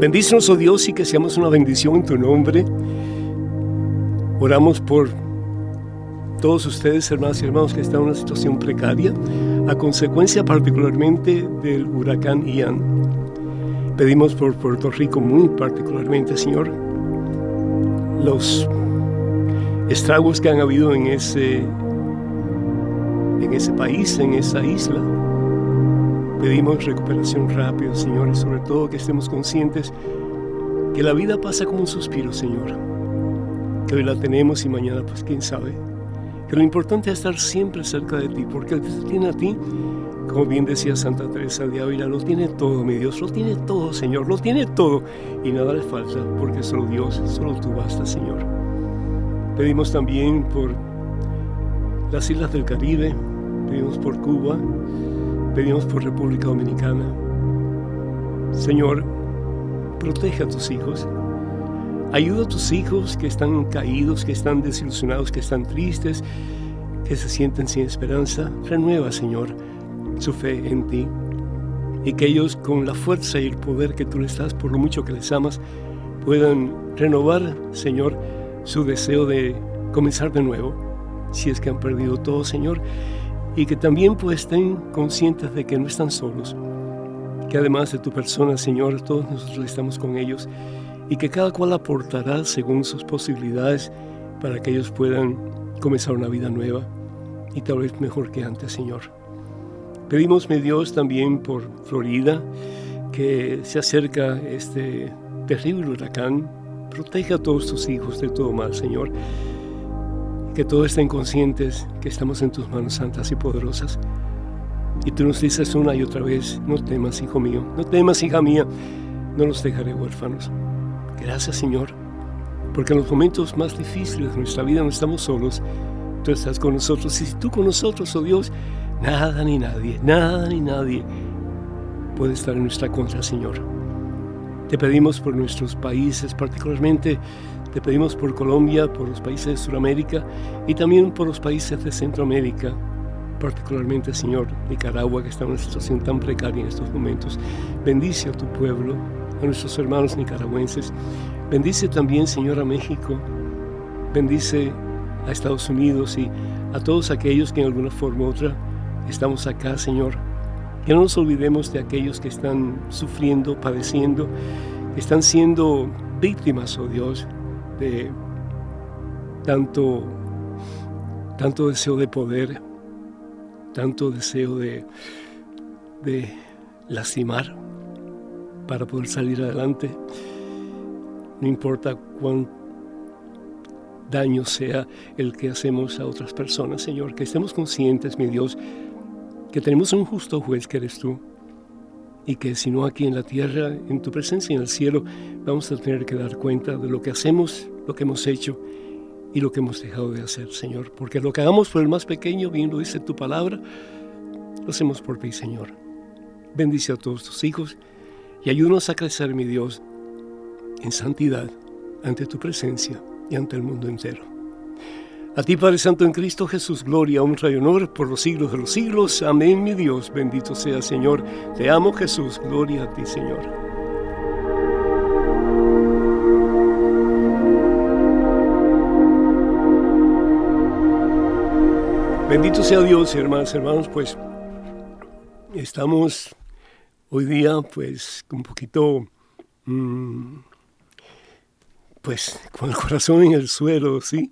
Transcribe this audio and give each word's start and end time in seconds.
Bendícenos, 0.00 0.48
oh 0.50 0.56
Dios, 0.56 0.88
y 0.88 0.92
que 0.92 1.04
seamos 1.04 1.36
una 1.36 1.48
bendición 1.48 1.96
en 1.96 2.04
tu 2.04 2.18
nombre. 2.18 2.64
Oramos 4.40 4.80
por 4.80 5.08
todos 6.40 6.66
ustedes, 6.66 7.10
hermanas 7.10 7.40
y 7.40 7.46
hermanos, 7.46 7.72
que 7.72 7.80
están 7.80 8.00
en 8.00 8.06
una 8.08 8.14
situación 8.14 8.58
precaria, 8.58 9.14
a 9.68 9.74
consecuencia 9.74 10.44
particularmente 10.44 11.48
del 11.62 11.86
huracán 11.86 12.44
Ian. 12.44 12.82
Pedimos 13.96 14.34
por 14.34 14.54
Puerto 14.56 14.90
Rico 14.90 15.20
muy 15.20 15.48
particularmente, 15.48 16.36
Señor, 16.36 16.70
los 18.22 18.68
estragos 19.88 20.40
que 20.40 20.50
han 20.50 20.60
habido 20.60 20.92
en 20.92 21.06
ese, 21.06 21.58
en 23.40 23.54
ese 23.54 23.72
país, 23.72 24.18
en 24.18 24.34
esa 24.34 24.62
isla. 24.64 25.00
Pedimos 26.44 26.84
recuperación 26.84 27.48
rápida, 27.48 27.94
Señor, 27.94 28.28
y 28.28 28.34
sobre 28.34 28.58
todo 28.58 28.90
que 28.90 28.98
estemos 28.98 29.30
conscientes 29.30 29.94
que 30.94 31.02
la 31.02 31.14
vida 31.14 31.40
pasa 31.40 31.64
como 31.64 31.78
un 31.78 31.86
suspiro, 31.86 32.34
Señor. 32.34 32.66
Que 33.86 33.94
hoy 33.94 34.04
la 34.04 34.14
tenemos 34.14 34.62
y 34.66 34.68
mañana, 34.68 35.00
pues 35.06 35.24
quién 35.24 35.40
sabe. 35.40 35.74
Que 36.46 36.56
lo 36.56 36.62
importante 36.62 37.10
es 37.10 37.16
estar 37.20 37.38
siempre 37.38 37.82
cerca 37.82 38.18
de 38.18 38.28
ti, 38.28 38.44
porque 38.44 38.74
el 38.74 38.82
que 38.82 38.90
tiene 39.08 39.30
a 39.30 39.32
ti, 39.32 39.56
como 40.28 40.44
bien 40.44 40.66
decía 40.66 40.94
Santa 40.94 41.30
Teresa 41.30 41.66
de 41.66 41.80
Ávila, 41.80 42.04
lo 42.04 42.18
tiene 42.18 42.46
todo, 42.48 42.84
mi 42.84 42.96
Dios, 42.96 43.22
lo 43.22 43.28
tiene 43.30 43.56
todo, 43.66 43.94
Señor, 43.94 44.28
lo 44.28 44.36
tiene 44.36 44.66
todo. 44.66 45.02
Y 45.44 45.50
nada 45.50 45.72
le 45.72 45.80
falta, 45.80 46.18
porque 46.38 46.62
solo 46.62 46.84
Dios, 46.84 47.22
solo 47.24 47.54
tú 47.54 47.70
basta, 47.70 48.04
Señor. 48.04 48.44
Pedimos 49.56 49.90
también 49.90 50.44
por 50.50 50.74
las 52.12 52.28
islas 52.28 52.52
del 52.52 52.66
Caribe, 52.66 53.14
pedimos 53.70 53.96
por 53.96 54.20
Cuba, 54.20 54.58
pedimos 55.54 55.84
por 55.84 56.02
República 56.02 56.48
Dominicana. 56.48 57.04
Señor, 58.52 59.04
protege 60.00 60.42
a 60.42 60.48
tus 60.48 60.70
hijos. 60.70 61.08
Ayuda 62.12 62.44
a 62.44 62.48
tus 62.48 62.72
hijos 62.72 63.16
que 63.16 63.28
están 63.28 63.64
caídos, 63.66 64.24
que 64.24 64.32
están 64.32 64.62
desilusionados, 64.62 65.30
que 65.30 65.40
están 65.40 65.64
tristes, 65.64 66.22
que 67.04 67.16
se 67.16 67.28
sienten 67.28 67.68
sin 67.68 67.84
esperanza. 67.84 68.50
Renueva, 68.64 69.12
Señor, 69.12 69.48
su 70.18 70.32
fe 70.32 70.68
en 70.68 70.86
ti. 70.88 71.06
Y 72.04 72.12
que 72.14 72.26
ellos, 72.26 72.56
con 72.56 72.84
la 72.84 72.94
fuerza 72.94 73.38
y 73.38 73.46
el 73.46 73.56
poder 73.56 73.94
que 73.94 74.04
tú 74.04 74.18
les 74.18 74.36
das, 74.36 74.52
por 74.54 74.72
lo 74.72 74.78
mucho 74.78 75.04
que 75.04 75.12
les 75.12 75.30
amas, 75.32 75.60
puedan 76.24 76.72
renovar, 76.96 77.56
Señor, 77.72 78.18
su 78.64 78.84
deseo 78.84 79.24
de 79.24 79.56
comenzar 79.92 80.32
de 80.32 80.42
nuevo, 80.42 80.74
si 81.32 81.50
es 81.50 81.60
que 81.60 81.70
han 81.70 81.80
perdido 81.80 82.16
todo, 82.16 82.44
Señor, 82.44 82.80
y 83.56 83.66
que 83.66 83.76
también 83.76 84.16
pues 84.16 84.40
estén 84.40 84.76
conscientes 84.92 85.54
de 85.54 85.64
que 85.64 85.78
no 85.78 85.86
están 85.86 86.10
solos, 86.10 86.56
que 87.48 87.58
además 87.58 87.92
de 87.92 87.98
tu 87.98 88.10
persona, 88.10 88.56
Señor, 88.56 89.00
todos 89.02 89.30
nosotros 89.30 89.64
estamos 89.64 89.98
con 89.98 90.16
ellos 90.16 90.48
y 91.08 91.16
que 91.16 91.28
cada 91.28 91.50
cual 91.50 91.72
aportará 91.72 92.44
según 92.44 92.84
sus 92.84 93.04
posibilidades 93.04 93.92
para 94.40 94.60
que 94.60 94.70
ellos 94.70 94.90
puedan 94.90 95.36
comenzar 95.80 96.14
una 96.14 96.28
vida 96.28 96.48
nueva 96.48 96.86
y 97.54 97.60
tal 97.60 97.78
vez 97.78 98.00
mejor 98.00 98.30
que 98.30 98.42
antes, 98.42 98.72
Señor. 98.72 99.02
Pedimos, 100.08 100.48
mi 100.48 100.60
Dios, 100.60 100.92
también 100.92 101.38
por 101.38 101.62
Florida, 101.84 102.42
que 103.12 103.60
se 103.62 103.78
acerca 103.78 104.38
este 104.40 105.12
terrible 105.46 105.90
huracán 105.90 106.48
Protege 106.94 107.34
a 107.34 107.38
todos 107.38 107.66
tus 107.66 107.88
hijos 107.88 108.20
de 108.20 108.28
todo 108.28 108.52
mal, 108.52 108.72
Señor. 108.72 109.10
Que 110.54 110.64
todos 110.64 110.86
estén 110.86 111.08
conscientes 111.08 111.86
que 112.00 112.08
estamos 112.08 112.40
en 112.42 112.50
tus 112.50 112.68
manos 112.68 112.94
santas 112.94 113.30
y 113.32 113.36
poderosas. 113.36 113.98
Y 115.04 115.10
tú 115.10 115.24
nos 115.24 115.40
dices 115.40 115.74
una 115.74 115.94
y 115.94 116.02
otra 116.02 116.22
vez, 116.22 116.60
no 116.66 116.82
temas, 116.82 117.20
hijo 117.20 117.40
mío, 117.40 117.64
no 117.76 117.84
temas, 117.84 118.22
hija 118.22 118.40
mía, 118.40 118.64
no 119.36 119.46
los 119.46 119.62
dejaré 119.62 119.92
huérfanos. 119.94 120.50
Gracias, 121.20 121.56
Señor, 121.56 121.88
porque 122.72 122.92
en 122.92 123.00
los 123.00 123.10
momentos 123.10 123.56
más 123.56 123.76
difíciles 123.76 124.30
de 124.32 124.38
nuestra 124.38 124.62
vida 124.62 124.82
no 124.82 124.88
estamos 124.88 125.22
solos, 125.22 125.60
tú 126.22 126.30
estás 126.30 126.58
con 126.58 126.74
nosotros. 126.74 127.20
Y 127.20 127.26
si 127.26 127.34
tú 127.34 127.50
con 127.50 127.64
nosotros, 127.64 128.14
oh 128.14 128.22
Dios, 128.22 128.52
nada 129.02 129.42
ni 129.44 129.58
nadie, 129.58 129.98
nada 130.02 130.48
ni 130.48 130.60
nadie 130.60 131.04
puede 132.16 132.34
estar 132.34 132.54
en 132.54 132.62
nuestra 132.62 132.88
contra, 132.88 133.22
Señor. 133.22 133.60
Te 134.68 134.78
pedimos 134.78 135.20
por 135.20 135.34
nuestros 135.34 135.76
países, 135.76 136.32
particularmente 136.32 137.18
te 137.74 137.80
pedimos 137.80 138.14
por 138.14 138.36
Colombia, 138.36 138.90
por 138.90 139.08
los 139.08 139.20
países 139.20 139.46
de 139.46 139.56
Sudamérica 139.56 140.24
y 140.68 140.76
también 140.76 141.10
por 141.10 141.26
los 141.26 141.40
países 141.40 141.82
de 141.82 141.90
Centroamérica, 141.90 142.72
particularmente, 143.40 144.14
Señor, 144.14 144.46
Nicaragua, 144.70 145.24
que 145.24 145.30
está 145.30 145.42
en 145.42 145.50
una 145.50 145.58
situación 145.58 145.98
tan 145.98 146.20
precaria 146.20 146.62
en 146.62 146.68
estos 146.68 146.88
momentos. 146.92 147.36
Bendice 147.84 148.28
a 148.28 148.32
tu 148.32 148.46
pueblo, 148.52 148.94
a 149.42 149.44
nuestros 149.44 149.76
hermanos 149.76 150.16
nicaragüenses. 150.16 150.92
Bendice 151.50 151.88
también, 151.88 152.28
Señor, 152.28 152.60
a 152.60 152.64
México. 152.64 153.18
Bendice 154.14 154.72
a 155.26 155.32
Estados 155.32 155.68
Unidos 155.68 156.16
y 156.16 156.30
a 156.74 156.78
todos 156.78 157.10
aquellos 157.10 157.52
que 157.52 157.62
en 157.62 157.66
alguna 157.66 157.90
forma 157.90 158.26
u 158.26 158.28
otra 158.28 158.56
estamos 159.08 159.48
acá, 159.48 159.76
Señor, 159.78 160.14
que 160.86 160.94
no 160.94 161.00
nos 161.00 161.18
olvidemos 161.18 161.72
de 161.72 161.80
aquellos 161.80 162.20
que 162.20 162.28
están 162.28 162.76
sufriendo, 162.90 163.60
padeciendo, 163.60 164.28
que 164.94 165.00
están 165.00 165.24
siendo 165.24 165.90
víctimas, 166.20 166.78
oh 166.78 166.86
Dios, 166.86 167.26
de 167.78 168.10
tanto, 169.44 170.04
tanto 171.38 171.68
deseo 171.68 171.96
de 171.96 172.08
poder, 172.08 172.60
tanto 173.72 174.10
deseo 174.10 174.56
de, 174.56 174.84
de 176.02 176.28
lastimar 176.88 177.54
para 178.66 178.86
poder 178.86 179.08
salir 179.08 179.42
adelante. 179.42 179.90
No 181.40 181.48
importa 181.48 181.94
cuán 181.94 182.48
daño 184.10 184.44
sea 184.44 184.86
el 185.16 185.36
que 185.36 185.50
hacemos 185.50 185.98
a 185.98 186.06
otras 186.06 186.32
personas, 186.32 186.82
Señor, 186.82 187.14
que 187.14 187.24
estemos 187.24 187.52
conscientes, 187.52 188.18
mi 188.18 188.26
Dios, 188.26 188.56
que 189.50 189.60
tenemos 189.60 189.92
un 189.92 190.04
justo 190.04 190.40
juez 190.40 190.66
que 190.66 190.78
eres 190.78 190.98
tú 190.98 191.18
y 192.26 192.36
que 192.36 192.54
si 192.54 192.70
no 192.70 192.84
aquí 192.84 193.06
en 193.06 193.14
la 193.14 193.22
tierra, 193.22 193.68
en 193.68 194.00
tu 194.00 194.10
presencia 194.10 194.54
en 194.54 194.62
el 194.62 194.68
cielo, 194.68 195.04
vamos 195.44 195.70
a 195.70 195.76
tener 195.76 196.06
que 196.06 196.14
dar 196.14 196.36
cuenta 196.36 196.76
de 196.76 196.88
lo 196.88 197.02
que 197.02 197.10
hacemos, 197.10 197.68
lo 197.86 197.94
que 197.94 198.04
hemos 198.04 198.26
hecho 198.26 198.58
y 199.34 199.40
lo 199.40 199.52
que 199.52 199.60
hemos 199.60 199.82
dejado 199.82 200.12
de 200.12 200.22
hacer, 200.22 200.52
Señor. 200.52 200.92
Porque 200.92 201.20
lo 201.20 201.32
que 201.32 201.42
hagamos 201.42 201.68
por 201.68 201.82
el 201.82 201.88
más 201.88 202.06
pequeño, 202.06 202.50
bien 202.50 202.70
lo 202.70 202.78
dice 202.78 203.00
tu 203.00 203.14
palabra, 203.14 203.60
lo 204.62 204.70
hacemos 204.70 205.02
por 205.02 205.18
ti, 205.18 205.32
Señor. 205.32 205.68
Bendice 206.54 206.92
a 206.92 206.96
todos 206.96 207.24
tus 207.24 207.44
hijos 207.44 207.76
y 208.44 208.50
ayúdanos 208.50 208.88
a 208.88 208.94
crecer, 208.94 209.34
mi 209.34 209.44
Dios, 209.44 209.82
en 210.82 210.92
santidad 210.92 211.50
ante 212.04 212.26
tu 212.26 212.38
presencia 212.38 213.02
y 213.30 213.36
ante 213.36 213.56
el 213.56 213.62
mundo 213.62 213.88
entero. 213.88 214.33
A 215.36 215.42
ti, 215.42 215.56
Padre 215.56 215.78
Santo 215.78 216.04
en 216.04 216.12
Cristo 216.12 216.46
Jesús, 216.46 216.84
gloria, 216.84 217.20
honra 217.20 217.50
y 217.50 217.56
honor 217.56 217.92
por 217.92 218.08
los 218.08 218.20
siglos 218.20 218.52
de 218.52 218.58
los 218.58 218.70
siglos. 218.70 219.20
Amén, 219.20 219.64
mi 219.64 219.74
Dios. 219.74 220.12
Bendito 220.14 220.54
sea, 220.54 220.80
Señor. 220.80 221.24
Te 221.56 221.68
amo, 221.68 221.92
Jesús. 221.92 222.40
Gloria 222.44 222.84
a 222.84 222.94
ti, 222.94 223.04
Señor. 223.04 223.40
Bendito 232.28 232.62
sea 232.62 232.78
Dios, 232.82 233.12
hermanos, 233.16 233.52
hermanos, 233.54 233.88
pues 233.88 234.16
estamos 235.52 236.32
hoy 237.08 237.24
día, 237.24 237.60
pues, 237.60 238.24
un 238.30 238.44
poquito, 238.44 239.04
mm, 239.64 240.36
pues, 242.02 242.40
con 242.56 242.70
el 242.70 242.76
corazón 242.76 243.24
en 243.24 243.32
el 243.32 243.48
suelo, 243.48 244.00
¿sí? 244.00 244.30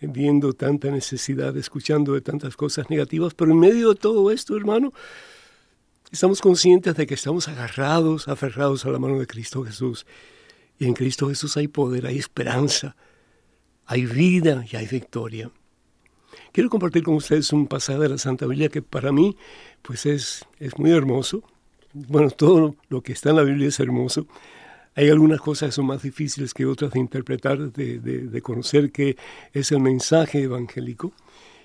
Viendo 0.00 0.52
tanta 0.52 0.90
necesidad, 0.90 1.56
escuchando 1.56 2.14
de 2.14 2.20
tantas 2.20 2.56
cosas 2.56 2.88
negativas, 2.90 3.34
pero 3.34 3.52
en 3.52 3.58
medio 3.58 3.90
de 3.90 3.94
todo 3.96 4.30
esto, 4.30 4.56
hermano, 4.56 4.92
estamos 6.10 6.40
conscientes 6.40 6.94
de 6.96 7.06
que 7.06 7.14
estamos 7.14 7.48
agarrados, 7.48 8.28
aferrados 8.28 8.84
a 8.84 8.90
la 8.90 8.98
mano 8.98 9.18
de 9.18 9.26
Cristo 9.26 9.62
Jesús. 9.64 10.06
Y 10.78 10.86
en 10.86 10.94
Cristo 10.94 11.28
Jesús 11.28 11.56
hay 11.56 11.68
poder, 11.68 12.06
hay 12.06 12.18
esperanza, 12.18 12.96
hay 13.84 14.06
vida 14.06 14.64
y 14.70 14.76
hay 14.76 14.86
victoria. 14.86 15.50
Quiero 16.52 16.70
compartir 16.70 17.02
con 17.02 17.14
ustedes 17.14 17.52
un 17.52 17.66
pasaje 17.66 17.98
de 17.98 18.08
la 18.08 18.18
Santa 18.18 18.46
Biblia 18.46 18.68
que 18.68 18.82
para 18.82 19.12
mí 19.12 19.36
pues 19.82 20.06
es, 20.06 20.46
es 20.58 20.78
muy 20.78 20.90
hermoso. 20.90 21.42
Bueno, 21.92 22.30
todo 22.30 22.76
lo 22.88 23.02
que 23.02 23.12
está 23.12 23.30
en 23.30 23.36
la 23.36 23.42
Biblia 23.42 23.68
es 23.68 23.78
hermoso. 23.80 24.26
Hay 25.00 25.08
algunas 25.08 25.40
cosas 25.40 25.70
que 25.70 25.72
son 25.72 25.86
más 25.86 26.02
difíciles 26.02 26.52
que 26.52 26.66
otras 26.66 26.92
de 26.92 27.00
interpretar, 27.00 27.72
de, 27.72 27.98
de 28.00 28.42
conocer 28.42 28.92
qué 28.92 29.16
es 29.54 29.72
el 29.72 29.80
mensaje 29.80 30.42
evangélico. 30.42 31.14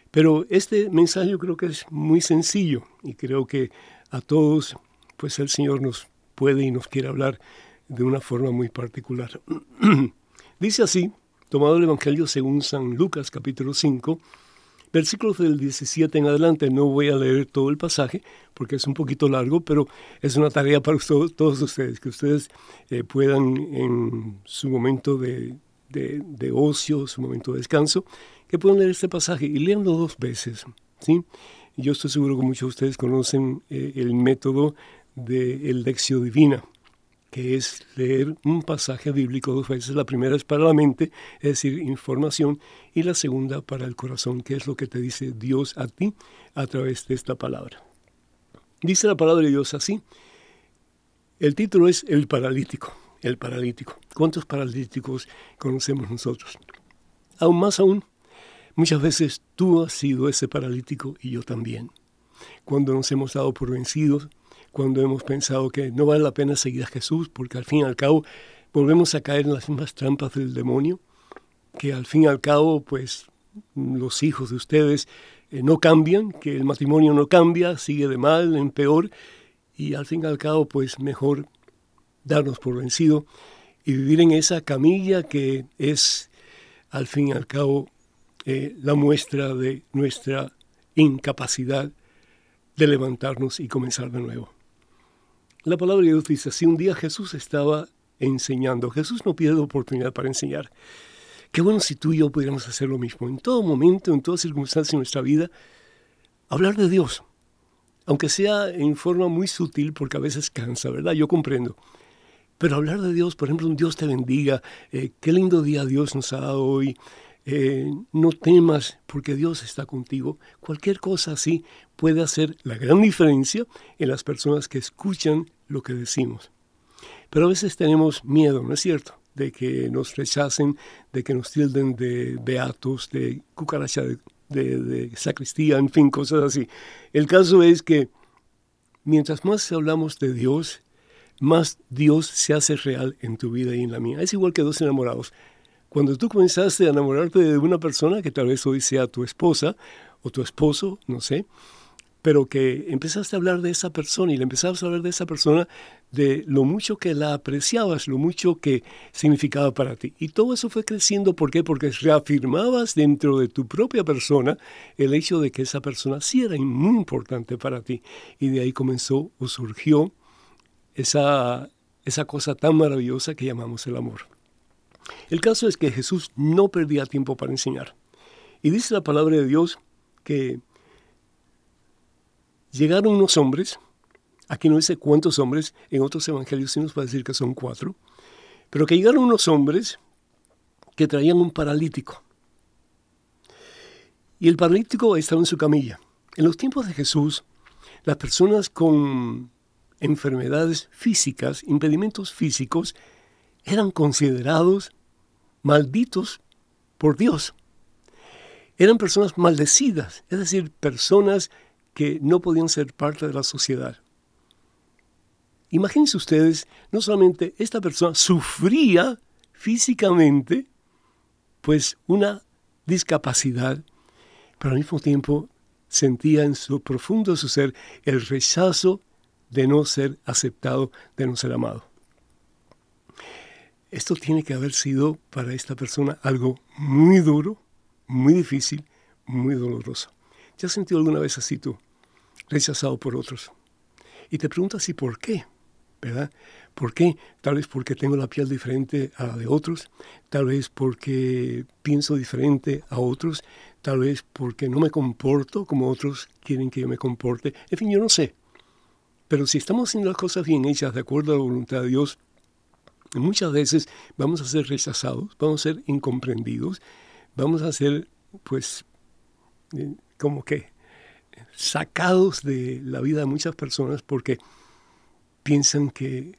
Pero 0.09 0.45
este 0.49 0.89
mensaje 0.89 1.31
yo 1.31 1.37
creo 1.37 1.57
que 1.57 1.65
es 1.65 1.85
muy 1.89 2.21
sencillo 2.21 2.83
y 3.03 3.15
creo 3.15 3.45
que 3.45 3.71
a 4.09 4.21
todos, 4.21 4.77
pues 5.17 5.37
el 5.39 5.49
Señor 5.49 5.81
nos 5.81 6.07
puede 6.33 6.63
y 6.63 6.71
nos 6.71 6.87
quiere 6.87 7.09
hablar 7.09 7.41
de 7.89 8.05
una 8.05 8.21
forma 8.21 8.51
muy 8.51 8.69
particular. 8.69 9.41
Dice 10.61 10.83
así, 10.83 11.11
tomado 11.49 11.75
el 11.75 11.83
Evangelio 11.83 12.27
según 12.27 12.61
San 12.61 12.95
Lucas 12.95 13.31
capítulo 13.31 13.73
5, 13.73 14.17
versículos 14.95 15.39
del 15.39 15.57
17 15.57 16.17
en 16.17 16.27
adelante. 16.27 16.69
No 16.69 16.85
voy 16.85 17.09
a 17.09 17.17
leer 17.17 17.47
todo 17.47 17.69
el 17.69 17.77
pasaje 17.77 18.23
porque 18.53 18.77
es 18.77 18.87
un 18.87 18.93
poquito 18.93 19.27
largo, 19.27 19.59
pero 19.59 19.87
es 20.21 20.37
una 20.37 20.49
tarea 20.49 20.81
para 20.81 20.97
todos, 20.99 21.61
ustedes, 21.61 21.99
que 21.99 22.07
ustedes 22.07 22.49
eh, 22.89 23.03
puedan 23.03 23.57
en 23.57 24.39
su 24.45 24.69
momento 24.69 25.17
de, 25.17 25.57
de, 25.89 26.51
ocio, 26.53 27.07
su 27.07 27.21
momento 27.21 27.51
de 27.51 27.57
descanso, 27.57 28.05
que 28.47 28.57
puedan 28.57 28.79
leer 28.79 28.91
este 28.91 29.09
pasaje 29.09 29.45
y 29.45 29.59
leanlo 29.59 29.91
dos 29.91 30.17
veces. 30.17 30.65
¿sí? 30.99 31.21
Yo 31.75 31.91
estoy 31.91 32.09
seguro 32.09 32.39
que 32.39 32.45
muchos 32.45 32.67
de 32.67 32.69
ustedes 32.69 32.95
conocen 32.95 33.63
eh, 33.69 33.91
el 33.95 34.13
método 34.13 34.75
del 35.15 35.83
Lexio 35.83 36.21
Divina 36.21 36.63
que 37.35 37.55
es 37.55 37.85
leer 37.97 38.33
un 38.45 38.61
pasaje 38.61 39.11
bíblico 39.11 39.51
dos 39.51 39.67
veces. 39.67 39.93
La 39.93 40.05
primera 40.05 40.37
es 40.37 40.45
para 40.45 40.63
la 40.63 40.73
mente, 40.73 41.11
es 41.41 41.49
decir, 41.49 41.79
información, 41.79 42.61
y 42.93 43.03
la 43.03 43.13
segunda 43.13 43.59
para 43.59 43.83
el 43.85 43.97
corazón, 43.97 44.39
que 44.39 44.55
es 44.55 44.67
lo 44.67 44.77
que 44.77 44.87
te 44.87 45.01
dice 45.01 45.33
Dios 45.33 45.77
a 45.77 45.87
ti 45.87 46.13
a 46.53 46.65
través 46.65 47.09
de 47.09 47.15
esta 47.15 47.35
palabra. 47.35 47.83
Dice 48.81 49.07
la 49.07 49.17
palabra 49.17 49.43
de 49.43 49.49
Dios 49.49 49.73
así. 49.73 50.01
El 51.37 51.55
título 51.55 51.89
es 51.89 52.05
El 52.07 52.29
paralítico. 52.29 52.93
El 53.21 53.37
paralítico. 53.37 53.99
¿Cuántos 54.13 54.45
paralíticos 54.45 55.27
conocemos 55.57 56.09
nosotros? 56.09 56.57
Aún 57.37 57.59
más 57.59 57.81
aún, 57.81 58.05
muchas 58.75 59.01
veces 59.01 59.41
tú 59.55 59.83
has 59.83 59.91
sido 59.91 60.29
ese 60.29 60.47
paralítico 60.47 61.15
y 61.19 61.31
yo 61.31 61.43
también. 61.43 61.91
Cuando 62.63 62.93
nos 62.93 63.11
hemos 63.11 63.33
dado 63.33 63.53
por 63.53 63.71
vencidos, 63.71 64.29
cuando 64.75 65.01
hemos 65.01 65.23
pensado 65.23 65.69
que 65.69 65.89
no 65.89 66.05
vale 66.05 66.21
la 66.21 66.33
pena 66.33 66.57
seguir 66.57 66.83
a 66.83 66.87
Jesús, 66.87 67.29
porque 67.29 67.57
al 67.57 67.63
fin 67.63 67.79
y 67.79 67.83
al 67.83 67.95
cabo 67.95 68.25
volvemos 68.73 69.15
a 69.15 69.21
caer 69.21 69.45
en 69.45 69.53
las 69.53 69.69
mismas 69.69 69.93
trampas 69.93 70.33
del 70.33 70.53
demonio, 70.53 70.99
que 71.79 71.93
al 71.93 72.05
fin 72.05 72.23
y 72.23 72.27
al 72.27 72.41
cabo, 72.41 72.81
pues 72.81 73.27
los 73.73 74.21
hijos 74.21 74.49
de 74.49 74.57
ustedes 74.57 75.07
eh, 75.49 75.63
no 75.63 75.79
cambian, 75.79 76.33
que 76.33 76.57
el 76.57 76.65
matrimonio 76.65 77.13
no 77.13 77.27
cambia, 77.27 77.77
sigue 77.77 78.09
de 78.09 78.17
mal 78.17 78.57
en 78.57 78.69
peor, 78.69 79.11
y 79.77 79.93
al 79.93 80.05
fin 80.05 80.23
y 80.23 80.25
al 80.25 80.37
cabo, 80.37 80.67
pues 80.67 80.99
mejor 80.99 81.47
darnos 82.25 82.59
por 82.59 82.75
vencido 82.75 83.25
y 83.85 83.93
vivir 83.93 84.19
en 84.19 84.31
esa 84.31 84.59
camilla 84.59 85.23
que 85.23 85.67
es, 85.77 86.29
al 86.89 87.07
fin 87.07 87.29
y 87.29 87.31
al 87.31 87.47
cabo, 87.47 87.87
eh, 88.43 88.75
la 88.81 88.95
muestra 88.95 89.55
de 89.55 89.83
nuestra 89.93 90.51
incapacidad 90.95 91.89
de 92.75 92.87
levantarnos 92.87 93.61
y 93.61 93.69
comenzar 93.69 94.11
de 94.11 94.19
nuevo. 94.19 94.54
La 95.65 95.77
palabra 95.77 96.03
de 96.03 96.11
Dios 96.11 96.25
dice, 96.25 96.51
si 96.51 96.67
un 96.67 96.77
día 96.77 96.93
Jesús 96.93 97.33
estaba 97.33 97.87
enseñando, 98.19 98.91
Jesús 98.91 99.25
no 99.25 99.35
pierde 99.35 99.59
oportunidad 99.61 100.13
para 100.13 100.27
enseñar. 100.27 100.71
Qué 101.51 101.61
bueno 101.61 101.79
si 101.79 101.95
tú 101.95 102.13
y 102.13 102.19
yo 102.19 102.29
pudiéramos 102.29 102.67
hacer 102.67 102.87
lo 102.87 102.99
mismo, 102.99 103.27
en 103.27 103.39
todo 103.39 103.63
momento, 103.63 104.13
en 104.13 104.21
toda 104.21 104.37
circunstancia 104.37 104.91
de 104.91 104.99
nuestra 104.99 105.21
vida, 105.21 105.49
hablar 106.49 106.75
de 106.75 106.87
Dios, 106.87 107.23
aunque 108.05 108.29
sea 108.29 108.69
en 108.69 108.95
forma 108.95 109.27
muy 109.27 109.47
sutil, 109.47 109.91
porque 109.91 110.17
a 110.17 110.19
veces 110.19 110.51
cansa, 110.51 110.91
¿verdad? 110.91 111.13
Yo 111.13 111.27
comprendo. 111.27 111.75
Pero 112.59 112.75
hablar 112.75 113.01
de 113.01 113.11
Dios, 113.11 113.35
por 113.35 113.47
ejemplo, 113.47 113.65
un 113.65 113.75
Dios 113.75 113.95
te 113.95 114.05
bendiga, 114.05 114.61
eh, 114.91 115.13
qué 115.19 115.33
lindo 115.33 115.63
día 115.63 115.83
Dios 115.83 116.13
nos 116.13 116.31
ha 116.33 116.41
dado 116.41 116.63
hoy, 116.63 116.95
eh, 117.45 117.91
no 118.11 118.29
temas 118.31 118.97
porque 119.05 119.35
Dios 119.35 119.63
está 119.63 119.85
contigo. 119.85 120.39
Cualquier 120.59 120.99
cosa 120.99 121.33
así 121.33 121.63
puede 121.95 122.21
hacer 122.21 122.57
la 122.63 122.75
gran 122.75 123.01
diferencia 123.01 123.65
en 123.99 124.09
las 124.09 124.23
personas 124.23 124.67
que 124.67 124.79
escuchan 124.79 125.51
lo 125.67 125.83
que 125.83 125.93
decimos. 125.93 126.51
Pero 127.29 127.45
a 127.45 127.49
veces 127.49 127.75
tenemos 127.77 128.25
miedo, 128.25 128.63
¿no 128.63 128.73
es 128.73 128.79
cierto? 128.79 129.19
De 129.35 129.51
que 129.51 129.89
nos 129.89 130.15
rechacen, 130.15 130.77
de 131.13 131.23
que 131.23 131.35
nos 131.35 131.51
tilden 131.51 131.95
de 131.95 132.37
beatos, 132.41 133.09
de 133.11 133.43
cucaracha, 133.53 134.01
de, 134.01 134.17
de 134.79 135.15
sacristía, 135.15 135.77
en 135.77 135.89
fin, 135.89 136.09
cosas 136.09 136.43
así. 136.43 136.67
El 137.13 137.27
caso 137.27 137.61
es 137.61 137.83
que 137.83 138.09
mientras 139.03 139.45
más 139.45 139.71
hablamos 139.71 140.17
de 140.17 140.33
Dios, 140.33 140.81
más 141.39 141.77
Dios 141.89 142.27
se 142.27 142.53
hace 142.53 142.75
real 142.75 143.17
en 143.19 143.37
tu 143.37 143.51
vida 143.51 143.75
y 143.75 143.83
en 143.83 143.91
la 143.91 143.99
mía. 143.99 144.21
Es 144.21 144.33
igual 144.33 144.53
que 144.53 144.61
dos 144.61 144.81
enamorados. 144.81 145.33
Cuando 145.95 146.17
tú 146.17 146.27
comenzaste 146.27 146.87
a 146.87 146.89
enamorarte 146.89 147.39
de 147.39 147.57
una 147.57 147.77
persona 147.77 148.21
que 148.21 148.29
tal 148.29 148.47
vez 148.47 148.65
hoy 148.65 148.81
sea 148.81 149.07
tu 149.07 149.23
esposa 149.23 149.77
o 150.23 150.29
tu 150.29 150.41
esposo, 150.41 150.99
no 151.07 151.21
sé, 151.21 151.45
pero 152.21 152.47
que 152.47 152.87
empezaste 152.89 153.33
a 153.33 153.37
hablar 153.37 153.61
de 153.61 153.69
esa 153.69 153.91
persona 153.91 154.33
y 154.33 154.35
le 154.35 154.43
empezabas 154.43 154.83
a 154.83 154.87
hablar 154.87 155.03
de 155.03 155.11
esa 155.11 155.25
persona 155.25 155.69
de 156.11 156.43
lo 156.47 156.65
mucho 156.65 156.97
que 156.97 157.13
la 157.13 157.33
apreciabas, 157.33 158.09
lo 158.09 158.17
mucho 158.17 158.55
que 158.55 158.83
significaba 159.13 159.73
para 159.73 159.95
ti. 159.95 160.11
Y 160.19 160.27
todo 160.27 160.53
eso 160.53 160.69
fue 160.69 160.83
creciendo, 160.83 161.33
¿por 161.33 161.49
qué? 161.49 161.63
Porque 161.63 161.89
reafirmabas 161.91 162.93
dentro 162.93 163.39
de 163.39 163.47
tu 163.47 163.65
propia 163.65 164.03
persona 164.03 164.57
el 164.97 165.13
hecho 165.13 165.39
de 165.39 165.49
que 165.49 165.61
esa 165.61 165.79
persona 165.79 166.19
sí 166.19 166.43
era 166.43 166.57
muy 166.57 166.97
importante 166.97 167.57
para 167.57 167.79
ti. 167.79 168.01
Y 168.37 168.49
de 168.49 168.59
ahí 168.59 168.73
comenzó 168.73 169.31
o 169.39 169.47
surgió 169.47 170.11
esa, 170.93 171.69
esa 172.03 172.25
cosa 172.25 172.53
tan 172.53 172.75
maravillosa 172.75 173.33
que 173.33 173.45
llamamos 173.45 173.87
el 173.87 173.95
amor. 173.95 174.34
El 175.29 175.41
caso 175.41 175.67
es 175.67 175.77
que 175.77 175.91
Jesús 175.91 176.31
no 176.35 176.69
perdía 176.69 177.05
tiempo 177.05 177.35
para 177.35 177.51
enseñar. 177.51 177.95
Y 178.61 178.69
dice 178.69 178.93
la 178.93 179.01
palabra 179.01 179.35
de 179.37 179.45
Dios 179.45 179.79
que 180.23 180.59
llegaron 182.71 183.15
unos 183.15 183.37
hombres, 183.37 183.79
aquí 184.47 184.69
no 184.69 184.77
dice 184.77 184.97
cuántos 184.97 185.39
hombres, 185.39 185.73
en 185.89 186.01
otros 186.01 186.27
evangelios 186.27 186.71
sí 186.71 186.79
nos 186.79 186.97
va 186.97 187.03
a 187.03 187.05
decir 187.05 187.23
que 187.23 187.33
son 187.33 187.53
cuatro, 187.53 187.95
pero 188.69 188.85
que 188.85 188.97
llegaron 188.97 189.23
unos 189.23 189.47
hombres 189.47 189.99
que 190.95 191.07
traían 191.07 191.37
un 191.37 191.51
paralítico. 191.51 192.23
Y 194.39 194.47
el 194.47 194.57
paralítico 194.57 195.15
estaba 195.15 195.41
en 195.41 195.45
su 195.45 195.57
camilla. 195.57 195.99
En 196.35 196.45
los 196.45 196.57
tiempos 196.57 196.87
de 196.87 196.93
Jesús, 196.93 197.43
las 198.03 198.17
personas 198.17 198.69
con 198.69 199.49
enfermedades 199.99 200.89
físicas, 200.91 201.63
impedimentos 201.63 202.33
físicos, 202.33 202.95
eran 203.63 203.91
considerados 203.91 204.91
malditos 205.65 206.41
por 206.99 207.17
Dios. 207.17 207.55
Eran 208.77 208.99
personas 208.99 209.35
maldecidas, 209.35 210.23
es 210.29 210.37
decir, 210.37 210.71
personas 210.71 211.49
que 211.95 212.19
no 212.21 212.39
podían 212.39 212.69
ser 212.69 212.93
parte 212.93 213.25
de 213.25 213.33
la 213.33 213.41
sociedad. 213.41 213.97
Imagínense 215.71 216.17
ustedes, 216.17 216.67
no 216.91 217.01
solamente 217.01 217.55
esta 217.57 217.81
persona 217.81 218.13
sufría 218.13 219.17
físicamente, 219.53 220.67
pues 221.61 221.97
una 222.05 222.43
discapacidad, 222.85 223.83
pero 224.59 224.73
al 224.73 224.77
mismo 224.77 224.99
tiempo 224.99 225.49
sentía 225.87 226.43
en 226.43 226.53
su 226.53 226.79
profundo 226.79 227.35
su 227.35 227.49
ser 227.49 227.73
el 228.03 228.21
rechazo 228.21 229.01
de 229.49 229.65
no 229.67 229.83
ser 229.85 230.19
aceptado, 230.25 230.91
de 231.17 231.25
no 231.25 231.35
ser 231.35 231.53
amado. 231.53 231.94
Esto 233.95 234.13
tiene 234.13 234.43
que 234.43 234.53
haber 234.53 234.73
sido 234.73 235.17
para 235.29 235.53
esta 235.53 235.73
persona 235.73 236.19
algo 236.21 236.59
muy 236.77 237.19
duro, 237.19 237.61
muy 238.07 238.33
difícil, 238.33 238.83
muy 239.25 239.55
doloroso. 239.55 240.11
¿Ya 240.57 240.65
has 240.65 240.73
sentido 240.73 240.99
alguna 240.99 241.21
vez 241.21 241.37
así 241.37 241.57
tú, 241.57 241.77
rechazado 242.49 242.97
por 242.97 243.15
otros? 243.15 243.53
Y 244.29 244.37
te 244.37 244.49
preguntas, 244.49 244.89
¿y 244.89 244.93
por 244.93 245.17
qué? 245.17 245.45
¿Verdad? 246.01 246.29
¿Por 246.73 246.93
qué? 246.93 247.15
Tal 247.39 247.55
vez 247.55 247.67
porque 247.67 247.95
tengo 247.95 248.17
la 248.17 248.27
piel 248.27 248.49
diferente 248.49 249.13
a 249.15 249.27
la 249.27 249.37
de 249.37 249.47
otros, 249.47 249.89
tal 250.27 250.47
vez 250.47 250.67
porque 250.67 251.63
pienso 251.81 252.15
diferente 252.15 252.83
a 252.89 252.99
otros, 252.99 253.45
tal 253.81 253.99
vez 253.99 254.25
porque 254.33 254.67
no 254.67 254.81
me 254.81 254.89
comporto 254.89 255.63
como 255.63 255.87
otros 255.87 256.27
quieren 256.41 256.69
que 256.69 256.81
yo 256.81 256.89
me 256.89 256.97
comporte. 256.97 257.53
En 257.69 257.77
fin, 257.77 257.89
yo 257.89 257.99
no 257.99 258.09
sé. 258.09 258.35
Pero 259.29 259.47
si 259.47 259.57
estamos 259.57 259.87
haciendo 259.87 260.09
las 260.09 260.17
cosas 260.17 260.45
bien 260.45 260.65
hechas, 260.65 260.93
de 260.93 260.99
acuerdo 260.99 261.31
a 261.31 261.37
la 261.37 261.43
voluntad 261.43 261.81
de 261.81 261.87
Dios, 261.87 262.19
muchas 263.19 263.51
veces 263.51 263.87
vamos 264.17 264.41
a 264.41 264.45
ser 264.45 264.67
rechazados, 264.67 265.35
vamos 265.39 265.61
a 265.61 265.71
ser 265.71 265.83
incomprendidos, 265.87 266.81
vamos 267.35 267.61
a 267.61 267.71
ser, 267.71 268.07
pues, 268.43 268.85
eh, 269.77 269.93
como 270.17 270.43
que 270.43 270.73
sacados 271.53 272.43
de 272.43 272.81
la 272.83 273.01
vida 273.01 273.19
de 273.19 273.25
muchas 273.25 273.55
personas 273.55 274.01
porque 274.01 274.37
piensan 275.43 275.89
que 275.89 276.37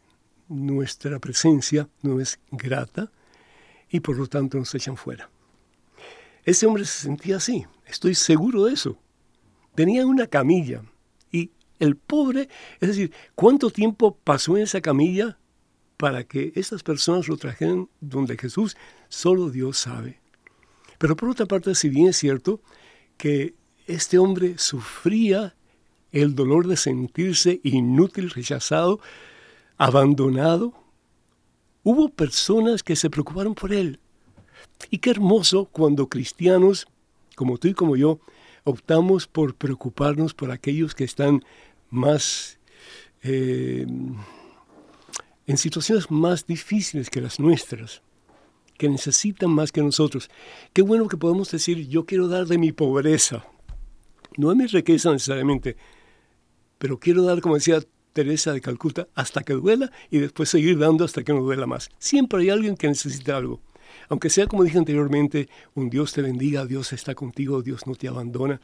nuestra 0.48 1.18
presencia 1.18 1.88
no 2.02 2.20
es 2.20 2.38
grata 2.50 3.10
y 3.88 4.00
por 4.00 4.16
lo 4.16 4.26
tanto 4.26 4.58
nos 4.58 4.74
echan 4.74 4.96
fuera. 4.96 5.30
Ese 6.44 6.66
hombre 6.66 6.84
se 6.84 7.02
sentía 7.02 7.36
así, 7.36 7.66
estoy 7.86 8.14
seguro 8.14 8.64
de 8.64 8.74
eso. 8.74 8.96
Tenía 9.74 10.06
una 10.06 10.26
camilla 10.26 10.82
y 11.30 11.50
el 11.78 11.96
pobre, 11.96 12.48
es 12.80 12.88
decir, 12.88 13.12
¿cuánto 13.34 13.70
tiempo 13.70 14.16
pasó 14.16 14.56
en 14.56 14.62
esa 14.62 14.80
camilla? 14.80 15.38
Para 15.96 16.24
que 16.24 16.52
estas 16.54 16.82
personas 16.82 17.28
lo 17.28 17.36
trajeran 17.36 17.88
donde 18.00 18.36
Jesús, 18.36 18.76
solo 19.08 19.50
Dios 19.50 19.78
sabe. 19.78 20.20
Pero 20.98 21.16
por 21.16 21.28
otra 21.28 21.46
parte, 21.46 21.74
si 21.74 21.88
bien 21.88 22.08
es 22.08 22.16
cierto 22.16 22.60
que 23.16 23.54
este 23.86 24.18
hombre 24.18 24.58
sufría 24.58 25.54
el 26.12 26.34
dolor 26.34 26.66
de 26.66 26.76
sentirse 26.76 27.60
inútil, 27.62 28.30
rechazado, 28.30 29.00
abandonado, 29.76 30.72
hubo 31.82 32.08
personas 32.08 32.82
que 32.82 32.96
se 32.96 33.10
preocuparon 33.10 33.54
por 33.54 33.72
él. 33.72 34.00
Y 34.90 34.98
qué 34.98 35.10
hermoso 35.10 35.66
cuando 35.66 36.08
cristianos, 36.08 36.86
como 37.34 37.58
tú 37.58 37.68
y 37.68 37.74
como 37.74 37.96
yo, 37.96 38.18
optamos 38.64 39.26
por 39.26 39.54
preocuparnos 39.54 40.34
por 40.34 40.50
aquellos 40.50 40.94
que 40.94 41.04
están 41.04 41.44
más 41.90 42.58
eh, 43.22 43.86
en 45.46 45.56
situaciones 45.56 46.10
más 46.10 46.46
difíciles 46.46 47.10
que 47.10 47.20
las 47.20 47.38
nuestras, 47.38 48.02
que 48.76 48.88
necesitan 48.88 49.50
más 49.50 49.72
que 49.72 49.82
nosotros. 49.82 50.28
Qué 50.72 50.82
bueno 50.82 51.08
que 51.08 51.16
podemos 51.16 51.50
decir, 51.50 51.88
yo 51.88 52.04
quiero 52.04 52.28
dar 52.28 52.46
de 52.46 52.58
mi 52.58 52.72
pobreza, 52.72 53.46
no 54.36 54.50
de 54.50 54.56
mi 54.56 54.66
riqueza 54.66 55.12
necesariamente, 55.12 55.76
pero 56.78 56.98
quiero 56.98 57.22
dar, 57.22 57.40
como 57.40 57.54
decía 57.54 57.80
Teresa 58.12 58.52
de 58.52 58.60
Calcuta, 58.60 59.08
hasta 59.14 59.42
que 59.42 59.54
duela 59.54 59.90
y 60.10 60.18
después 60.18 60.48
seguir 60.48 60.78
dando 60.78 61.04
hasta 61.04 61.22
que 61.22 61.32
no 61.32 61.40
duela 61.40 61.66
más. 61.66 61.90
Siempre 61.98 62.42
hay 62.42 62.50
alguien 62.50 62.76
que 62.76 62.88
necesita 62.88 63.36
algo. 63.36 63.60
Aunque 64.08 64.30
sea 64.30 64.46
como 64.46 64.64
dije 64.64 64.78
anteriormente, 64.78 65.48
un 65.74 65.90
Dios 65.90 66.12
te 66.12 66.22
bendiga, 66.22 66.66
Dios 66.66 66.92
está 66.92 67.14
contigo, 67.14 67.62
Dios 67.62 67.86
no 67.86 67.94
te 67.94 68.08
abandona. 68.08 68.60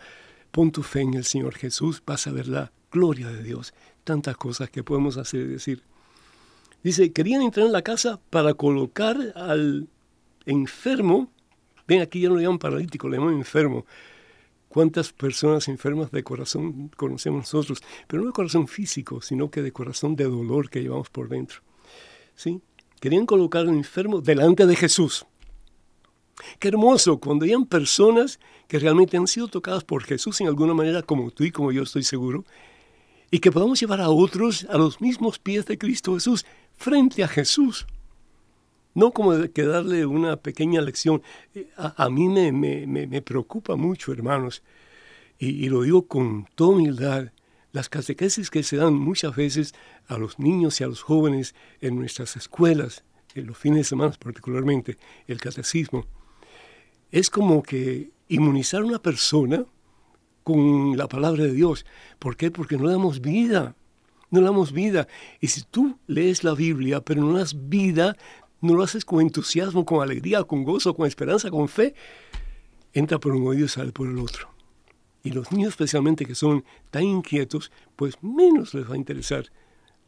Pon 0.50 0.72
tu 0.72 0.82
fe 0.82 1.00
en 1.00 1.14
el 1.14 1.24
Señor 1.24 1.54
Jesús, 1.54 2.02
vas 2.04 2.26
a 2.26 2.32
ver 2.32 2.48
la 2.48 2.72
gloria 2.90 3.28
de 3.28 3.42
Dios. 3.42 3.72
Tantas 4.04 4.36
cosas 4.36 4.68
que 4.68 4.82
podemos 4.82 5.16
hacer 5.16 5.40
y 5.40 5.46
decir. 5.46 5.82
Dice, 6.82 7.12
querían 7.12 7.42
entrar 7.42 7.66
en 7.66 7.72
la 7.72 7.82
casa 7.82 8.20
para 8.30 8.54
colocar 8.54 9.16
al 9.36 9.88
enfermo, 10.46 11.30
ven 11.86 12.00
aquí 12.00 12.20
ya 12.20 12.28
no 12.28 12.36
le 12.36 12.42
llaman 12.42 12.58
paralítico, 12.58 13.08
le 13.08 13.18
llaman 13.18 13.34
enfermo. 13.34 13.86
¿Cuántas 14.68 15.12
personas 15.12 15.68
enfermas 15.68 16.10
de 16.10 16.24
corazón 16.24 16.90
conocemos 16.96 17.40
nosotros? 17.40 17.82
Pero 18.06 18.22
no 18.22 18.28
de 18.28 18.32
corazón 18.32 18.66
físico, 18.66 19.20
sino 19.20 19.50
que 19.50 19.62
de 19.62 19.70
corazón 19.70 20.16
de 20.16 20.24
dolor 20.24 20.70
que 20.70 20.82
llevamos 20.82 21.10
por 21.10 21.28
dentro. 21.28 21.60
¿Sí? 22.34 22.60
Querían 22.98 23.26
colocar 23.26 23.62
al 23.62 23.68
enfermo 23.68 24.20
delante 24.20 24.66
de 24.66 24.74
Jesús. 24.74 25.26
Qué 26.58 26.68
hermoso 26.68 27.18
cuando 27.18 27.44
hayan 27.44 27.66
personas 27.66 28.40
que 28.66 28.78
realmente 28.78 29.16
han 29.16 29.26
sido 29.26 29.48
tocadas 29.48 29.84
por 29.84 30.04
Jesús 30.04 30.40
en 30.40 30.46
alguna 30.46 30.74
manera, 30.74 31.02
como 31.02 31.30
tú 31.30 31.44
y 31.44 31.50
como 31.50 31.70
yo 31.72 31.82
estoy 31.82 32.02
seguro, 32.02 32.44
y 33.30 33.38
que 33.38 33.52
podamos 33.52 33.80
llevar 33.80 34.00
a 34.00 34.08
otros 34.08 34.66
a 34.70 34.78
los 34.78 35.00
mismos 35.00 35.38
pies 35.38 35.66
de 35.66 35.78
Cristo 35.78 36.14
Jesús 36.14 36.44
frente 36.76 37.22
a 37.22 37.28
Jesús. 37.28 37.86
No 38.94 39.12
como 39.12 39.32
que 39.52 39.62
darle 39.62 40.04
una 40.04 40.36
pequeña 40.36 40.80
lección. 40.82 41.22
A, 41.76 42.10
mí 42.10 42.28
me, 42.28 42.52
me, 42.52 43.22
preocupa 43.22 43.76
mucho, 43.76 44.12
hermanos, 44.12 44.62
y, 45.38 45.68
lo 45.68 45.82
digo 45.82 46.06
con 46.06 46.46
toda 46.54 46.76
humildad, 46.76 47.32
las 47.72 47.88
catequesis 47.88 48.50
que 48.50 48.62
se 48.62 48.76
dan 48.76 48.94
muchas 48.94 49.34
veces 49.34 49.74
a 50.06 50.18
los 50.18 50.38
niños 50.38 50.80
y 50.80 50.84
a 50.84 50.88
los 50.88 51.02
jóvenes 51.02 51.54
en 51.80 51.96
nuestras 51.96 52.36
escuelas, 52.36 53.02
en 53.34 53.46
los 53.46 53.56
fines 53.56 53.78
de 53.78 53.84
semana 53.84 54.12
particularmente, 54.18 54.98
el 55.26 55.40
catecismo, 55.40 56.04
es 57.10 57.30
como 57.30 57.62
que 57.62 58.10
inmunizar 58.28 58.82
a 58.82 58.86
una 58.86 59.00
persona 59.00 59.64
con 60.42 60.96
la 60.96 61.08
palabra 61.08 61.44
de 61.44 61.52
Dios. 61.52 61.86
¿Por 62.18 62.36
qué? 62.36 62.50
Porque 62.50 62.76
no 62.76 62.88
damos 62.88 63.20
vida 63.20 63.74
no 64.32 64.40
le 64.40 64.46
damos 64.46 64.72
vida. 64.72 65.06
Y 65.40 65.48
si 65.48 65.62
tú 65.62 65.98
lees 66.06 66.42
la 66.42 66.54
Biblia, 66.54 67.00
pero 67.02 67.22
no 67.22 67.38
das 67.38 67.68
vida, 67.68 68.16
no 68.62 68.74
lo 68.74 68.82
haces 68.82 69.04
con 69.04 69.20
entusiasmo, 69.20 69.84
con 69.84 70.02
alegría, 70.02 70.42
con 70.42 70.64
gozo, 70.64 70.94
con 70.94 71.06
esperanza, 71.06 71.50
con 71.50 71.68
fe, 71.68 71.94
entra 72.94 73.20
por 73.20 73.32
un 73.32 73.46
oído 73.46 73.66
y 73.66 73.68
sale 73.68 73.92
por 73.92 74.08
el 74.08 74.18
otro. 74.18 74.48
Y 75.22 75.30
los 75.30 75.52
niños 75.52 75.68
especialmente 75.68 76.24
que 76.24 76.34
son 76.34 76.64
tan 76.90 77.04
inquietos, 77.04 77.70
pues 77.94 78.14
menos 78.22 78.74
les 78.74 78.90
va 78.90 78.94
a 78.94 78.96
interesar 78.96 79.52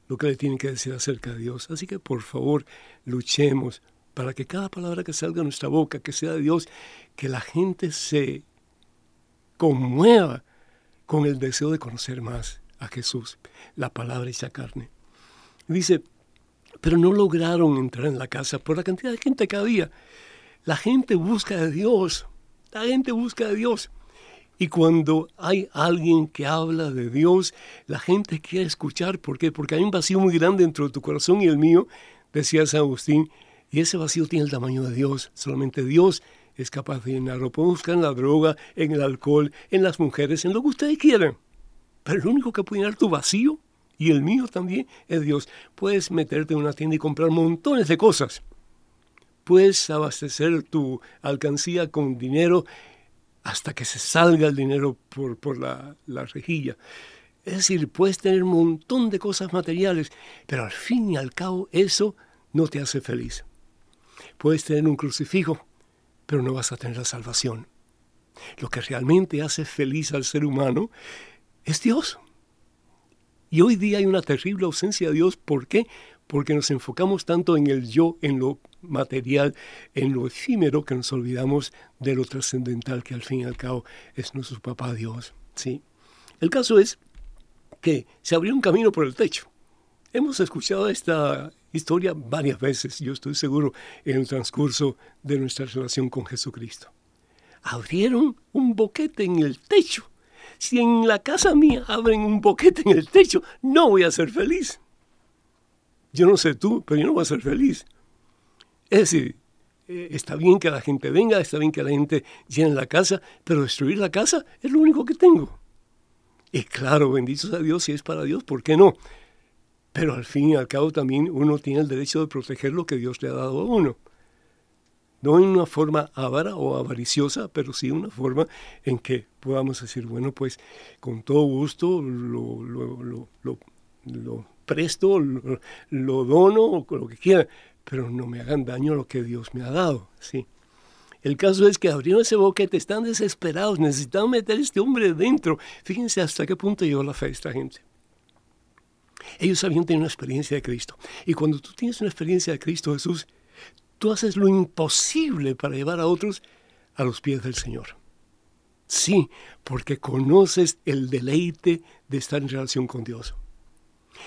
lo 0.09 0.17
que 0.17 0.27
le 0.29 0.37
tienen 0.37 0.59
que 0.59 0.71
decir 0.71 0.95
acerca 0.95 1.33
de 1.33 1.39
Dios. 1.39 1.71
Así 1.71 1.87
que 1.87 1.99
por 1.99 2.23
favor, 2.23 2.65
luchemos 3.05 3.83
para 4.15 4.33
que 4.33 4.47
cada 4.47 4.71
palabra 4.71 5.05
que 5.05 5.13
salga 5.13 5.39
de 5.39 5.45
nuestra 5.45 5.69
boca, 5.69 5.99
que 5.99 6.13
sea 6.13 6.33
de 6.33 6.41
Dios, 6.41 6.67
que 7.15 7.29
la 7.29 7.41
gente 7.41 7.93
se 7.93 8.43
conmueva 9.59 10.45
con 11.05 11.27
el 11.27 11.39
deseo 11.39 11.71
de 11.71 11.79
conocer 11.79 12.23
más 12.23 12.64
a 12.79 12.89
Jesús, 12.89 13.39
la 13.77 13.91
palabra 13.91 14.31
esa 14.31 14.51
carne. 14.51 14.91
Dice, 15.67 16.03
pero 16.81 16.99
no 16.99 17.13
lograron 17.13 17.79
entrar 17.79 18.07
en 18.07 18.19
la 18.19 18.29
casa 18.29 18.59
por 18.59 18.77
la 18.77 18.83
cantidad 18.83 19.11
de 19.11 19.19
gente 19.19 19.49
que 19.49 19.57
había. 19.57 19.91
La 20.65 20.77
gente 20.77 21.15
busca 21.15 21.57
de 21.57 21.71
Dios, 21.71 22.27
la 22.73 22.83
gente 22.83 23.13
busca 23.13 23.49
de 23.49 23.57
Dios. 23.57 23.91
Y 24.59 24.69
cuando 24.69 25.29
hay 25.37 25.69
alguien 25.73 26.29
que 26.29 26.47
habla 26.47 26.91
de 26.91 27.11
Dios, 27.11 27.55
la 27.87 27.99
gente 27.99 28.41
quiere 28.41 28.67
escuchar. 28.67 29.19
¿Por 29.19 29.37
qué? 29.39 29.51
Porque 29.51 29.75
hay 29.75 29.83
un 29.83 29.91
vacío 29.91 30.21
muy 30.21 30.39
grande 30.39 30.63
dentro 30.63 30.87
de 30.87 30.93
tu 30.93 31.01
corazón 31.01 31.43
y 31.43 31.47
el 31.47 31.59
mío, 31.59 31.89
decía 32.33 32.65
San 32.67 32.81
Agustín, 32.81 33.31
y 33.71 33.81
ese 33.81 33.97
vacío 33.97 34.27
tiene 34.27 34.45
el 34.45 34.51
tamaño 34.51 34.85
de 34.85 34.95
Dios. 34.95 35.33
Solamente 35.35 35.85
Dios 35.85 36.23
es 36.55 36.71
capaz 36.71 37.05
de 37.05 37.13
llenarlo. 37.13 37.51
Podemos 37.51 37.79
buscar 37.79 37.97
en 37.97 38.03
la 38.03 38.13
droga, 38.13 38.57
en 38.77 38.93
el 38.93 39.03
alcohol, 39.03 39.53
en 39.71 39.83
las 39.83 39.99
mujeres, 39.99 40.45
en 40.45 40.53
lo 40.53 40.63
que 40.63 40.69
ustedes 40.69 40.99
quieran. 40.99 41.37
Pero 42.05 42.21
el 42.21 42.29
único 42.29 42.53
que 42.53 42.63
puede 42.63 42.83
llenar 42.83 42.97
tu 42.97 43.09
vacío, 43.09 43.59
y 43.99 44.11
el 44.11 44.23
mío 44.23 44.47
también, 44.47 44.87
es 45.09 45.23
Dios. 45.23 45.49
Puedes 45.75 46.11
meterte 46.11 46.55
en 46.55 46.61
una 46.61 46.73
tienda 46.73 46.95
y 46.95 46.99
comprar 46.99 47.31
montones 47.31 47.89
de 47.89 47.97
cosas. 47.97 48.43
Puedes 49.43 49.91
abastecer 49.91 50.63
tu 50.63 51.01
alcancía 51.23 51.91
con 51.91 52.19
dinero 52.19 52.65
hasta 53.43 53.75
que 53.75 53.85
se 53.85 53.99
salga 53.99 54.49
el 54.49 54.57
dinero 54.57 54.97
por, 55.09 55.59
la, 55.59 55.97
la 56.07 56.25
rejilla. 56.25 56.77
Es 57.45 57.57
decir, 57.57 57.89
puedes 57.89 58.19
tener 58.19 58.43
un 58.43 58.51
montón 58.51 59.11
de 59.11 59.19
cosas 59.19 59.53
materiales, 59.53 60.11
pero 60.47 60.65
al 60.65 60.73
fin 60.73 61.11
y 61.11 61.17
al 61.17 61.33
cabo 61.35 61.69
eso 61.73 62.17
no 62.53 62.69
te 62.69 62.81
hace 62.81 63.01
feliz. 63.01 63.45
Puedes 64.39 64.65
tener 64.65 64.87
un 64.87 64.97
crucifijo, 64.97 65.67
pero 66.27 66.43
no 66.43 66.55
vas 66.55 66.73
a 66.73 66.77
tener 66.77 66.97
la 66.97 67.05
salvación. 67.05 67.67
Lo 68.59 68.69
que 68.69 68.81
realmente 68.81 69.43
hace 69.43 69.65
feliz 69.65 70.13
al 70.13 70.25
ser 70.25 70.45
humano 70.45 70.91
es 71.65 71.83
Dios. 71.83 72.19
Y 73.51 73.61
hoy 73.61 73.77
día 73.77 73.99
hay 73.99 74.07
una 74.07 74.23
terrible 74.23 74.65
ausencia 74.65 75.09
de 75.09 75.15
Dios. 75.15 75.37
¿Por 75.37 75.67
qué? 75.67 75.87
Porque 76.27 76.55
nos 76.55 76.71
enfocamos 76.71 77.25
tanto 77.25 77.57
en 77.57 77.69
el 77.69 77.89
yo, 77.89 78.17
en 78.21 78.39
lo 78.39 78.59
material, 78.83 79.55
en 79.95 80.13
lo 80.13 80.27
efímero, 80.27 80.85
que 80.85 80.95
nos 80.95 81.13
olvidamos 81.13 81.73
de 82.01 82.15
lo 82.15 82.25
trascendental 82.25 83.05
que 83.05 83.15
al 83.15 83.23
fin 83.23 83.41
y 83.41 83.45
al 83.45 83.57
cabo 83.57 83.85
es 84.15 84.35
nuestro 84.35 84.61
papá 84.61 84.93
Dios. 84.95 85.35
¿sí? 85.55 85.83
El 86.41 86.51
caso 86.51 86.79
es 86.79 86.99
que 87.81 88.07
se 88.23 88.35
abrió 88.35 88.55
un 88.55 88.61
camino 88.61 88.91
por 88.91 89.07
el 89.07 89.15
techo. 89.15 89.51
Hemos 90.13 90.41
escuchado 90.41 90.89
esta 90.89 91.53
historia 91.73 92.15
varias 92.15 92.61
veces, 92.61 92.99
yo 93.01 93.13
estoy 93.13 93.35
seguro, 93.35 93.73
en 94.05 94.19
el 94.19 94.29
transcurso 94.29 94.97
de 95.23 95.39
nuestra 95.39 95.67
relación 95.67 96.09
con 96.09 96.25
Jesucristo. 96.25 96.93
Abrieron 97.63 98.37
un 98.53 98.75
boquete 98.75 99.25
en 99.25 99.41
el 99.41 99.59
techo 99.59 100.09
si 100.59 100.79
en 100.79 101.07
la 101.07 101.19
casa 101.19 101.55
mía 101.55 101.85
abren 101.87 102.21
un 102.21 102.41
boquete 102.41 102.83
en 102.85 102.99
el 102.99 103.09
techo, 103.09 103.43
no 103.63 103.91
voy 103.91 104.05
a 104.05 104.11
ser 104.11 104.31
feliz. 104.31 104.81
Yo 106.13 106.27
no 106.27 106.37
sé 106.37 106.55
tú, 106.55 106.83
pero 106.87 107.01
yo 107.01 107.07
no 107.07 107.15
voy 107.15 107.23
a 107.23 107.27
ser 107.27 107.41
feliz. 107.41 107.85
Es 108.91 109.01
decir, 109.01 109.37
eh, 109.89 110.09
está 110.13 110.37
bien 110.37 110.59
que 110.59 110.71
la 110.71 110.81
gente 110.81 111.11
venga, 111.11 111.41
está 111.41 111.59
bien 111.59 111.73
que 111.73 111.83
la 111.83 111.91
gente 111.91 112.25
llene 112.49 112.75
la 112.75 112.87
casa, 112.87 113.21
pero 113.43 113.63
destruir 113.63 113.99
la 113.99 114.11
casa 114.11 114.45
es 114.61 114.71
lo 114.71 114.79
único 114.79 115.05
que 115.05 115.15
tengo. 115.15 115.59
Y 116.53 116.63
claro, 116.65 117.11
bendito 117.11 117.49
sea 117.49 117.59
Dios, 117.59 117.85
si 117.85 117.93
es 117.93 118.03
para 118.03 118.23
Dios, 118.23 118.45
¿por 118.45 118.63
qué 118.63 118.77
no? 118.77 118.95
Pero 119.93 120.15
al 120.15 120.25
fin 120.25 120.51
y 120.51 120.57
al 120.57 120.69
cabo 120.69 120.93
también 120.93 121.29
uno 121.31 121.59
tiene 121.59 121.81
el 121.81 121.89
derecho 121.89 122.21
de 122.21 122.29
proteger 122.29 122.73
lo 122.73 122.87
que 122.87 122.97
Dios 122.97 123.23
le 123.23 123.29
ha 123.29 123.33
dado 123.33 123.61
a 123.61 123.65
uno 123.65 123.97
no 125.25 125.39
en 125.39 125.47
una 125.47 125.65
forma 125.65 126.11
avara 126.15 126.55
o 126.55 126.77
avariciosa, 126.77 127.49
pero 127.49 127.73
sí 127.73 127.91
una 127.91 128.11
forma 128.11 128.47
en 128.85 128.99
que 128.99 129.27
podamos 129.41 129.81
decir, 129.81 130.05
bueno, 130.05 130.33
pues 130.33 130.61
con 131.01 131.23
todo 131.23 131.45
gusto 131.45 132.03
lo, 132.03 133.29
presto, 134.67 135.19
lo, 135.19 136.25
dono 136.25 136.65
o 136.65 136.87
lo 136.91 137.07
que 137.07 137.17
quiera, 137.17 137.49
pero 137.85 138.11
no 138.11 138.27
me 138.27 138.41
hagan 138.41 138.67
daño 138.67 138.95
lo 138.95 139.07
que 139.07 139.23
Dios 139.23 139.55
me 139.55 139.63
ha 139.63 139.71
dado, 139.71 140.11
¿sí? 140.21 140.47
El 141.23 141.39
caso 141.39 141.67
es 141.67 141.79
que 141.79 141.89
abrieron 141.89 142.21
ese 142.21 142.37
boquete, 142.37 142.77
están 142.77 143.05
desesperados, 143.05 143.79
necesitan 143.79 144.29
meter 144.29 144.59
a 144.59 144.61
este 144.61 144.79
hombre 144.79 145.15
dentro. 145.15 145.59
Fíjense 145.83 146.21
hasta 146.21 146.45
qué 146.45 146.55
punto 146.55 146.85
llegó 146.85 147.03
la 147.03 147.15
fe 147.15 147.29
esta 147.29 147.51
gente. 147.51 147.79
Ellos 149.39 149.65
habían 149.65 149.87
tenido 149.87 150.01
una 150.01 150.09
experiencia 150.09 150.55
de 150.55 150.61
Cristo. 150.61 150.99
Y 151.25 151.33
cuando 151.33 151.61
tú 151.61 151.73
tienes 151.73 151.99
una 152.03 152.11
experiencia 152.11 152.53
de 152.53 152.59
Cristo 152.59 152.93
Jesús, 152.93 153.27
tú 154.05 154.13
haces 154.13 154.37
lo 154.37 154.49
imposible 154.49 155.55
para 155.55 155.77
llevar 155.77 155.99
a 155.99 156.07
otros 156.07 156.43
a 156.95 157.05
los 157.05 157.23
pies 157.23 157.43
del 157.43 157.55
Señor. 157.55 157.97
Sí, 158.87 159.31
porque 159.65 159.97
conoces 159.97 160.77
el 160.85 161.09
deleite 161.09 161.81
de 162.09 162.19
estar 162.19 162.43
en 162.43 162.51
relación 162.51 162.87
con 162.87 163.03
Dios. 163.03 163.35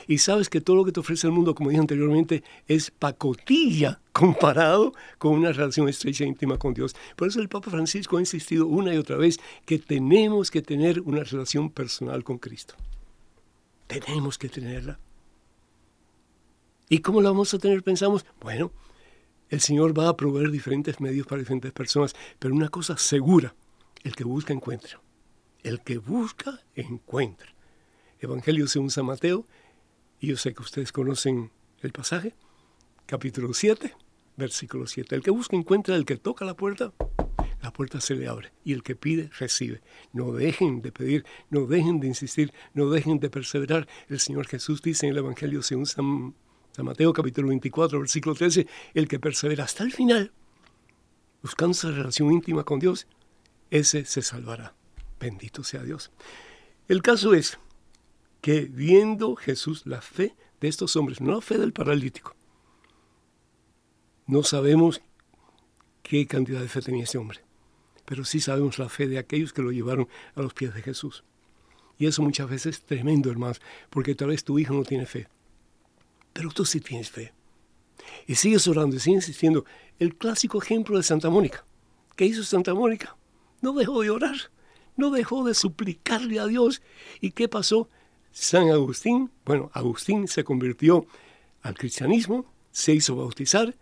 Y 0.07 0.17
sabes 0.17 0.49
que 0.49 0.61
todo 0.61 0.77
lo 0.77 0.83
que 0.83 0.91
te 0.91 0.99
ofrece 0.99 1.27
el 1.27 1.33
mundo, 1.33 1.53
como 1.53 1.69
dije 1.69 1.79
anteriormente, 1.79 2.43
es 2.67 2.89
pacotilla 2.89 4.01
comparado 4.13 4.93
con 5.19 5.33
una 5.33 5.51
relación 5.51 5.87
estrecha 5.87 6.23
e 6.23 6.27
íntima 6.27 6.57
con 6.57 6.73
Dios. 6.73 6.95
Por 7.15 7.27
eso 7.27 7.39
el 7.39 7.47
Papa 7.47 7.69
Francisco 7.69 8.17
ha 8.17 8.19
insistido 8.19 8.65
una 8.65 8.95
y 8.95 8.97
otra 8.97 9.17
vez 9.17 9.39
que 9.67 9.77
tenemos 9.77 10.49
que 10.49 10.63
tener 10.63 11.01
una 11.01 11.23
relación 11.23 11.69
personal 11.69 12.23
con 12.23 12.39
Cristo. 12.39 12.73
Tenemos 13.85 14.39
que 14.39 14.49
tenerla. 14.49 14.97
¿Y 16.89 16.97
cómo 16.97 17.21
la 17.21 17.29
vamos 17.29 17.53
a 17.53 17.59
tener? 17.59 17.83
Pensamos, 17.83 18.25
bueno, 18.41 18.71
el 19.49 19.61
Señor 19.61 19.97
va 19.97 20.09
a 20.09 20.17
proveer 20.17 20.51
diferentes 20.51 20.99
medios 20.99 21.25
para 21.27 21.39
diferentes 21.39 21.71
personas, 21.71 22.15
pero 22.39 22.53
una 22.53 22.69
cosa 22.69 22.97
segura, 22.97 23.55
el 24.03 24.15
que 24.15 24.23
busca 24.23 24.53
encuentra. 24.53 25.01
El 25.63 25.81
que 25.81 25.97
busca 25.97 26.61
encuentra. 26.75 27.53
Evangelio 28.19 28.67
según 28.67 28.89
San 28.89 29.05
Mateo, 29.05 29.45
y 30.19 30.27
yo 30.27 30.37
sé 30.37 30.53
que 30.53 30.61
ustedes 30.61 30.91
conocen 30.91 31.51
el 31.81 31.91
pasaje, 31.91 32.35
capítulo 33.05 33.53
7, 33.53 33.93
versículo 34.35 34.87
7. 34.87 35.15
El 35.15 35.23
que 35.23 35.31
busca 35.31 35.55
encuentra, 35.55 35.95
el 35.95 36.05
que 36.05 36.17
toca 36.17 36.43
la 36.45 36.55
puerta, 36.55 36.93
la 37.61 37.71
puerta 37.71 37.99
se 38.01 38.15
le 38.15 38.27
abre 38.27 38.51
y 38.63 38.73
el 38.73 38.83
que 38.83 38.95
pide 38.95 39.29
recibe. 39.37 39.81
No 40.13 40.31
dejen 40.31 40.81
de 40.81 40.91
pedir, 40.91 41.25
no 41.49 41.65
dejen 41.65 41.99
de 41.99 42.07
insistir, 42.07 42.53
no 42.73 42.89
dejen 42.89 43.19
de 43.19 43.29
perseverar. 43.29 43.87
El 44.09 44.19
Señor 44.19 44.47
Jesús 44.47 44.81
dice 44.81 45.05
en 45.05 45.13
el 45.13 45.19
Evangelio 45.19 45.61
según 45.61 45.85
San, 45.85 46.35
San 46.77 46.85
Mateo 46.85 47.11
capítulo 47.11 47.47
24, 47.47 47.99
versículo 48.01 48.35
13, 48.35 48.67
el 48.93 49.07
que 49.07 49.19
persevera 49.19 49.63
hasta 49.63 49.83
el 49.83 49.91
final, 49.91 50.31
buscando 51.41 51.71
esa 51.71 51.89
relación 51.89 52.31
íntima 52.31 52.63
con 52.65 52.77
Dios, 52.77 53.07
ese 53.71 54.05
se 54.05 54.21
salvará. 54.21 54.75
Bendito 55.19 55.63
sea 55.63 55.81
Dios. 55.81 56.11
El 56.87 57.01
caso 57.01 57.33
es 57.33 57.57
que 58.41 58.65
viendo 58.65 59.35
Jesús 59.35 59.87
la 59.87 60.01
fe 60.01 60.35
de 60.61 60.67
estos 60.67 60.95
hombres, 60.95 61.19
no 61.19 61.31
la 61.31 61.41
fe 61.41 61.57
del 61.57 61.73
paralítico, 61.73 62.35
no 64.27 64.43
sabemos 64.43 65.01
qué 66.03 66.27
cantidad 66.27 66.61
de 66.61 66.67
fe 66.67 66.81
tenía 66.81 67.05
ese 67.05 67.17
hombre, 67.17 67.39
pero 68.05 68.23
sí 68.23 68.39
sabemos 68.39 68.77
la 68.77 68.89
fe 68.89 69.07
de 69.07 69.17
aquellos 69.17 69.51
que 69.51 69.63
lo 69.63 69.71
llevaron 69.71 70.07
a 70.35 70.43
los 70.43 70.53
pies 70.53 70.75
de 70.75 70.83
Jesús. 70.83 71.23
Y 71.97 72.05
eso 72.05 72.21
muchas 72.21 72.47
veces 72.47 72.75
es 72.75 72.83
tremendo, 72.83 73.31
hermanos, 73.31 73.61
porque 73.89 74.13
tal 74.13 74.27
vez 74.27 74.43
tu 74.43 74.59
hijo 74.59 74.75
no 74.75 74.83
tiene 74.83 75.07
fe, 75.07 75.27
pero 76.37 76.51
tú 76.51 76.65
sí 76.65 76.79
tienes 76.79 77.09
fe. 77.09 77.33
Y 78.27 78.35
sigues 78.35 78.67
orando 78.67 78.95
y 78.95 78.99
sigues 78.99 79.23
insistiendo. 79.23 79.65
El 79.97 80.15
clásico 80.15 80.61
ejemplo 80.61 80.95
de 80.95 81.01
Santa 81.01 81.31
Mónica. 81.31 81.65
¿Qué 82.15 82.25
hizo 82.27 82.43
Santa 82.43 82.75
Mónica? 82.75 83.17
No 83.59 83.73
dejó 83.73 84.03
de 84.03 84.11
orar, 84.11 84.35
no 84.97 85.09
dejó 85.09 85.43
de 85.43 85.55
suplicarle 85.55 86.39
a 86.39 86.45
Dios. 86.45 86.83
¿Y 87.21 87.31
qué 87.31 87.47
pasó? 87.49 87.89
San 88.31 88.69
Agustín, 88.69 89.31
bueno, 89.45 89.71
Agustín 89.73 90.27
se 90.27 90.43
convirtió 90.43 91.07
al 91.63 91.73
cristianismo, 91.73 92.45
se 92.69 92.93
hizo 92.93 93.15
bautizar, 93.15 93.75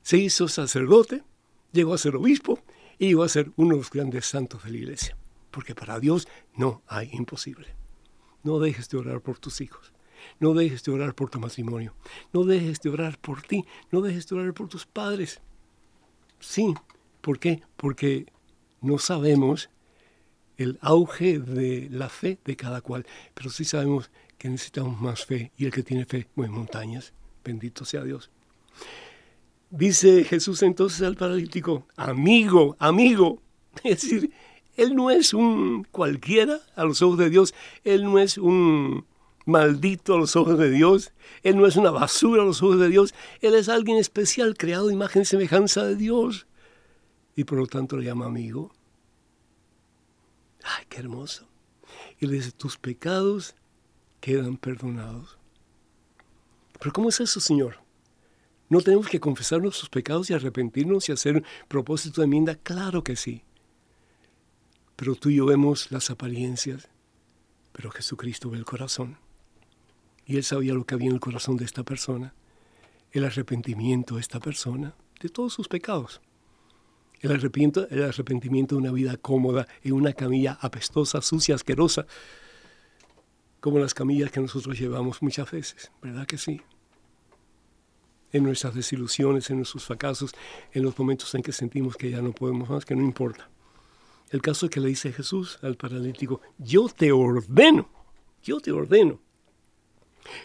se 0.00 0.16
hizo 0.16 0.48
sacerdote, 0.48 1.22
llegó 1.72 1.92
a 1.92 1.98
ser 1.98 2.16
obispo 2.16 2.58
y 2.98 3.08
llegó 3.08 3.22
a 3.22 3.28
ser 3.28 3.52
uno 3.56 3.72
de 3.72 3.82
los 3.82 3.90
grandes 3.90 4.24
santos 4.24 4.64
de 4.64 4.70
la 4.70 4.78
iglesia. 4.78 5.18
Porque 5.50 5.74
para 5.74 6.00
Dios 6.00 6.26
no 6.56 6.80
hay 6.86 7.10
imposible. 7.12 7.76
No 8.44 8.60
dejes 8.60 8.88
de 8.88 8.96
orar 8.96 9.20
por 9.20 9.38
tus 9.38 9.60
hijos. 9.60 9.91
No 10.40 10.54
dejes 10.54 10.82
de 10.82 10.92
orar 10.92 11.14
por 11.14 11.30
tu 11.30 11.38
matrimonio. 11.38 11.94
No 12.32 12.44
dejes 12.44 12.80
de 12.80 12.90
orar 12.90 13.18
por 13.18 13.42
ti. 13.42 13.64
No 13.90 14.00
dejes 14.00 14.26
de 14.26 14.36
orar 14.36 14.54
por 14.54 14.68
tus 14.68 14.86
padres. 14.86 15.40
Sí. 16.40 16.74
¿Por 17.20 17.38
qué? 17.38 17.62
Porque 17.76 18.26
no 18.80 18.98
sabemos 18.98 19.70
el 20.56 20.78
auge 20.82 21.38
de 21.38 21.88
la 21.90 22.08
fe 22.08 22.38
de 22.44 22.56
cada 22.56 22.80
cual, 22.80 23.06
pero 23.34 23.50
sí 23.50 23.64
sabemos 23.64 24.10
que 24.38 24.48
necesitamos 24.48 25.00
más 25.00 25.24
fe 25.24 25.52
y 25.56 25.64
el 25.64 25.72
que 25.72 25.82
tiene 25.82 26.04
fe 26.04 26.28
mueve 26.34 26.52
montañas. 26.52 27.12
Bendito 27.44 27.84
sea 27.84 28.04
Dios. 28.04 28.30
Dice 29.70 30.24
Jesús 30.24 30.62
entonces 30.62 31.02
al 31.02 31.16
paralítico, 31.16 31.86
amigo, 31.96 32.76
amigo. 32.78 33.40
Es 33.84 34.02
decir, 34.02 34.30
él 34.76 34.94
no 34.94 35.10
es 35.10 35.32
un 35.32 35.84
cualquiera 35.84 36.60
a 36.76 36.84
los 36.84 37.00
ojos 37.00 37.18
de 37.18 37.30
Dios, 37.30 37.54
él 37.84 38.04
no 38.04 38.18
es 38.18 38.36
un 38.36 39.06
maldito 39.44 40.14
a 40.14 40.18
los 40.18 40.36
ojos 40.36 40.58
de 40.58 40.70
Dios, 40.70 41.12
él 41.42 41.56
no 41.56 41.66
es 41.66 41.76
una 41.76 41.90
basura 41.90 42.42
a 42.42 42.46
los 42.46 42.62
ojos 42.62 42.78
de 42.78 42.88
Dios, 42.88 43.14
él 43.40 43.54
es 43.54 43.68
alguien 43.68 43.98
especial, 43.98 44.56
creado 44.56 44.90
imagen 44.90 45.22
y 45.22 45.24
semejanza 45.24 45.84
de 45.84 45.96
Dios. 45.96 46.46
Y 47.34 47.44
por 47.44 47.58
lo 47.58 47.66
tanto 47.66 47.96
le 47.96 48.04
llama 48.04 48.26
amigo. 48.26 48.72
Ay, 50.62 50.84
qué 50.88 50.98
hermoso. 50.98 51.48
Y 52.20 52.26
le 52.26 52.34
dice, 52.34 52.52
tus 52.52 52.76
pecados 52.76 53.54
quedan 54.20 54.56
perdonados. 54.56 55.38
Pero 56.78 56.92
¿cómo 56.92 57.08
es 57.08 57.20
eso, 57.20 57.40
Señor? 57.40 57.78
¿No 58.68 58.80
tenemos 58.80 59.08
que 59.08 59.20
confesar 59.20 59.60
nuestros 59.60 59.90
pecados 59.90 60.30
y 60.30 60.34
arrepentirnos 60.34 61.08
y 61.08 61.12
hacer 61.12 61.44
propósito 61.68 62.20
de 62.20 62.24
enmienda? 62.24 62.54
Claro 62.54 63.04
que 63.04 63.16
sí. 63.16 63.44
Pero 64.96 65.14
tú 65.14 65.30
y 65.30 65.36
yo 65.36 65.46
vemos 65.46 65.90
las 65.90 66.10
apariencias, 66.10 66.88
pero 67.72 67.90
Jesucristo 67.90 68.50
ve 68.50 68.58
el 68.58 68.64
corazón. 68.64 69.18
Y 70.26 70.36
Él 70.36 70.44
sabía 70.44 70.74
lo 70.74 70.84
que 70.84 70.94
había 70.94 71.08
en 71.08 71.14
el 71.14 71.20
corazón 71.20 71.56
de 71.56 71.64
esta 71.64 71.82
persona, 71.82 72.34
el 73.12 73.24
arrepentimiento 73.24 74.14
de 74.14 74.20
esta 74.20 74.40
persona, 74.40 74.94
de 75.20 75.28
todos 75.28 75.52
sus 75.52 75.68
pecados. 75.68 76.20
El 77.20 77.30
arrepentimiento, 77.30 77.88
el 77.88 78.02
arrepentimiento 78.02 78.74
de 78.74 78.80
una 78.80 78.92
vida 78.92 79.16
cómoda 79.16 79.68
en 79.82 79.92
una 79.92 80.12
camilla 80.12 80.58
apestosa, 80.60 81.22
sucia, 81.22 81.54
asquerosa, 81.54 82.06
como 83.60 83.78
las 83.78 83.94
camillas 83.94 84.32
que 84.32 84.40
nosotros 84.40 84.76
llevamos 84.76 85.22
muchas 85.22 85.48
veces, 85.48 85.92
¿verdad 86.02 86.26
que 86.26 86.36
sí? 86.36 86.60
En 88.32 88.42
nuestras 88.42 88.74
desilusiones, 88.74 89.50
en 89.50 89.58
nuestros 89.58 89.84
fracasos, 89.84 90.34
en 90.72 90.82
los 90.82 90.98
momentos 90.98 91.32
en 91.36 91.42
que 91.42 91.52
sentimos 91.52 91.96
que 91.96 92.10
ya 92.10 92.20
no 92.22 92.32
podemos 92.32 92.68
más, 92.68 92.84
que 92.84 92.96
no 92.96 93.02
importa. 93.02 93.48
El 94.30 94.42
caso 94.42 94.66
es 94.66 94.70
que 94.70 94.80
le 94.80 94.88
dice 94.88 95.12
Jesús 95.12 95.60
al 95.62 95.76
paralítico, 95.76 96.40
yo 96.58 96.88
te 96.88 97.12
ordeno, 97.12 97.88
yo 98.42 98.58
te 98.58 98.72
ordeno, 98.72 99.20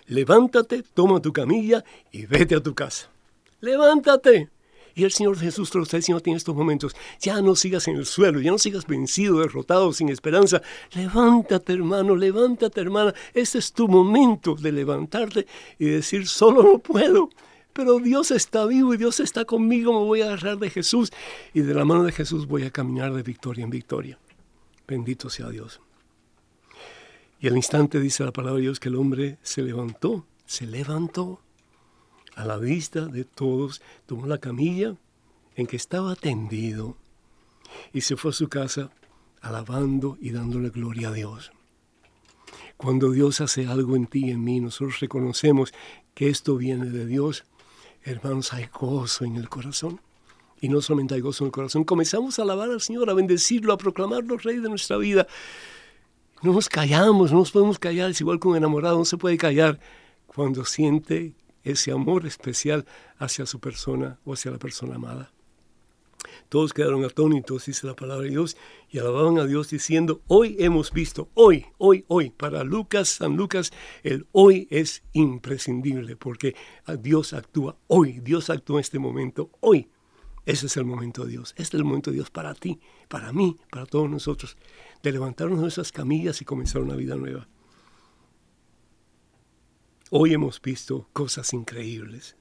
levántate, 0.08 0.84
toma 0.94 1.22
tu 1.22 1.32
camilla 1.34 1.84
y 2.12 2.26
vete 2.26 2.56
a 2.56 2.62
tu 2.62 2.74
casa. 2.74 3.10
Levántate. 3.62 4.50
Y 4.98 5.04
el 5.04 5.12
Señor 5.12 5.38
Jesús 5.38 5.70
te 5.70 5.98
diciendo 5.98 6.24
en 6.26 6.36
estos 6.36 6.56
momentos. 6.56 6.96
Ya 7.20 7.40
no 7.40 7.56
sigas 7.56 7.88
en 7.88 7.98
el 7.98 8.08
suelo, 8.08 8.42
ya 8.42 8.50
no 8.50 8.58
sigas 8.58 8.88
vencido, 8.88 9.42
derrotado, 9.42 9.94
sin 9.94 10.10
esperanza. 10.10 10.64
Levántate, 10.94 11.74
hermano, 11.74 12.16
levántate, 12.16 12.82
hermana. 12.82 13.14
Este 13.36 13.60
es 13.60 13.72
tu 13.74 13.88
momento 13.88 14.56
de 14.56 14.72
levantarte 14.72 15.46
y 15.78 15.86
decir, 15.86 16.28
solo 16.28 16.64
no 16.64 16.80
puedo. 16.80 17.30
Pero 17.74 18.00
Dios 18.00 18.32
está 18.32 18.66
vivo 18.66 18.96
y 18.96 18.98
Dios 18.98 19.20
está 19.20 19.46
conmigo. 19.46 19.94
Me 20.00 20.08
voy 20.08 20.22
a 20.22 20.26
agarrar 20.26 20.58
de 20.58 20.72
Jesús 20.72 21.12
y 21.54 21.62
de 21.62 21.76
la 21.76 21.86
mano 21.86 22.04
de 22.04 22.12
Jesús 22.12 22.48
voy 22.48 22.64
a 22.64 22.72
caminar 22.72 23.14
de 23.14 23.22
victoria 23.22 23.64
en 23.64 23.70
victoria. 23.70 24.18
Bendito 24.88 25.30
sea 25.30 25.50
Dios. 25.50 25.80
Y 27.40 27.48
al 27.48 27.56
instante 27.56 28.00
dice 28.00 28.24
la 28.24 28.32
palabra 28.32 28.58
de 28.58 28.64
Dios 28.64 28.80
que 28.80 28.90
el 28.90 28.96
hombre 28.96 29.38
se 29.44 29.62
levantó, 29.62 30.26
se 30.46 30.66
levantó 30.66 31.40
a 32.36 32.46
la 32.46 32.58
vista 32.58 33.06
de 33.06 33.26
todos, 33.26 33.82
tomó 34.06 34.26
la 34.28 34.40
camilla 34.40 34.96
en 35.56 35.68
que 35.68 35.76
estaba 35.76 36.16
tendido 36.16 36.98
y 37.94 38.02
se 38.02 38.16
fue 38.16 38.32
a 38.32 38.34
su 38.34 38.48
casa 38.48 38.92
alabando 39.42 40.18
y 40.20 40.32
dándole 40.32 40.70
gloria 40.70 41.10
a 41.10 41.14
Dios. 41.14 41.52
Cuando 42.76 43.12
Dios 43.12 43.42
hace 43.42 43.68
algo 43.68 43.96
en 43.96 44.08
ti 44.08 44.26
y 44.26 44.32
en 44.32 44.44
mí, 44.44 44.60
nosotros 44.60 45.00
reconocemos 45.00 45.74
que 46.14 46.30
esto 46.30 46.58
viene 46.58 46.90
de 46.90 47.06
Dios. 47.06 47.44
Hermanos, 48.04 48.54
hay 48.54 48.68
gozo 48.68 49.26
en 49.26 49.36
el 49.36 49.50
corazón. 49.50 50.00
Y 50.62 50.70
no 50.70 50.82
solamente 50.82 51.16
hay 51.16 51.22
gozo 51.22 51.44
en 51.44 51.48
el 51.48 51.52
corazón, 51.52 51.84
comenzamos 51.84 52.40
a 52.40 52.42
alabar 52.42 52.70
al 52.70 52.82
Señor, 52.82 53.10
a 53.10 53.14
bendecirlo, 53.14 53.74
a 53.74 53.78
proclamarlo 53.78 54.38
Rey 54.38 54.58
de 54.58 54.70
nuestra 54.70 54.98
vida. 54.98 55.28
No 56.44 56.54
nos 56.54 56.70
callamos, 56.70 57.32
no 57.32 57.40
nos 57.40 57.52
podemos 57.52 57.80
callar, 57.80 58.12
es 58.12 58.22
igual 58.22 58.40
que 58.40 58.48
un 58.48 58.58
enamorado, 58.58 58.98
no 58.98 59.06
se 59.06 59.18
puede 59.18 59.38
callar 59.38 59.80
cuando 60.28 60.66
siente 60.66 61.34
ese 61.64 61.92
amor 61.92 62.26
especial 62.28 62.86
hacia 63.18 63.46
su 63.46 63.60
persona 63.60 64.20
o 64.24 64.34
hacia 64.34 64.52
la 64.52 64.60
persona 64.60 64.96
amada. 64.96 65.32
Todos 66.50 66.74
quedaron 66.74 67.04
atónitos, 67.04 67.66
dice 67.66 67.88
la 67.88 67.96
palabra 67.96 68.24
de 68.24 68.30
Dios, 68.30 68.56
y 68.90 69.00
alababan 69.00 69.40
a 69.40 69.46
Dios 69.46 69.70
diciendo, 69.70 70.22
hoy 70.28 70.56
hemos 70.60 70.92
visto, 70.92 71.30
hoy, 71.34 71.66
hoy, 71.78 72.06
hoy. 72.08 72.30
Para 72.30 72.64
Lucas, 72.64 73.10
San 73.10 73.36
Lucas, 73.36 73.72
el 74.04 74.28
hoy 74.32 74.68
es 74.70 75.04
imprescindible 75.14 76.16
porque 76.16 76.56
Dios 77.00 77.34
actúa 77.34 77.78
hoy, 77.88 78.20
Dios 78.20 78.50
actúa 78.50 78.78
en 78.78 78.82
este 78.82 79.00
momento, 79.00 79.50
hoy. 79.60 79.90
Ese 80.46 80.68
es 80.68 80.78
el 80.78 80.86
momento 80.86 81.26
de 81.26 81.32
Dios, 81.32 81.54
este 81.58 81.76
es 81.76 81.82
el 81.82 81.84
momento 81.84 82.10
de 82.10 82.16
Dios 82.16 82.30
para 82.30 82.54
ti, 82.54 82.80
para 83.10 83.34
mí, 83.34 83.58
para 83.70 83.86
todos 83.86 84.10
nosotros, 84.10 84.56
de 85.04 85.12
levantarnos 85.12 85.76
de 85.76 85.92
camillas 85.92 86.42
y 86.42 86.46
comenzar 86.46 86.82
una 86.82 86.96
vida 86.96 87.16
nueva. 87.16 87.48
Hoy 90.10 90.34
hemos 90.34 90.62
visto 90.62 91.10
cosas 91.12 91.54
increíbles, 91.54 92.38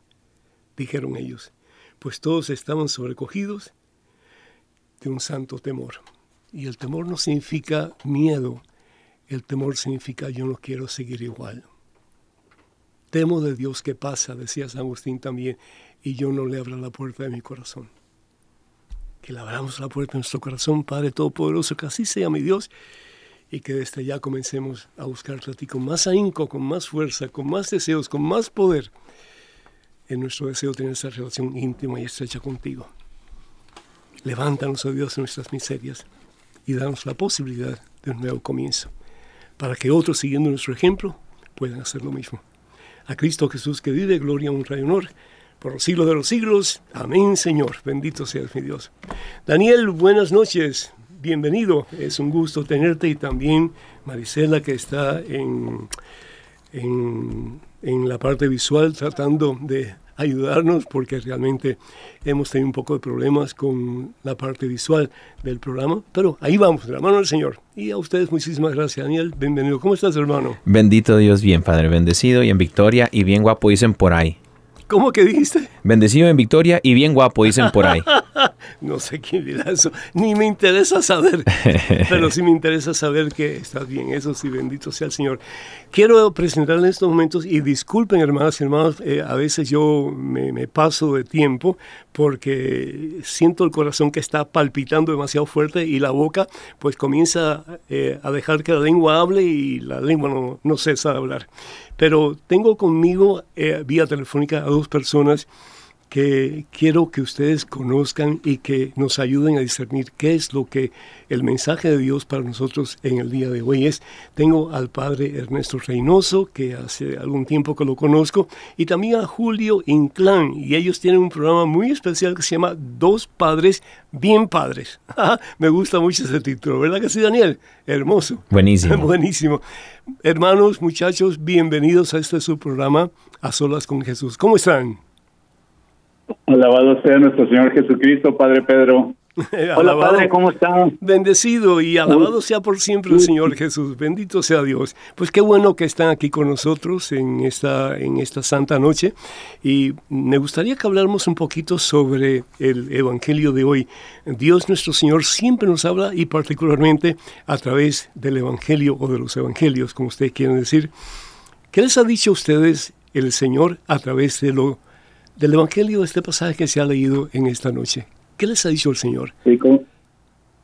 dijeron 0.77 1.17
ellos, 1.17 1.53
pues 1.99 2.21
todos 2.21 2.51
estaban 2.51 2.89
sobrecogidos 2.89 3.73
de 5.01 5.11
un 5.11 5.21
santo 5.21 5.59
temor. 5.59 5.97
Y 6.53 6.67
el 6.67 6.79
temor 6.79 7.09
no 7.09 7.17
significa 7.17 7.97
miedo, 8.05 8.63
el 9.27 9.43
temor 9.43 9.77
significa 9.77 10.31
yo 10.31 10.47
no 10.47 10.55
quiero 10.57 10.87
seguir 10.89 11.23
igual. 11.23 11.65
Temo 13.11 13.41
de 13.41 13.55
Dios 13.55 13.83
que 13.83 13.95
pasa, 13.95 14.35
decía 14.35 14.69
San 14.69 14.81
Agustín 14.81 15.19
también, 15.19 15.59
y 16.03 16.15
yo 16.15 16.31
no 16.33 16.47
le 16.47 16.59
abra 16.59 16.77
la 16.77 16.91
puerta 16.91 17.25
de 17.25 17.31
mi 17.31 17.41
corazón. 17.41 17.89
Que 19.27 19.33
le 19.33 19.41
abramos 19.41 19.81
la 19.81 19.89
puerta 19.89 20.13
de 20.13 20.19
nuestro 20.19 20.39
corazón, 20.39 20.85
Padre 20.85 21.11
Todopoderoso, 21.11 21.77
que 21.77 21.87
así 21.87 22.05
sea 22.05 22.31
mi 22.31 22.41
Dios, 22.43 22.71
y 23.51 23.59
que 23.59 23.75
desde 23.75 24.05
ya 24.05 24.21
comencemos 24.21 24.89
a 24.97 25.05
buscarte 25.07 25.51
a 25.51 25.55
ti 25.55 25.67
con 25.67 25.85
más 25.85 26.07
ahínco, 26.07 26.49
con 26.49 26.63
más 26.63 26.89
fuerza, 26.89 27.27
con 27.27 27.49
más 27.49 27.69
deseos, 27.69 28.09
con 28.09 28.23
más 28.23 28.51
poder, 28.51 28.93
en 30.07 30.21
nuestro 30.21 30.47
deseo 30.47 30.71
de 30.71 30.77
tener 30.77 30.93
esa 30.93 31.11
relación 31.11 31.57
íntima 31.57 31.99
y 31.99 32.05
estrecha 32.05 32.39
contigo. 32.39 32.89
Levántanos, 34.23 34.85
oh 34.85 34.93
Dios, 34.93 35.17
de 35.17 35.23
nuestras 35.23 35.53
miserias 35.53 36.07
y 36.65 36.75
danos 36.75 37.05
la 37.05 37.15
posibilidad 37.15 37.83
de 38.05 38.13
un 38.13 38.21
nuevo 38.21 38.39
comienzo, 38.39 38.93
para 39.57 39.75
que 39.75 39.91
otros, 39.91 40.19
siguiendo 40.19 40.51
nuestro 40.51 40.73
ejemplo, 40.73 41.19
puedan 41.57 41.81
hacer 41.81 42.05
lo 42.05 42.13
mismo. 42.13 42.41
A 43.07 43.17
Cristo 43.17 43.49
Jesús, 43.49 43.83
que 43.83 43.91
vive, 43.91 44.21
gloria, 44.21 44.53
honra 44.53 44.79
y 44.79 44.83
honor, 44.83 45.09
por 45.67 45.73
los 45.73 45.83
siglos 45.83 46.07
de 46.07 46.15
los 46.15 46.29
siglos. 46.29 46.81
Amén, 46.93 47.37
Señor. 47.37 47.79
Bendito 47.85 48.25
seas 48.25 48.55
mi 48.55 48.61
Dios. 48.61 48.93
Daniel, 49.47 49.89
buenas 49.89 50.31
noches. 50.31 50.93
Bienvenido. 51.21 51.89
Es 51.99 52.21
un 52.21 52.31
gusto 52.31 52.63
tenerte 52.63 53.09
y 53.09 53.17
también 53.17 53.73
Marisela, 54.05 54.63
que 54.63 54.75
está 54.75 55.21
en, 55.21 55.89
en, 56.73 57.61
en 57.83 58.09
la 58.09 58.17
parte 58.17 58.47
visual 58.47 58.93
tratando 58.93 59.59
de 59.61 59.97
ayudarnos 60.15 60.87
porque 60.87 61.19
realmente 61.19 61.79
hemos 62.25 62.49
tenido 62.49 62.69
un 62.69 62.73
poco 62.73 62.95
de 62.95 63.01
problemas 63.01 63.53
con 63.53 64.15
la 64.23 64.37
parte 64.37 64.69
visual 64.69 65.11
del 65.43 65.59
programa, 65.59 66.01
pero 66.13 66.39
ahí 66.41 66.57
vamos, 66.57 66.87
de 66.87 66.93
la 66.93 67.01
mano 67.01 67.17
del 67.17 67.27
Señor. 67.27 67.59
Y 67.75 67.91
a 67.91 67.97
ustedes 67.97 68.31
muchísimas 68.31 68.73
gracias, 68.73 69.05
Daniel. 69.05 69.35
Bienvenido. 69.37 69.81
¿Cómo 69.81 69.95
estás, 69.95 70.15
hermano? 70.15 70.59
Bendito 70.65 71.17
Dios, 71.17 71.43
bien, 71.43 71.65
Padre, 71.65 71.89
bendecido 71.89 72.45
y 72.45 72.51
en 72.51 72.59
victoria 72.59 73.09
y 73.11 73.25
bien 73.25 73.43
guapo, 73.43 73.69
dicen 73.69 73.95
por 73.95 74.13
ahí. 74.13 74.39
¿Cómo 74.89 75.11
que 75.13 75.25
dijiste? 75.25 75.69
Bendecido 75.83 76.29
en 76.29 76.37
victoria 76.37 76.81
y 76.83 76.95
bien 76.95 77.13
guapo, 77.13 77.45
dicen 77.45 77.71
por 77.73 77.87
ahí. 77.87 78.03
no 78.81 79.01
sé 79.01 79.21
quién 79.21 79.45
dirá 79.45 79.71
eso, 79.71 79.91
ni 80.15 80.35
me 80.35 80.47
interesa 80.47 81.03
saber, 81.03 81.45
pero 82.09 82.31
sí 82.31 82.43
me 82.43 82.51
interesa 82.51 82.95
saber 82.95 83.29
que 83.29 83.57
estás 83.57 83.87
bien, 83.89 84.13
eso 84.13 84.35
sí, 84.35 84.49
bendito 84.49 84.93
sea 84.93 85.07
el 85.07 85.13
Señor. 85.13 85.39
Quiero 85.91 86.33
presentarle 86.33 86.85
en 86.85 86.91
estos 86.91 87.09
momentos, 87.09 87.47
y 87.47 87.61
disculpen 87.61 88.21
hermanas 88.21 88.61
y 88.61 88.65
hermanos, 88.65 89.01
eh, 89.05 89.23
a 89.27 89.35
veces 89.35 89.69
yo 89.69 90.13
me, 90.15 90.53
me, 90.53 90.67
paso 90.69 91.15
de 91.15 91.25
tiempo 91.25 91.79
porque 92.13 93.21
siento 93.23 93.65
el 93.65 93.71
corazón 93.71 94.11
que 94.11 94.21
está 94.21 94.45
palpitando 94.45 95.13
demasiado 95.13 95.47
fuerte 95.47 95.85
y 95.85 95.99
la 95.99 96.11
boca 96.11 96.47
pues 96.79 96.97
comienza 96.97 97.65
eh, 97.89 98.19
a 98.23 98.31
dejar 98.31 98.63
que 98.63 98.73
la 98.73 98.81
lengua 98.81 99.21
hable 99.21 99.43
y 99.43 99.81
la 99.81 100.01
lengua 100.01 100.29
no, 100.29 100.61
no 100.63 100.77
cesa 100.77 101.13
de 101.13 101.19
hablar. 101.19 101.47
Pero 101.97 102.37
tengo 102.47 102.77
conmigo 102.77 103.45
eh, 103.55 103.83
vía 103.87 104.07
telefónica 104.07 104.59
a 104.59 104.67
dos 104.67 104.89
personas 104.89 105.47
que 106.09 106.67
quiero 106.71 107.11
que 107.11 107.21
ustedes 107.21 107.65
conozcan 107.65 108.41
y 108.45 108.59
que 108.59 108.93
nos 108.97 109.19
ayuden 109.19 109.59
a 109.59 109.61
discernir 109.61 110.13
qué 110.17 110.35
es 110.35 110.53
lo 110.53 110.67
que 110.67 110.93
el 111.29 111.43
mensaje 111.43 111.91
de 111.91 111.99
Dios 111.99 112.25
para 112.25 112.43
nosotros 112.43 112.99
en 113.03 113.19
el 113.19 113.31
día 113.31 113.51
de 113.51 113.63
hoy 113.63 113.87
es. 113.87 114.03
Tengo 114.35 114.73
al 114.73 114.89
padre 114.89 115.37
Ernesto 115.39 115.79
Reynoso, 115.79 116.49
que 116.53 116.75
hace 116.75 117.19
algún 117.19 117.45
tiempo 117.45 117.75
que 117.75 117.85
lo 117.85 117.97
conozco, 117.97 118.49
y 118.77 118.87
también 118.87 119.17
a 119.17 119.27
Julio 119.27 119.83
Inclán, 119.87 120.53
y 120.55 120.75
ellos 120.77 121.01
tienen 121.01 121.21
un 121.21 121.29
programa 121.29 121.67
muy 121.67 121.91
especial 121.91 122.35
que 122.35 122.43
se 122.43 122.55
llama 122.55 122.77
Dos 122.77 123.27
Padres 123.27 123.83
Bien 124.13 124.49
Padres. 124.49 125.01
Me 125.59 125.69
gusta 125.69 126.01
mucho 126.01 126.25
ese 126.25 126.41
título, 126.41 126.81
¿verdad 126.81 127.01
que 127.01 127.09
sí, 127.09 127.21
Daniel? 127.21 127.59
Hermoso. 127.87 128.43
Buenísimo. 128.51 128.97
Buenísimo. 129.07 129.61
Hermanos, 130.23 130.81
muchachos, 130.81 131.43
bienvenidos 131.43 132.15
a 132.15 132.19
este 132.19 132.41
su 132.41 132.59
programa, 132.59 133.11
A 133.41 133.53
Solas 133.53 133.87
con 133.87 134.03
Jesús. 134.03 134.39
¿Cómo 134.39 134.57
están? 134.57 135.06
Alabado 136.47 137.01
sea 137.03 137.19
nuestro 137.19 137.47
Señor 137.49 137.73
Jesucristo, 137.73 138.37
Padre 138.37 138.63
Pedro. 138.63 139.15
Hola, 139.77 139.99
Padre, 139.99 140.31
¿cómo 140.31 140.51
está? 140.51 140.91
Bendecido 140.99 141.83
y 141.83 141.99
alabado 141.99 142.41
sea 142.41 142.61
por 142.61 142.81
siempre 142.81 143.13
el 143.13 143.21
Señor 143.21 143.55
Jesús. 143.55 143.95
Bendito 143.97 144.43
sea 144.43 144.63
Dios. 144.63 144.97
Pues 145.15 145.31
qué 145.31 145.43
bueno 145.43 145.77
que 145.77 145.85
están 145.85 146.09
aquí 146.09 146.31
con 146.31 146.49
nosotros 146.49 147.13
en 147.13 147.41
esta, 147.41 147.99
en 147.99 148.17
esta 148.17 148.43
santa 148.43 148.79
noche. 148.79 149.13
Y 149.63 149.93
me 150.09 150.39
gustaría 150.39 150.75
que 150.77 150.87
habláramos 150.87 151.27
un 151.27 151.35
poquito 151.35 151.79
sobre 151.79 152.45
el 152.59 152.91
Evangelio 152.91 153.53
de 153.53 153.65
hoy. 153.65 153.89
Dios 154.25 154.69
nuestro 154.69 154.95
Señor 154.95 155.25
siempre 155.25 155.69
nos 155.69 155.85
habla 155.85 156.13
y 156.15 156.25
particularmente 156.25 157.17
a 157.47 157.59
través 157.59 158.11
del 158.15 158.39
Evangelio 158.39 158.97
o 158.99 159.07
de 159.07 159.19
los 159.19 159.37
Evangelios, 159.37 159.93
como 159.93 160.09
ustedes 160.09 160.33
quieren 160.33 160.59
decir. 160.59 160.89
¿Qué 161.71 161.83
les 161.83 161.99
ha 161.99 162.05
dicho 162.05 162.31
a 162.31 162.33
ustedes 162.33 162.95
el 163.13 163.33
Señor 163.33 163.81
a 163.87 163.99
través 163.99 164.41
de 164.41 164.55
lo 164.55 164.79
del 165.37 165.55
Evangelio, 165.55 166.03
este 166.03 166.23
pasaje 166.23 166.55
que 166.55 166.67
se 166.67 166.81
ha 166.81 166.85
leído 166.85 167.29
en 167.33 167.47
esta 167.47 167.73
noche. 167.73 168.07
¿Qué 168.37 168.47
les 168.47 168.65
ha 168.67 168.71
dicho 168.71 168.91
el 168.91 168.97
Señor? 168.97 169.33
Sí, 169.45 169.57
como, 169.59 169.83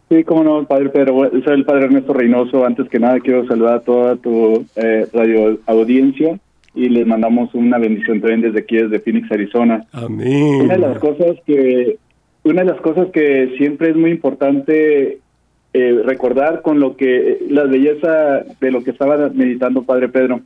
sí, 0.09 0.25
como 0.25 0.45
no, 0.45 0.65
Padre 0.67 0.91
Pedro. 0.91 1.31
Soy 1.45 1.55
el 1.55 1.65
Padre 1.65 1.87
Ernesto 1.87 2.13
Reynoso. 2.13 2.65
Antes 2.65 2.89
que 2.89 2.99
nada, 2.99 3.21
quiero 3.21 3.47
saludar 3.47 3.75
a 3.75 3.81
toda 3.81 4.17
tu 4.17 4.65
eh, 4.77 5.07
radio 5.13 5.59
audiencia 5.67 6.39
y 6.75 6.89
les 6.89 7.07
mandamos 7.07 7.55
una 7.55 7.79
bendición 7.79 8.21
también 8.21 8.41
desde 8.41 8.61
aquí, 8.61 8.77
desde 8.77 9.01
Phoenix, 9.01 9.31
Arizona. 9.31 9.85
Amén. 9.93 10.63
Una 10.63 10.75
de 10.75 10.81
las 10.81 10.99
cosas 10.99 11.37
que, 11.47 11.99
una 12.45 12.63
de 12.63 12.71
las 12.71 12.81
cosas 12.81 13.09
que 13.13 13.55
siempre 13.59 13.91
es 13.91 13.97
muy 13.97 14.11
importante 14.11 15.19
eh, 15.75 16.03
recordar 16.05 16.63
con 16.63 16.81
lo 16.81 16.97
que 16.97 17.39
la 17.49 17.65
belleza 17.65 18.45
de 18.61 18.71
lo 18.71 18.83
que 18.83 18.91
estaba 18.91 19.29
meditando 19.31 19.85
Padre 19.85 20.09
Pedro. 20.09 20.41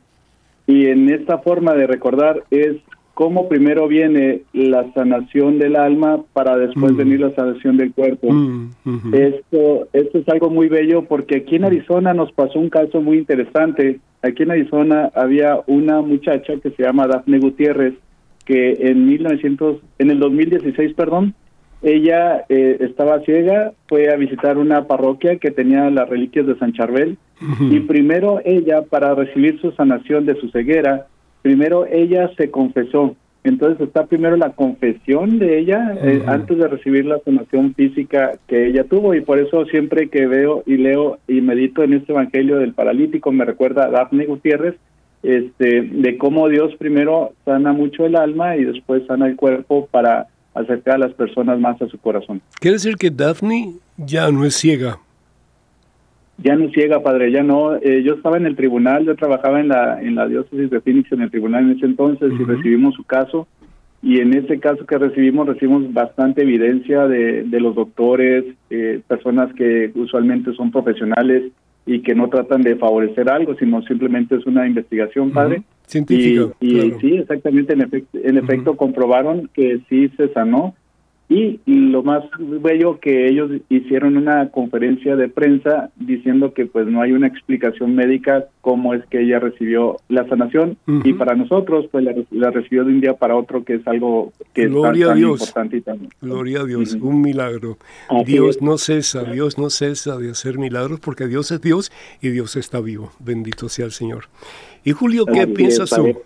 Y 0.65 0.87
en 0.87 1.09
esta 1.09 1.37
forma 1.37 1.73
de 1.73 1.87
recordar 1.87 2.43
es 2.51 2.75
cómo 3.17 3.49
primero 3.49 3.87
viene 3.87 4.43
la 4.53 4.93
sanación 4.93 5.57
del 5.57 5.75
alma 5.75 6.19
para 6.33 6.55
después 6.55 6.93
Mm. 6.93 6.97
venir 6.97 7.19
la 7.21 7.33
sanación 7.33 7.75
del 7.75 7.91
cuerpo. 7.91 8.31
Mm. 8.31 8.69
Esto, 9.11 9.87
esto 9.91 10.19
es 10.19 10.29
algo 10.29 10.51
muy 10.51 10.67
bello 10.69 11.01
porque 11.01 11.37
aquí 11.37 11.55
en 11.55 11.65
Arizona 11.65 12.13
nos 12.13 12.31
pasó 12.31 12.59
un 12.59 12.69
caso 12.69 13.01
muy 13.01 13.17
interesante. 13.17 13.99
Aquí 14.21 14.43
en 14.43 14.51
Arizona 14.51 15.09
había 15.15 15.59
una 15.65 16.03
muchacha 16.03 16.53
que 16.61 16.69
se 16.69 16.83
llama 16.83 17.07
Daphne 17.07 17.39
Gutiérrez 17.39 17.95
que 18.45 18.73
en 18.81 19.07
1900, 19.07 19.77
en 19.97 20.11
el 20.11 20.19
2016, 20.19 20.93
perdón, 20.93 21.33
ella 21.81 22.45
eh, 22.49 22.77
estaba 22.81 23.21
ciega, 23.21 23.73
fue 23.87 24.13
a 24.13 24.15
visitar 24.15 24.59
una 24.59 24.85
parroquia 24.85 25.37
que 25.37 25.49
tenía 25.49 25.89
las 25.89 26.07
reliquias 26.07 26.45
de 26.45 26.55
San 26.59 26.71
Charbel 26.73 27.17
y 27.71 27.79
primero 27.79 28.41
ella 28.45 28.83
para 28.83 29.15
recibir 29.15 29.59
su 29.59 29.71
sanación 29.71 30.27
de 30.27 30.35
su 30.39 30.49
ceguera, 30.49 31.07
primero 31.41 31.85
ella 31.85 32.29
se 32.37 32.51
confesó. 32.51 33.15
Entonces 33.43 33.87
está 33.87 34.07
primero 34.07 34.35
la 34.35 34.51
confesión 34.51 35.39
de 35.39 35.59
ella 35.59 35.95
eh, 36.01 36.21
antes 36.27 36.57
de 36.57 36.67
recibir 36.67 37.05
la 37.05 37.19
sanación 37.23 37.73
física 37.75 38.33
que 38.45 38.67
ella 38.67 38.83
tuvo 38.83 39.13
y 39.13 39.21
por 39.21 39.39
eso 39.39 39.65
siempre 39.65 40.09
que 40.09 40.27
veo 40.27 40.63
y 40.65 40.75
leo 40.75 41.19
y 41.29 41.39
medito 41.39 41.81
en 41.81 41.93
este 41.93 42.11
evangelio 42.11 42.57
del 42.57 42.73
paralítico 42.73 43.31
me 43.31 43.45
recuerda 43.45 43.85
a 43.85 43.89
Daphne 43.89 44.25
Gutiérrez 44.25 44.75
este 45.23 45.81
de 45.81 46.17
cómo 46.17 46.49
Dios 46.49 46.75
primero 46.75 47.31
sana 47.45 47.71
mucho 47.71 48.05
el 48.05 48.17
alma 48.17 48.57
y 48.57 48.65
después 48.65 49.05
sana 49.07 49.27
el 49.27 49.37
cuerpo 49.37 49.87
para 49.91 50.27
acercar 50.53 50.95
a 50.95 50.99
las 50.99 51.13
personas 51.13 51.59
más 51.59 51.81
a 51.81 51.87
su 51.87 51.97
corazón. 51.99 52.41
Quiere 52.59 52.75
decir 52.75 52.95
que 52.95 53.09
Daphne 53.09 53.75
ya 53.97 54.29
no 54.31 54.43
es 54.43 54.55
ciega. 54.55 54.99
Ya 56.39 56.55
no 56.55 56.69
ciega, 56.69 57.01
padre, 57.01 57.31
ya 57.31 57.41
no. 57.41 57.75
Eh, 57.77 58.03
yo 58.03 58.13
estaba 58.13 58.37
en 58.37 58.45
el 58.45 58.55
tribunal, 58.55 59.05
yo 59.05 59.15
trabajaba 59.15 59.59
en 59.59 59.69
la 59.69 60.01
en 60.01 60.15
la 60.15 60.27
diócesis 60.27 60.69
de 60.69 60.81
Phoenix 60.81 61.11
en 61.11 61.21
el 61.21 61.31
tribunal 61.31 61.63
en 61.63 61.77
ese 61.77 61.85
entonces 61.85 62.31
y 62.39 62.43
recibimos 62.43 62.93
su 62.93 63.03
caso. 63.03 63.47
Y 64.03 64.19
en 64.19 64.33
ese 64.35 64.59
caso 64.59 64.85
que 64.85 64.97
recibimos, 64.97 65.47
recibimos 65.47 65.91
bastante 65.91 66.43
evidencia 66.43 67.07
de, 67.07 67.43
de 67.43 67.59
los 67.59 67.73
doctores, 67.73 68.45
eh, 68.69 69.01
personas 69.07 69.51
que 69.55 69.91
usualmente 69.95 70.53
son 70.53 70.71
profesionales 70.71 71.51
y 71.87 72.01
que 72.01 72.13
no 72.13 72.29
tratan 72.29 72.61
de 72.61 72.75
favorecer 72.75 73.29
algo, 73.29 73.55
sino 73.55 73.81
simplemente 73.83 74.35
es 74.35 74.45
una 74.45 74.67
investigación, 74.67 75.31
padre. 75.31 75.57
Ujú. 75.57 75.65
Científica. 75.87 76.53
Y, 76.59 76.67
y 76.67 76.81
claro. 76.81 76.99
sí, 76.99 77.15
exactamente, 77.15 77.73
en, 77.73 77.81
efecto, 77.81 78.17
en 78.21 78.37
efecto 78.37 78.75
comprobaron 78.75 79.49
que 79.53 79.79
sí 79.89 80.09
se 80.17 80.27
sanó. 80.33 80.75
Y 81.29 81.59
lo 81.65 82.03
más 82.03 82.23
bello 82.39 82.99
que 83.01 83.27
ellos 83.27 83.51
hicieron 83.67 84.15
una 84.15 84.49
conferencia 84.49 85.17
de 85.17 85.27
prensa 85.27 85.89
diciendo 85.97 86.53
que 86.53 86.67
pues 86.67 86.87
no 86.87 87.01
hay 87.01 87.11
una 87.11 87.27
explicación 87.27 87.95
médica 87.95 88.45
cómo 88.61 88.93
es 88.93 89.05
que 89.07 89.21
ella 89.23 89.39
recibió 89.39 89.97
la 90.07 90.25
sanación 90.29 90.77
y 91.03 91.11
para 91.13 91.35
nosotros 91.35 91.87
pues 91.91 92.05
la, 92.05 92.15
la 92.31 92.51
recibió 92.51 92.85
de 92.85 92.93
un 92.93 93.01
día 93.01 93.15
para 93.15 93.35
otro 93.35 93.65
que 93.65 93.75
es 93.75 93.87
algo 93.87 94.31
que 94.53 94.63
es 94.63 94.71
tan, 94.71 94.85
a 94.85 95.05
tan 95.07 95.17
Dios. 95.17 95.41
importante 95.41 95.77
y 95.77 95.81
tan 95.81 95.99
Gloria 96.21 96.61
a 96.61 96.63
Dios, 96.63 96.93
un 96.93 97.21
milagro. 97.21 97.77
Así 98.07 98.31
Dios 98.31 98.55
es. 98.55 98.61
no 98.61 98.77
cesa, 98.77 99.25
Dios 99.25 99.57
no 99.57 99.69
cesa 99.69 100.17
de 100.17 100.29
hacer 100.31 100.57
milagros 100.57 101.01
porque 101.01 101.27
Dios 101.27 101.51
es 101.51 101.59
Dios 101.61 101.91
y 102.21 102.29
Dios 102.29 102.55
está 102.55 102.79
vivo. 102.79 103.11
Bendito 103.19 103.67
sea 103.67 103.85
el 103.85 103.91
Señor. 103.91 104.25
Y 104.85 104.91
Julio, 104.93 105.25
¿qué 105.25 105.41
Así 105.41 105.51
es, 105.51 105.57
piensas 105.57 105.89
tú? 105.89 106.21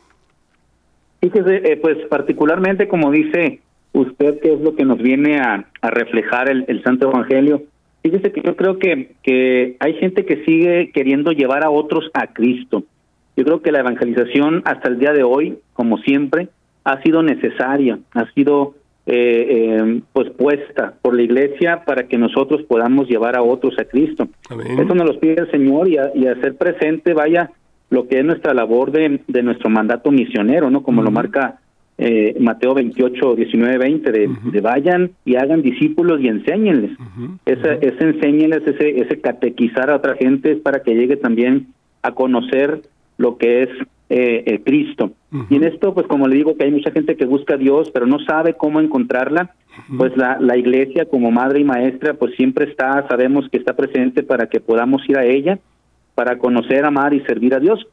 Fíjese, 1.22 1.72
eh, 1.72 1.78
pues 1.78 1.98
particularmente 2.08 2.88
como 2.88 3.12
dice 3.12 3.62
usted, 3.94 4.40
que 4.40 4.54
es 4.54 4.62
lo 4.62 4.76
que 4.76 4.86
nos 4.86 4.98
viene 4.98 5.40
a, 5.40 5.66
a 5.82 5.90
reflejar 5.90 6.50
el, 6.50 6.66
el 6.68 6.84
Santo 6.84 7.10
Evangelio, 7.10 7.64
fíjese 8.04 8.32
que 8.32 8.42
yo 8.42 8.56
creo 8.56 8.80
que, 8.80 9.12
que 9.24 9.76
hay 9.80 9.94
gente 9.96 10.26
que 10.26 10.44
sigue 10.46 10.92
queriendo 10.92 11.32
llevar 11.32 11.64
a 11.64 11.70
otros 11.70 12.10
a 12.14 12.28
Cristo. 12.28 12.84
Yo 13.38 13.46
creo 13.46 13.62
que 13.62 13.72
la 13.72 13.80
evangelización 13.80 14.62
hasta 14.66 14.90
el 14.90 15.00
día 15.00 15.14
de 15.14 15.24
hoy, 15.24 15.58
como 15.74 15.98
siempre, 16.00 16.50
ha 16.84 17.02
sido 17.02 17.24
necesaria, 17.24 18.00
ha 18.14 18.26
sido 18.34 18.76
eh, 19.06 19.78
eh, 19.78 20.02
pues 20.14 20.32
puesta 20.32 20.94
por 21.02 21.16
la 21.16 21.22
iglesia 21.22 21.84
para 21.86 22.08
que 22.08 22.18
nosotros 22.18 22.64
podamos 22.64 23.08
llevar 23.08 23.38
a 23.38 23.42
otros 23.42 23.78
a 23.80 23.86
Cristo. 23.86 24.28
Eso 24.50 24.96
nos 24.96 25.08
lo 25.08 25.20
pide 25.20 25.42
el 25.42 25.52
Señor 25.52 25.88
y, 25.88 25.98
a, 25.98 26.12
y 26.14 26.28
hacer 26.28 26.56
presente, 26.58 27.14
vaya, 27.14 27.52
lo 27.90 28.08
que 28.08 28.20
es 28.20 28.26
nuestra 28.26 28.54
labor 28.54 28.92
de, 28.92 29.22
de 29.28 29.44
nuestro 29.44 29.70
mandato 29.70 30.12
misionero, 30.12 30.70
¿no? 30.70 30.84
Como 30.84 31.02
lo 31.02 31.12
marca 31.12 31.61
eh, 32.04 32.36
Mateo 32.40 32.74
28, 32.74 33.36
19, 33.36 33.78
20, 33.78 34.12
de, 34.12 34.30
de, 34.52 34.62
vayan 34.62 35.12
y 35.24 35.36
hagan 35.36 35.62
discípulos 35.62 36.20
y 36.20 36.30
enséñenles. 36.30 36.98
ese, 37.46 37.78
ese 37.80 38.04
enséñenles, 38.04 38.66
ese, 38.66 39.02
ese 39.02 39.22
catequizar 39.22 39.92
a 39.92 39.98
otra 39.98 40.16
gente 40.16 40.54
es 40.54 40.60
para 40.62 40.82
que 40.82 40.96
llegue 40.96 41.16
también 41.16 41.68
a 42.02 42.14
conocer 42.14 42.82
lo 43.20 43.38
que 43.38 43.62
es 43.62 43.70
eh, 44.10 44.44
eh, 44.48 44.62
Cristo. 44.66 45.12
Y 45.52 45.58
en 45.58 45.64
esto, 45.64 45.94
pues 45.94 46.08
como 46.08 46.28
le 46.28 46.38
digo, 46.38 46.58
que 46.58 46.64
hay 46.64 46.72
mucha 46.72 46.90
gente 46.90 47.16
que 47.16 47.26
busca 47.26 47.54
a 47.54 47.58
Dios, 47.58 47.92
pero 47.94 48.08
no 48.08 48.18
sabe 48.26 48.56
cómo 48.56 48.82
encontrarla, 48.82 49.54
pues 49.96 50.18
la, 50.18 50.40
la 50.40 50.58
iglesia 50.58 51.06
como 51.06 51.30
madre 51.30 51.60
y 51.60 51.64
maestra, 51.64 52.16
pues 52.16 52.34
siempre 52.36 52.66
está, 52.66 53.08
sabemos 53.08 53.48
que 53.52 53.60
está 53.60 53.76
presente 53.76 54.24
para 54.24 54.48
que 54.48 54.60
podamos 54.60 55.08
ir 55.08 55.20
a 55.20 55.26
ella, 55.26 55.60
para 56.16 56.40
conocer, 56.40 56.84
amar 56.84 57.14
y 57.14 57.22
servir 57.22 57.54
a 57.54 57.60
Dios. 57.60 57.86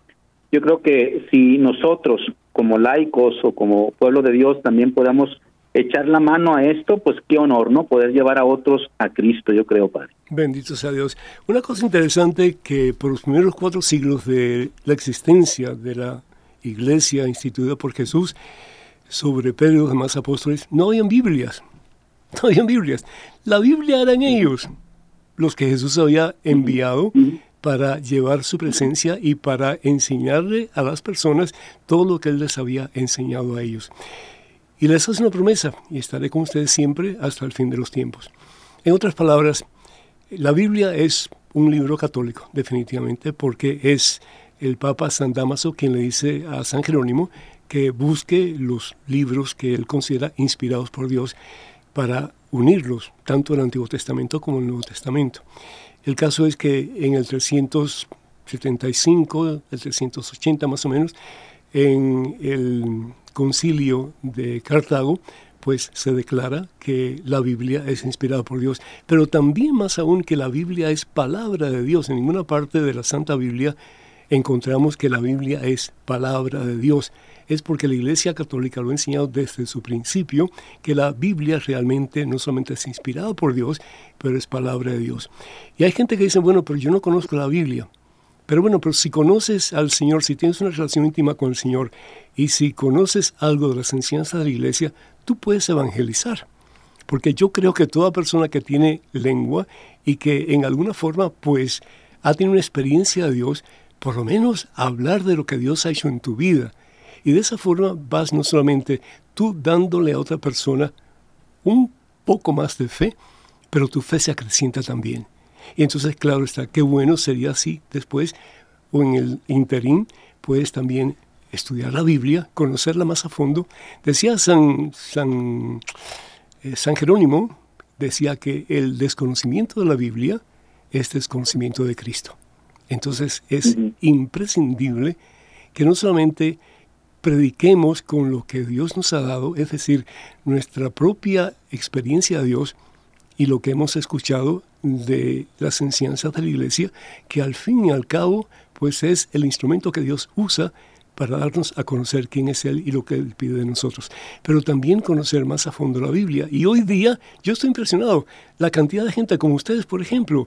Yo 0.50 0.62
creo 0.62 0.80
que 0.80 1.26
si 1.30 1.58
nosotros, 1.58 2.22
como 2.58 2.76
laicos 2.76 3.36
o 3.44 3.52
como 3.52 3.92
pueblo 3.92 4.20
de 4.20 4.32
Dios, 4.32 4.60
también 4.64 4.92
podamos 4.92 5.40
echar 5.74 6.08
la 6.08 6.18
mano 6.18 6.56
a 6.56 6.64
esto, 6.64 6.98
pues 6.98 7.16
qué 7.28 7.38
honor, 7.38 7.70
¿no? 7.70 7.84
Poder 7.84 8.10
llevar 8.10 8.36
a 8.36 8.44
otros 8.44 8.90
a 8.98 9.10
Cristo, 9.10 9.52
yo 9.52 9.64
creo, 9.64 9.86
Padre. 9.86 10.08
Bendito 10.28 10.74
sea 10.74 10.90
Dios. 10.90 11.16
Una 11.46 11.62
cosa 11.62 11.86
interesante 11.86 12.56
que 12.60 12.92
por 12.92 13.12
los 13.12 13.22
primeros 13.22 13.54
cuatro 13.54 13.80
siglos 13.80 14.26
de 14.26 14.70
la 14.84 14.92
existencia 14.92 15.76
de 15.76 15.94
la 15.94 16.22
iglesia 16.64 17.28
instituida 17.28 17.76
por 17.76 17.92
Jesús, 17.92 18.34
sobre 19.06 19.52
Pedro 19.52 19.74
y 19.74 19.78
los 19.78 19.90
demás 19.90 20.16
apóstoles, 20.16 20.66
no 20.72 20.88
habían 20.88 21.06
Biblias. 21.06 21.62
No 22.42 22.48
habían 22.48 22.66
Biblias. 22.66 23.04
La 23.44 23.60
Biblia 23.60 24.02
eran 24.02 24.20
ellos, 24.22 24.68
los 25.36 25.54
que 25.54 25.68
Jesús 25.68 25.96
había 25.96 26.34
enviado 26.42 27.12
para 27.60 27.98
llevar 27.98 28.44
su 28.44 28.58
presencia 28.58 29.18
y 29.20 29.34
para 29.34 29.78
enseñarle 29.82 30.70
a 30.74 30.82
las 30.82 31.02
personas 31.02 31.54
todo 31.86 32.04
lo 32.04 32.20
que 32.20 32.28
Él 32.28 32.38
les 32.38 32.58
había 32.58 32.90
enseñado 32.94 33.56
a 33.56 33.62
ellos. 33.62 33.90
Y 34.78 34.88
les 34.88 35.08
hace 35.08 35.22
una 35.22 35.30
promesa, 35.30 35.74
y 35.90 35.98
estaré 35.98 36.30
con 36.30 36.42
ustedes 36.42 36.70
siempre 36.70 37.16
hasta 37.20 37.44
el 37.44 37.52
fin 37.52 37.68
de 37.68 37.76
los 37.76 37.90
tiempos. 37.90 38.30
En 38.84 38.92
otras 38.92 39.14
palabras, 39.14 39.64
la 40.30 40.52
Biblia 40.52 40.94
es 40.94 41.28
un 41.52 41.70
libro 41.70 41.96
católico, 41.96 42.48
definitivamente, 42.52 43.32
porque 43.32 43.80
es 43.82 44.20
el 44.60 44.76
Papa 44.76 45.10
San 45.10 45.32
Damaso 45.32 45.72
quien 45.72 45.92
le 45.92 46.00
dice 46.00 46.44
a 46.48 46.64
San 46.64 46.82
Jerónimo 46.82 47.30
que 47.66 47.90
busque 47.90 48.54
los 48.58 48.96
libros 49.06 49.54
que 49.54 49.74
él 49.74 49.86
considera 49.86 50.32
inspirados 50.36 50.90
por 50.90 51.08
Dios 51.08 51.36
para 51.92 52.32
unirlos, 52.50 53.12
tanto 53.24 53.54
el 53.54 53.60
Antiguo 53.60 53.88
Testamento 53.88 54.40
como 54.40 54.58
el 54.58 54.66
Nuevo 54.66 54.82
Testamento. 54.82 55.42
El 56.04 56.16
caso 56.16 56.46
es 56.46 56.56
que 56.56 56.90
en 56.96 57.14
el 57.14 57.26
375, 57.26 59.48
el 59.48 59.62
380 59.80 60.66
más 60.66 60.86
o 60.86 60.88
menos, 60.88 61.14
en 61.72 62.36
el 62.40 63.12
concilio 63.32 64.12
de 64.22 64.60
Cartago, 64.62 65.20
pues 65.60 65.90
se 65.92 66.12
declara 66.12 66.68
que 66.78 67.20
la 67.24 67.40
Biblia 67.40 67.84
es 67.86 68.04
inspirada 68.04 68.42
por 68.42 68.60
Dios, 68.60 68.80
pero 69.06 69.26
también 69.26 69.74
más 69.74 69.98
aún 69.98 70.22
que 70.22 70.36
la 70.36 70.48
Biblia 70.48 70.90
es 70.90 71.04
palabra 71.04 71.70
de 71.70 71.82
Dios. 71.82 72.08
En 72.08 72.16
ninguna 72.16 72.44
parte 72.44 72.80
de 72.80 72.94
la 72.94 73.02
Santa 73.02 73.36
Biblia 73.36 73.76
encontramos 74.30 74.96
que 74.96 75.08
la 75.08 75.18
Biblia 75.18 75.60
es 75.62 75.92
palabra 76.04 76.64
de 76.64 76.78
Dios. 76.78 77.12
Es 77.48 77.62
porque 77.62 77.88
la 77.88 77.94
Iglesia 77.94 78.34
Católica 78.34 78.80
lo 78.80 78.90
ha 78.90 78.92
enseñado 78.92 79.26
desde 79.26 79.66
su 79.66 79.80
principio, 79.80 80.50
que 80.82 80.94
la 80.94 81.12
Biblia 81.12 81.58
realmente 81.58 82.26
no 82.26 82.38
solamente 82.38 82.74
es 82.74 82.86
inspirada 82.86 83.34
por 83.34 83.54
Dios, 83.54 83.80
pero 84.18 84.36
es 84.36 84.46
palabra 84.46 84.92
de 84.92 84.98
Dios. 84.98 85.30
Y 85.76 85.84
hay 85.84 85.92
gente 85.92 86.16
que 86.16 86.24
dice, 86.24 86.38
bueno, 86.38 86.62
pero 86.64 86.78
yo 86.78 86.90
no 86.90 87.00
conozco 87.00 87.36
la 87.36 87.46
Biblia. 87.46 87.88
Pero 88.48 88.62
bueno, 88.62 88.80
pero 88.80 88.94
si 88.94 89.10
conoces 89.10 89.74
al 89.74 89.90
Señor, 89.90 90.24
si 90.24 90.34
tienes 90.34 90.60
una 90.62 90.70
relación 90.70 91.04
íntima 91.04 91.34
con 91.34 91.50
el 91.50 91.56
Señor 91.56 91.90
y 92.34 92.48
si 92.48 92.72
conoces 92.72 93.34
algo 93.38 93.68
de 93.68 93.76
las 93.76 93.92
enseñanzas 93.92 94.38
de 94.38 94.44
la 94.44 94.50
iglesia, 94.50 94.94
tú 95.26 95.36
puedes 95.36 95.68
evangelizar. 95.68 96.46
Porque 97.04 97.34
yo 97.34 97.52
creo 97.52 97.74
que 97.74 97.86
toda 97.86 98.10
persona 98.10 98.48
que 98.48 98.62
tiene 98.62 99.02
lengua 99.12 99.66
y 100.02 100.16
que 100.16 100.54
en 100.54 100.64
alguna 100.64 100.94
forma 100.94 101.28
pues 101.28 101.82
ha 102.22 102.32
tenido 102.32 102.52
una 102.52 102.60
experiencia 102.60 103.26
de 103.26 103.32
Dios, 103.32 103.64
por 103.98 104.16
lo 104.16 104.24
menos 104.24 104.68
hablar 104.74 105.24
de 105.24 105.36
lo 105.36 105.44
que 105.44 105.58
Dios 105.58 105.84
ha 105.84 105.90
hecho 105.90 106.08
en 106.08 106.20
tu 106.20 106.34
vida. 106.34 106.72
Y 107.24 107.32
de 107.32 107.40
esa 107.40 107.58
forma 107.58 107.96
vas 107.96 108.32
no 108.32 108.44
solamente 108.44 109.00
tú 109.34 109.56
dándole 109.60 110.12
a 110.12 110.18
otra 110.18 110.38
persona 110.38 110.92
un 111.64 111.92
poco 112.24 112.52
más 112.52 112.78
de 112.78 112.88
fe, 112.88 113.16
pero 113.70 113.88
tu 113.88 114.02
fe 114.02 114.18
se 114.18 114.30
acrecienta 114.30 114.82
también. 114.82 115.26
Y 115.76 115.82
entonces, 115.82 116.16
claro 116.16 116.44
está, 116.44 116.66
qué 116.66 116.82
bueno 116.82 117.16
sería 117.16 117.50
así 117.50 117.80
después, 117.90 118.34
o 118.90 119.02
en 119.02 119.14
el 119.14 119.40
interín, 119.48 120.06
puedes 120.40 120.72
también 120.72 121.16
estudiar 121.52 121.92
la 121.92 122.02
Biblia, 122.02 122.48
conocerla 122.54 123.04
más 123.04 123.24
a 123.24 123.28
fondo. 123.28 123.66
Decía 124.04 124.38
San, 124.38 124.92
San, 124.94 125.80
eh, 126.62 126.76
San 126.76 126.96
Jerónimo, 126.96 127.58
decía 127.98 128.36
que 128.36 128.66
el 128.68 128.98
desconocimiento 128.98 129.80
de 129.80 129.86
la 129.86 129.94
Biblia 129.94 130.40
es 130.90 131.10
desconocimiento 131.10 131.84
de 131.84 131.96
Cristo. 131.96 132.36
Entonces 132.88 133.42
es 133.48 133.76
imprescindible 134.00 135.16
que 135.74 135.84
no 135.84 135.94
solamente 135.94 136.58
prediquemos 137.20 138.02
con 138.02 138.30
lo 138.30 138.46
que 138.46 138.64
Dios 138.64 138.96
nos 138.96 139.12
ha 139.12 139.20
dado, 139.20 139.56
es 139.56 139.70
decir, 139.70 140.06
nuestra 140.44 140.90
propia 140.90 141.54
experiencia 141.70 142.40
de 142.40 142.46
Dios, 142.46 142.76
y 143.36 143.46
lo 143.46 143.60
que 143.60 143.70
hemos 143.70 143.96
escuchado 143.96 144.62
de 144.82 145.46
las 145.58 145.80
enseñanzas 145.80 146.32
de 146.32 146.42
la 146.42 146.48
iglesia, 146.48 146.90
que 147.28 147.40
al 147.40 147.54
fin 147.54 147.86
y 147.86 147.90
al 147.90 148.06
cabo, 148.06 148.48
pues 148.74 149.02
es 149.02 149.28
el 149.32 149.44
instrumento 149.44 149.92
que 149.92 150.00
Dios 150.00 150.28
usa 150.34 150.72
para 151.14 151.38
darnos 151.38 151.76
a 151.76 151.82
conocer 151.82 152.28
quién 152.28 152.48
es 152.48 152.64
Él 152.64 152.82
y 152.86 152.92
lo 152.92 153.04
que 153.04 153.14
Él 153.14 153.34
pide 153.36 153.58
de 153.58 153.64
nosotros. 153.64 154.10
Pero 154.42 154.62
también 154.62 155.00
conocer 155.00 155.44
más 155.44 155.66
a 155.66 155.72
fondo 155.72 156.00
la 156.00 156.10
Biblia. 156.10 156.46
Y 156.50 156.64
hoy 156.64 156.82
día 156.82 157.18
yo 157.42 157.52
estoy 157.52 157.68
impresionado. 157.68 158.24
La 158.58 158.70
cantidad 158.70 159.04
de 159.04 159.10
gente 159.10 159.36
como 159.36 159.54
ustedes, 159.54 159.84
por 159.84 160.00
ejemplo, 160.00 160.46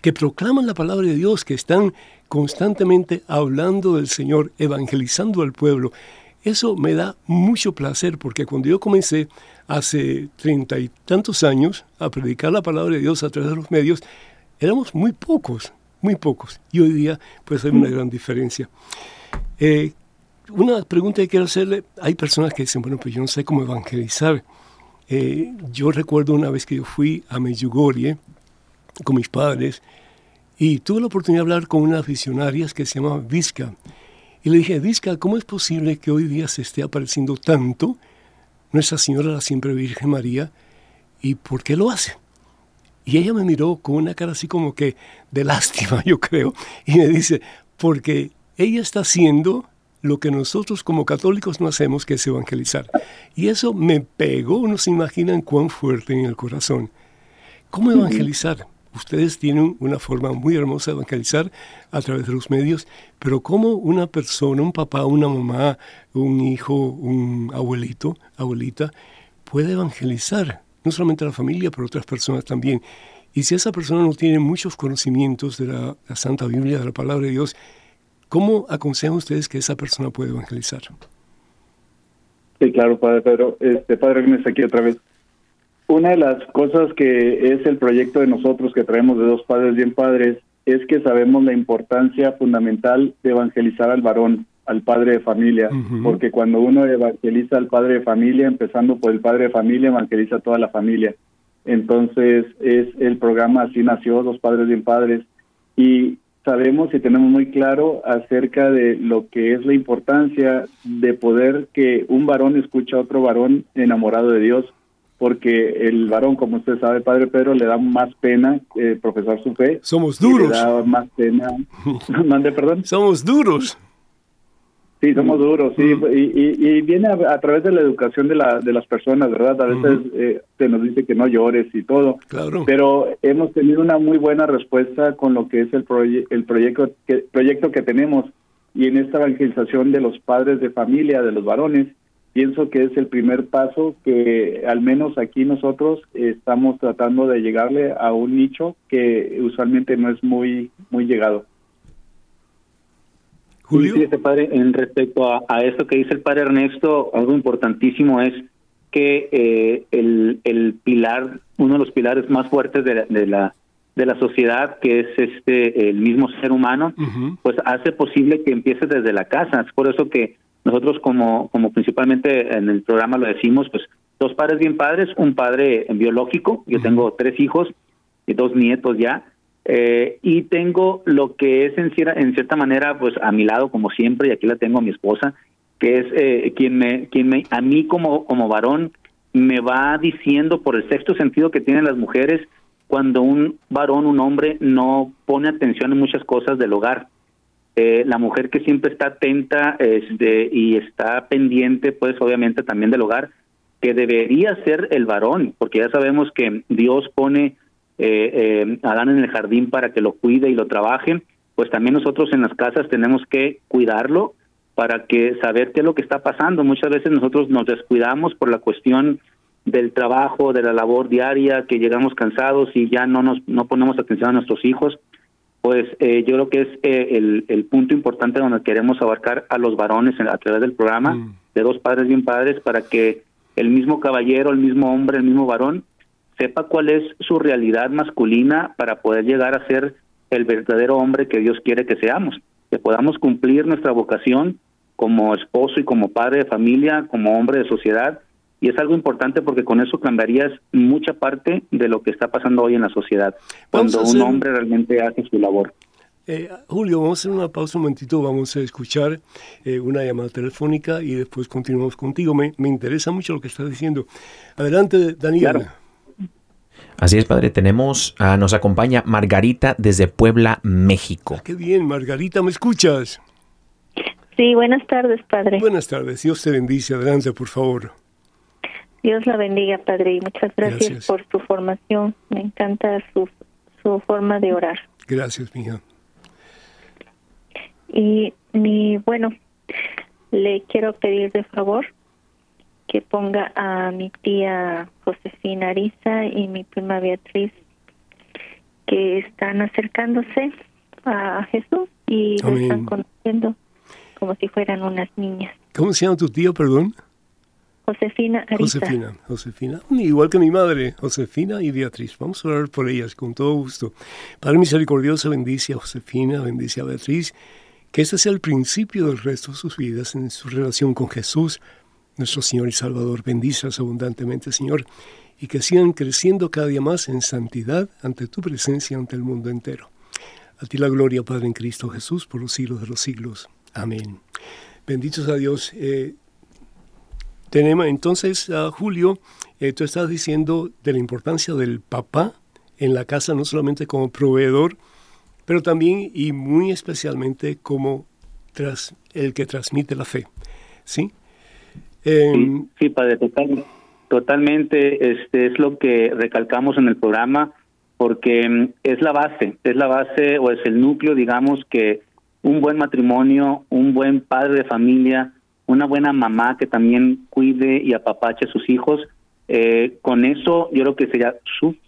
que 0.00 0.12
proclaman 0.12 0.66
la 0.66 0.74
palabra 0.74 1.06
de 1.06 1.14
Dios, 1.14 1.44
que 1.44 1.54
están 1.54 1.92
constantemente 2.28 3.22
hablando 3.26 3.96
del 3.96 4.08
Señor, 4.08 4.52
evangelizando 4.58 5.42
al 5.42 5.52
pueblo. 5.52 5.92
Eso 6.44 6.76
me 6.76 6.94
da 6.94 7.16
mucho 7.26 7.72
placer 7.72 8.18
porque 8.18 8.46
cuando 8.46 8.68
yo 8.68 8.78
comencé 8.78 9.28
hace 9.66 10.28
treinta 10.36 10.78
y 10.78 10.90
tantos 11.04 11.42
años 11.42 11.84
a 11.98 12.10
predicar 12.10 12.52
la 12.52 12.62
palabra 12.62 12.94
de 12.94 13.00
Dios 13.00 13.22
a 13.22 13.30
través 13.30 13.50
de 13.50 13.56
los 13.56 13.70
medios, 13.70 14.02
éramos 14.60 14.94
muy 14.94 15.12
pocos, 15.12 15.72
muy 16.00 16.14
pocos. 16.14 16.60
Y 16.70 16.80
hoy 16.80 16.92
día 16.92 17.18
pues 17.44 17.64
hay 17.64 17.72
una 17.72 17.90
gran 17.90 18.08
diferencia. 18.08 18.68
Eh, 19.58 19.92
una 20.50 20.82
pregunta 20.82 21.22
que 21.22 21.28
quiero 21.28 21.46
hacerle, 21.46 21.82
hay 22.00 22.14
personas 22.14 22.54
que 22.54 22.62
dicen, 22.62 22.80
bueno, 22.80 22.98
pues 22.98 23.14
yo 23.14 23.20
no 23.20 23.26
sé 23.26 23.44
cómo 23.44 23.62
evangelizar. 23.62 24.44
Eh, 25.08 25.52
yo 25.72 25.90
recuerdo 25.90 26.34
una 26.34 26.50
vez 26.50 26.66
que 26.66 26.76
yo 26.76 26.84
fui 26.84 27.24
a 27.28 27.40
Medjugorje 27.40 28.18
con 29.04 29.16
mis 29.16 29.28
padres 29.28 29.82
y 30.58 30.78
tuve 30.78 31.00
la 31.00 31.06
oportunidad 31.06 31.40
de 31.40 31.52
hablar 31.52 31.68
con 31.68 31.82
unas 31.82 32.06
visionarias 32.06 32.72
que 32.72 32.86
se 32.86 33.00
llama 33.00 33.18
Vizca. 33.18 33.74
Y 34.42 34.50
le 34.50 34.58
dije, 34.58 34.78
Vizca, 34.78 35.16
¿cómo 35.16 35.36
es 35.36 35.44
posible 35.44 35.98
que 35.98 36.10
hoy 36.10 36.24
día 36.24 36.48
se 36.48 36.62
esté 36.62 36.82
apareciendo 36.82 37.36
tanto 37.36 37.98
nuestra 38.72 38.98
Señora, 38.98 39.32
la 39.32 39.40
Siempre 39.40 39.74
Virgen 39.74 40.10
María, 40.10 40.52
y 41.20 41.34
por 41.34 41.62
qué 41.62 41.76
lo 41.76 41.90
hace. 41.90 42.16
Y 43.04 43.18
ella 43.18 43.32
me 43.32 43.44
miró 43.44 43.76
con 43.76 43.96
una 43.96 44.14
cara 44.14 44.32
así 44.32 44.48
como 44.48 44.74
que 44.74 44.96
de 45.30 45.44
lástima, 45.44 46.02
yo 46.06 46.18
creo, 46.20 46.54
y 46.84 46.96
me 46.96 47.08
dice, 47.08 47.40
porque 47.76 48.30
ella 48.56 48.80
está 48.80 49.00
haciendo 49.00 49.68
lo 50.02 50.18
que 50.18 50.30
nosotros 50.30 50.84
como 50.84 51.04
católicos 51.04 51.60
no 51.60 51.68
hacemos, 51.68 52.06
que 52.06 52.14
es 52.14 52.26
evangelizar. 52.26 52.88
Y 53.34 53.48
eso 53.48 53.72
me 53.72 54.00
pegó, 54.00 54.66
no 54.68 54.78
se 54.78 54.90
imaginan 54.90 55.42
cuán 55.42 55.70
fuerte 55.70 56.12
en 56.12 56.26
el 56.26 56.36
corazón. 56.36 56.90
¿Cómo 57.70 57.90
evangelizar? 57.90 58.68
Ustedes 58.96 59.38
tienen 59.38 59.76
una 59.80 59.98
forma 59.98 60.32
muy 60.32 60.56
hermosa 60.56 60.90
de 60.90 60.96
evangelizar 60.96 61.50
a 61.90 62.00
través 62.00 62.26
de 62.26 62.32
los 62.32 62.50
medios, 62.50 62.88
pero 63.18 63.40
como 63.40 63.74
una 63.74 64.06
persona, 64.06 64.62
un 64.62 64.72
papá, 64.72 65.04
una 65.04 65.28
mamá, 65.28 65.78
un 66.12 66.40
hijo, 66.40 66.74
un 66.74 67.50
abuelito, 67.54 68.16
abuelita, 68.36 68.90
puede 69.44 69.72
evangelizar, 69.72 70.62
no 70.84 70.90
solamente 70.90 71.24
a 71.24 71.28
la 71.28 71.32
familia, 71.32 71.70
pero 71.70 71.84
a 71.84 71.86
otras 71.86 72.06
personas 72.06 72.44
también. 72.44 72.82
Y 73.32 73.42
si 73.42 73.54
esa 73.54 73.70
persona 73.70 74.02
no 74.02 74.12
tiene 74.12 74.38
muchos 74.38 74.76
conocimientos 74.76 75.58
de 75.58 75.66
la, 75.66 75.96
Santa 76.14 76.46
Biblia, 76.46 76.78
de 76.78 76.86
la 76.86 76.92
palabra 76.92 77.26
de 77.26 77.32
Dios, 77.32 77.54
¿cómo 78.28 78.66
aconsejan 78.68 79.16
ustedes 79.16 79.48
que 79.48 79.58
esa 79.58 79.76
persona 79.76 80.10
puede 80.10 80.30
evangelizar? 80.30 80.80
Sí, 82.58 82.72
claro, 82.72 82.98
Padre 82.98 83.20
Pedro. 83.20 83.56
Este, 83.60 83.96
padre 83.98 84.20
Agnes, 84.20 84.46
aquí 84.46 84.62
otra 84.62 84.80
vez. 84.80 84.96
Una 85.88 86.10
de 86.10 86.16
las 86.16 86.44
cosas 86.46 86.92
que 86.94 87.52
es 87.52 87.64
el 87.64 87.76
proyecto 87.78 88.20
de 88.20 88.26
nosotros 88.26 88.72
que 88.72 88.84
traemos 88.84 89.18
de 89.18 89.26
dos 89.26 89.42
padres 89.42 89.76
bien 89.76 89.92
padres 89.92 90.38
es 90.64 90.84
que 90.86 91.00
sabemos 91.00 91.44
la 91.44 91.52
importancia 91.52 92.32
fundamental 92.32 93.14
de 93.22 93.30
evangelizar 93.30 93.90
al 93.90 94.02
varón, 94.02 94.46
al 94.66 94.82
padre 94.82 95.12
de 95.12 95.20
familia, 95.20 95.70
porque 96.02 96.32
cuando 96.32 96.60
uno 96.60 96.84
evangeliza 96.84 97.56
al 97.56 97.68
padre 97.68 97.94
de 97.94 98.00
familia, 98.00 98.48
empezando 98.48 98.96
por 98.96 99.12
el 99.12 99.20
padre 99.20 99.44
de 99.44 99.50
familia, 99.50 99.90
evangeliza 99.90 100.36
a 100.36 100.40
toda 100.40 100.58
la 100.58 100.68
familia. 100.68 101.14
Entonces, 101.64 102.46
es 102.60 102.88
el 102.98 103.16
programa 103.18 103.62
Así 103.62 103.82
nació, 103.84 104.22
Los 104.22 104.40
Padres 104.40 104.66
Bien 104.66 104.82
Padres, 104.82 105.22
y 105.76 106.18
sabemos 106.44 106.92
y 106.94 107.00
tenemos 107.00 107.30
muy 107.30 107.50
claro 107.50 108.02
acerca 108.04 108.70
de 108.70 108.96
lo 108.96 109.28
que 109.28 109.52
es 109.52 109.64
la 109.66 109.74
importancia 109.74 110.64
de 110.84 111.14
poder 111.14 111.68
que 111.72 112.06
un 112.08 112.26
varón 112.26 112.56
escuche 112.56 112.96
a 112.96 113.00
otro 113.00 113.22
varón 113.22 113.64
enamorado 113.74 114.30
de 114.30 114.40
Dios, 114.40 114.64
porque 115.18 115.88
el 115.88 116.08
varón, 116.08 116.36
como 116.36 116.58
usted 116.58 116.78
sabe, 116.78 117.00
Padre 117.00 117.26
Pedro, 117.26 117.54
le 117.54 117.64
da 117.64 117.78
más 117.78 118.14
pena 118.16 118.60
eh, 118.76 118.98
profesar 119.00 119.42
su 119.42 119.54
fe. 119.54 119.80
Somos 119.82 120.18
duros. 120.18 120.50
Le 120.50 120.56
da 120.56 120.82
más 120.84 121.08
pena. 121.16 121.48
Mande 122.24 122.52
perdón. 122.52 122.84
Somos 122.84 123.24
duros. 123.24 123.78
Sí, 125.00 125.12
somos 125.12 125.38
duros, 125.38 125.74
sí, 125.76 125.82
y, 125.82 126.80
viene 126.80 127.08
a, 127.08 127.38
través 127.38 127.62
de 127.62 127.70
la 127.70 127.82
educación 127.82 128.28
de, 128.28 128.34
la, 128.34 128.60
de 128.60 128.72
las 128.72 128.86
personas, 128.86 129.30
¿verdad? 129.30 129.60
A 129.60 129.66
veces 129.66 130.00
eh, 130.14 130.40
se 130.56 130.68
nos 130.70 130.82
dice 130.82 131.04
que 131.04 131.14
no 131.14 131.26
llores 131.26 131.66
y 131.74 131.82
todo, 131.82 132.16
claro. 132.28 132.64
pero 132.64 133.06
hemos 133.20 133.52
tenido 133.52 133.82
una 133.82 133.98
muy 133.98 134.16
buena 134.16 134.46
respuesta 134.46 135.14
con 135.14 135.34
lo 135.34 135.48
que 135.48 135.60
es 135.60 135.72
el, 135.74 135.84
el 136.30 136.44
proyecto, 136.44 136.92
que, 137.06 137.16
proyecto 137.30 137.70
que 137.70 137.82
tenemos 137.82 138.24
y 138.74 138.86
en 138.86 138.96
esta 138.96 139.18
evangelización 139.18 139.92
de 139.92 140.00
los 140.00 140.18
padres 140.20 140.60
de 140.60 140.70
familia, 140.70 141.20
de 141.20 141.32
los 141.32 141.44
varones, 141.44 141.88
pienso 142.36 142.68
que 142.68 142.84
es 142.84 142.94
el 142.98 143.06
primer 143.06 143.46
paso 143.46 143.96
que 144.04 144.62
al 144.68 144.82
menos 144.82 145.16
aquí 145.16 145.46
nosotros 145.46 146.02
estamos 146.12 146.78
tratando 146.78 147.26
de 147.26 147.40
llegarle 147.40 147.94
a 147.98 148.12
un 148.12 148.36
nicho 148.36 148.76
que 148.88 149.38
usualmente 149.40 149.96
no 149.96 150.10
es 150.10 150.22
muy, 150.22 150.70
muy 150.90 151.06
llegado. 151.06 151.46
Julio. 153.62 153.94
Sí, 153.94 154.02
este 154.02 154.18
padre, 154.18 154.50
en 154.52 154.74
respecto 154.74 155.32
a, 155.32 155.44
a, 155.48 155.64
esto 155.64 155.86
que 155.86 155.96
dice 155.96 156.12
el 156.12 156.20
padre 156.20 156.42
Ernesto, 156.42 157.10
algo 157.14 157.32
importantísimo 157.32 158.20
es 158.20 158.34
que 158.90 159.30
eh, 159.32 159.86
el, 159.90 160.40
el 160.44 160.74
pilar, 160.84 161.40
uno 161.56 161.72
de 161.72 161.78
los 161.78 161.90
pilares 161.90 162.28
más 162.28 162.50
fuertes 162.50 162.84
de 162.84 162.94
la, 162.96 163.06
de 163.06 163.26
la 163.26 163.54
de 163.94 164.04
la 164.04 164.18
sociedad, 164.18 164.78
que 164.78 165.00
es 165.00 165.06
este 165.16 165.88
el 165.88 165.96
mismo 165.96 166.28
ser 166.42 166.52
humano, 166.52 166.92
pues 167.42 167.56
hace 167.64 167.92
posible 167.92 168.42
que 168.44 168.52
empiece 168.52 168.86
desde 168.86 169.14
la 169.14 169.24
casa. 169.24 169.62
Es 169.66 169.72
por 169.72 169.88
eso 169.88 170.10
que 170.10 170.36
nosotros 170.66 170.98
como 171.00 171.48
como 171.48 171.72
principalmente 171.72 172.56
en 172.56 172.68
el 172.68 172.82
programa 172.82 173.16
lo 173.16 173.26
decimos, 173.26 173.68
pues 173.70 173.84
dos 174.18 174.34
padres 174.34 174.58
bien 174.58 174.76
padres, 174.76 175.08
un 175.16 175.34
padre 175.34 175.86
biológico, 175.90 176.64
yo 176.66 176.80
tengo 176.80 177.12
tres 177.12 177.38
hijos 177.38 177.68
y 178.26 178.34
dos 178.34 178.54
nietos 178.54 178.98
ya, 178.98 179.24
eh, 179.64 180.18
y 180.22 180.42
tengo 180.42 181.02
lo 181.06 181.36
que 181.36 181.66
es 181.66 181.78
en, 181.78 181.92
en 181.96 182.34
cierta 182.34 182.56
manera, 182.56 182.98
pues 182.98 183.14
a 183.22 183.30
mi 183.30 183.44
lado, 183.44 183.68
como 183.68 183.90
siempre, 183.90 184.28
y 184.28 184.32
aquí 184.32 184.46
la 184.46 184.56
tengo 184.56 184.78
a 184.78 184.82
mi 184.82 184.90
esposa, 184.90 185.34
que 185.78 185.98
es 185.98 186.06
eh, 186.14 186.52
quien 186.56 186.78
me, 186.78 187.08
quien 187.08 187.28
me, 187.28 187.44
a 187.50 187.60
mí 187.60 187.86
como, 187.86 188.24
como 188.24 188.48
varón, 188.48 188.92
me 189.32 189.60
va 189.60 189.98
diciendo 189.98 190.62
por 190.62 190.74
el 190.74 190.88
sexto 190.88 191.14
sentido 191.14 191.50
que 191.50 191.60
tienen 191.60 191.84
las 191.84 191.96
mujeres 191.96 192.40
cuando 192.86 193.22
un 193.22 193.58
varón, 193.68 194.06
un 194.06 194.18
hombre, 194.20 194.56
no 194.60 195.12
pone 195.26 195.48
atención 195.48 195.92
en 195.92 195.98
muchas 195.98 196.24
cosas 196.24 196.58
del 196.58 196.72
hogar. 196.72 197.08
Eh, 197.78 198.04
la 198.06 198.16
mujer 198.16 198.48
que 198.48 198.60
siempre 198.60 198.92
está 198.92 199.08
atenta 199.08 199.76
este, 199.78 200.48
y 200.50 200.76
está 200.76 201.28
pendiente, 201.28 201.92
pues 201.92 202.16
obviamente 202.20 202.62
también 202.62 202.90
del 202.90 203.02
hogar, 203.02 203.28
que 203.82 203.92
debería 203.92 204.56
ser 204.64 204.88
el 204.92 205.04
varón, 205.04 205.54
porque 205.58 205.80
ya 205.80 205.90
sabemos 205.90 206.30
que 206.34 206.62
Dios 206.70 207.04
pone 207.14 207.56
eh, 207.98 208.30
eh, 208.68 208.78
Adán 208.82 209.10
en 209.10 209.18
el 209.18 209.30
jardín 209.30 209.68
para 209.68 209.92
que 209.92 210.00
lo 210.00 210.12
cuide 210.12 210.48
y 210.48 210.54
lo 210.54 210.66
trabaje, 210.66 211.22
pues 211.54 211.68
también 211.68 211.94
nosotros 211.94 212.30
en 212.32 212.42
las 212.42 212.54
casas 212.54 212.88
tenemos 212.88 213.22
que 213.28 213.60
cuidarlo 213.68 214.32
para 214.74 215.04
que 215.06 215.36
saber 215.42 215.72
qué 215.72 215.80
es 215.80 215.84
lo 215.86 215.94
que 215.94 216.02
está 216.02 216.22
pasando. 216.22 216.64
Muchas 216.64 216.90
veces 216.90 217.10
nosotros 217.10 217.48
nos 217.50 217.66
descuidamos 217.66 218.34
por 218.34 218.50
la 218.50 218.58
cuestión 218.58 219.20
del 219.66 219.92
trabajo, 219.92 220.52
de 220.52 220.62
la 220.62 220.72
labor 220.72 221.08
diaria, 221.08 221.66
que 221.66 221.78
llegamos 221.78 222.14
cansados 222.14 222.70
y 222.74 222.88
ya 222.88 223.06
no 223.06 223.22
nos 223.22 223.38
no 223.46 223.66
ponemos 223.66 223.98
atención 223.98 224.30
a 224.30 224.34
nuestros 224.34 224.64
hijos. 224.64 224.98
Pues 225.66 225.88
eh, 225.98 226.22
yo 226.24 226.34
creo 226.34 226.48
que 226.48 226.60
es 226.60 226.68
eh, 226.84 227.08
el, 227.16 227.44
el 227.48 227.64
punto 227.64 227.92
importante 227.92 228.38
donde 228.38 228.62
queremos 228.62 229.02
abarcar 229.02 229.46
a 229.48 229.58
los 229.58 229.74
varones 229.74 230.14
a 230.20 230.38
través 230.38 230.60
del 230.60 230.74
programa 230.74 231.16
mm. 231.16 231.34
de 231.56 231.62
dos 231.62 231.80
padres 231.80 232.06
bien 232.06 232.22
padres 232.22 232.60
para 232.60 232.82
que 232.82 233.24
el 233.56 233.70
mismo 233.70 233.98
caballero, 233.98 234.52
el 234.52 234.58
mismo 234.58 234.94
hombre, 234.94 235.18
el 235.18 235.24
mismo 235.24 235.44
varón 235.44 235.82
sepa 236.38 236.68
cuál 236.68 236.88
es 236.88 237.02
su 237.18 237.40
realidad 237.40 237.90
masculina 237.90 238.76
para 238.76 239.00
poder 239.02 239.24
llegar 239.24 239.56
a 239.56 239.66
ser 239.66 239.96
el 240.30 240.44
verdadero 240.44 240.98
hombre 240.98 241.26
que 241.26 241.40
Dios 241.40 241.58
quiere 241.64 241.84
que 241.84 241.96
seamos, 241.96 242.36
que 242.70 242.78
podamos 242.78 243.18
cumplir 243.18 243.66
nuestra 243.66 243.90
vocación 243.90 244.60
como 244.94 245.34
esposo 245.34 245.80
y 245.80 245.84
como 245.84 246.10
padre 246.10 246.44
de 246.44 246.48
familia, 246.48 247.06
como 247.10 247.36
hombre 247.36 247.58
de 247.64 247.68
sociedad. 247.68 248.20
Y 248.60 248.70
es 248.70 248.78
algo 248.78 248.94
importante 248.94 249.42
porque 249.42 249.64
con 249.64 249.80
eso 249.80 250.00
cambiarías 250.00 250.52
mucha 250.72 251.12
parte 251.14 251.62
de 251.70 251.88
lo 251.88 252.02
que 252.02 252.10
está 252.10 252.28
pasando 252.28 252.62
hoy 252.62 252.74
en 252.74 252.82
la 252.82 252.88
sociedad, 252.88 253.34
cuando 253.70 254.02
un 254.02 254.20
hombre 254.22 254.50
realmente 254.50 255.02
hace 255.02 255.22
su 255.24 255.38
labor. 255.38 255.74
Eh, 256.28 256.48
Julio, 256.66 257.00
vamos 257.00 257.20
a 257.20 257.20
hacer 257.20 257.30
una 257.30 257.48
pausa 257.48 257.78
un 257.78 257.82
momentito, 257.82 258.20
vamos 258.20 258.56
a 258.56 258.60
escuchar 258.60 259.20
eh, 259.64 259.78
una 259.78 260.02
llamada 260.02 260.28
telefónica 260.28 261.00
y 261.00 261.14
después 261.14 261.46
continuamos 261.46 261.96
contigo. 261.96 262.34
Me, 262.34 262.52
me 262.56 262.68
interesa 262.68 263.12
mucho 263.12 263.34
lo 263.34 263.40
que 263.40 263.46
estás 263.46 263.68
diciendo. 263.70 264.06
Adelante, 264.56 265.14
Daniel. 265.14 265.68
Así 266.98 267.18
es, 267.18 267.26
padre. 267.26 267.50
Tenemos, 267.50 268.16
uh, 268.18 268.36
nos 268.38 268.54
acompaña 268.54 269.02
Margarita 269.06 269.74
desde 269.78 270.08
Puebla, 270.08 270.60
México. 270.62 271.40
qué 271.44 271.54
bien, 271.54 271.86
Margarita, 271.86 272.42
¿me 272.42 272.50
escuchas? 272.50 273.20
Sí, 274.36 274.54
buenas 274.54 274.86
tardes, 274.86 275.20
padre. 275.30 275.58
Buenas 275.60 275.86
tardes. 275.88 276.22
Dios 276.22 276.42
te 276.42 276.50
bendice. 276.50 276.94
Adelante, 276.94 277.32
por 277.32 277.48
favor. 277.48 277.92
Dios 279.02 279.26
la 279.26 279.36
bendiga, 279.36 279.78
padre, 279.78 280.14
y 280.14 280.20
muchas 280.20 280.54
gracias, 280.56 281.06
por 281.06 281.24
su 281.30 281.38
formación. 281.40 282.14
Me 282.30 282.40
encanta 282.40 283.02
su, 283.12 283.28
su 283.82 284.00
forma 284.00 284.40
de 284.40 284.52
orar. 284.52 284.78
Gracias, 285.06 285.54
mija. 285.54 285.80
Y 287.88 288.34
mi, 288.52 288.98
bueno, 288.98 289.30
le 290.30 290.62
quiero 290.68 290.92
pedir 290.94 291.32
de 291.32 291.44
favor 291.44 291.86
que 292.88 293.00
ponga 293.02 293.52
a 293.54 293.90
mi 293.90 294.10
tía 294.22 294.88
Josefina 295.04 295.70
Ariza 295.70 296.24
y 296.26 296.48
mi 296.48 296.64
prima 296.64 297.00
Beatriz 297.00 297.52
que 298.86 299.18
están 299.18 299.62
acercándose 299.62 300.52
a 301.04 301.44
Jesús 301.50 301.88
y 302.06 302.40
lo 302.42 302.56
están 302.56 302.84
conociendo 302.84 303.54
como 304.18 304.34
si 304.36 304.48
fueran 304.48 304.82
unas 304.82 305.08
niñas. 305.16 305.54
¿Cómo 305.74 305.92
se 305.92 306.06
llama 306.06 306.16
tu 306.16 306.28
tía, 306.28 306.52
perdón? 306.52 306.94
Josefina. 307.86 308.44
Josefina, 308.58 309.16
Josefina, 309.28 309.80
igual 309.90 310.28
que 310.28 310.40
mi 310.40 310.50
madre, 310.50 310.96
Josefina 310.98 311.62
y 311.62 311.70
Beatriz. 311.70 312.18
Vamos 312.18 312.44
a 312.44 312.48
orar 312.48 312.68
por 312.68 312.88
ellas 312.88 313.14
con 313.14 313.32
todo 313.32 313.54
gusto. 313.54 313.92
Padre 314.40 314.58
misericordioso, 314.58 315.30
bendice 315.30 315.72
a 315.72 315.76
Josefina, 315.76 316.40
bendice 316.40 316.80
a 316.80 316.84
Beatriz, 316.84 317.32
que 317.92 318.02
este 318.02 318.18
sea 318.18 318.32
el 318.32 318.40
principio 318.40 319.06
del 319.06 319.18
resto 319.18 319.52
de 319.52 319.58
sus 319.58 319.76
vidas 319.76 320.16
en 320.16 320.30
su 320.30 320.48
relación 320.48 320.94
con 320.94 321.08
Jesús, 321.08 321.60
nuestro 322.16 322.42
Señor 322.42 322.66
y 322.66 322.72
Salvador. 322.72 323.22
Bendícelas 323.22 323.78
abundantemente, 323.78 324.50
Señor, 324.50 324.84
y 325.38 325.46
que 325.46 325.62
sigan 325.62 325.92
creciendo 325.92 326.50
cada 326.50 326.66
día 326.66 326.80
más 326.80 327.08
en 327.08 327.22
santidad 327.22 327.88
ante 328.02 328.26
tu 328.26 328.40
presencia 328.40 328.96
ante 328.96 329.14
el 329.14 329.22
mundo 329.22 329.48
entero. 329.48 329.90
A 330.58 330.66
ti 330.66 330.76
la 330.76 330.88
gloria, 330.88 331.22
Padre, 331.22 331.46
en 331.46 331.52
Cristo 331.52 331.88
Jesús, 331.88 332.26
por 332.26 332.40
los 332.40 332.50
siglos 332.50 332.80
de 332.80 332.88
los 332.88 332.98
siglos. 332.98 333.48
Amén. 333.74 334.18
Benditos 334.86 335.28
a 335.28 335.34
Dios. 335.34 335.70
Eh, 335.74 336.16
tenemos 337.50 337.86
entonces, 337.86 338.50
a 338.50 338.70
Julio, 338.70 339.18
eh, 339.60 339.72
tú 339.72 339.84
estás 339.84 340.08
diciendo 340.08 340.70
de 340.82 340.92
la 340.92 340.98
importancia 340.98 341.54
del 341.54 341.80
papá 341.80 342.34
en 342.78 342.94
la 342.94 343.04
casa, 343.04 343.34
no 343.34 343.44
solamente 343.44 343.86
como 343.86 344.10
proveedor, 344.10 344.76
pero 345.44 345.62
también 345.62 346.10
y 346.12 346.32
muy 346.32 346.70
especialmente 346.70 347.56
como 347.56 348.06
tras, 348.52 348.94
el 349.14 349.32
que 349.32 349.46
transmite 349.46 349.94
la 349.94 350.04
fe. 350.04 350.26
¿Sí? 350.84 351.10
sí, 352.02 352.88
padre, 352.90 353.18
totalmente. 354.08 355.10
Este 355.10 355.46
es 355.46 355.58
lo 355.58 355.78
que 355.78 356.12
recalcamos 356.14 356.78
en 356.78 356.86
el 356.88 356.96
programa, 356.96 357.52
porque 357.96 358.48
mm, 358.48 358.68
es 358.84 359.00
la 359.02 359.12
base, 359.12 359.56
es 359.64 359.76
la 359.76 359.86
base 359.86 360.38
o 360.38 360.50
es 360.50 360.60
el 360.64 360.80
núcleo, 360.80 361.14
digamos, 361.14 361.64
que 361.68 362.02
un 362.42 362.60
buen 362.60 362.78
matrimonio, 362.78 363.64
un 363.70 363.94
buen 363.94 364.20
padre 364.20 364.54
de 364.54 364.64
familia, 364.64 365.32
una 365.66 365.86
buena 365.86 366.12
mamá 366.12 366.56
que 366.58 366.66
también 366.66 367.26
cuide 367.30 367.82
y 367.82 367.92
apapache 367.92 368.46
a 368.46 368.52
sus 368.52 368.68
hijos, 368.68 369.00
eh, 369.48 369.98
con 370.02 370.24
eso 370.24 370.70
yo 370.72 370.82
creo 370.82 370.96
que 370.96 371.06
sería 371.08 371.36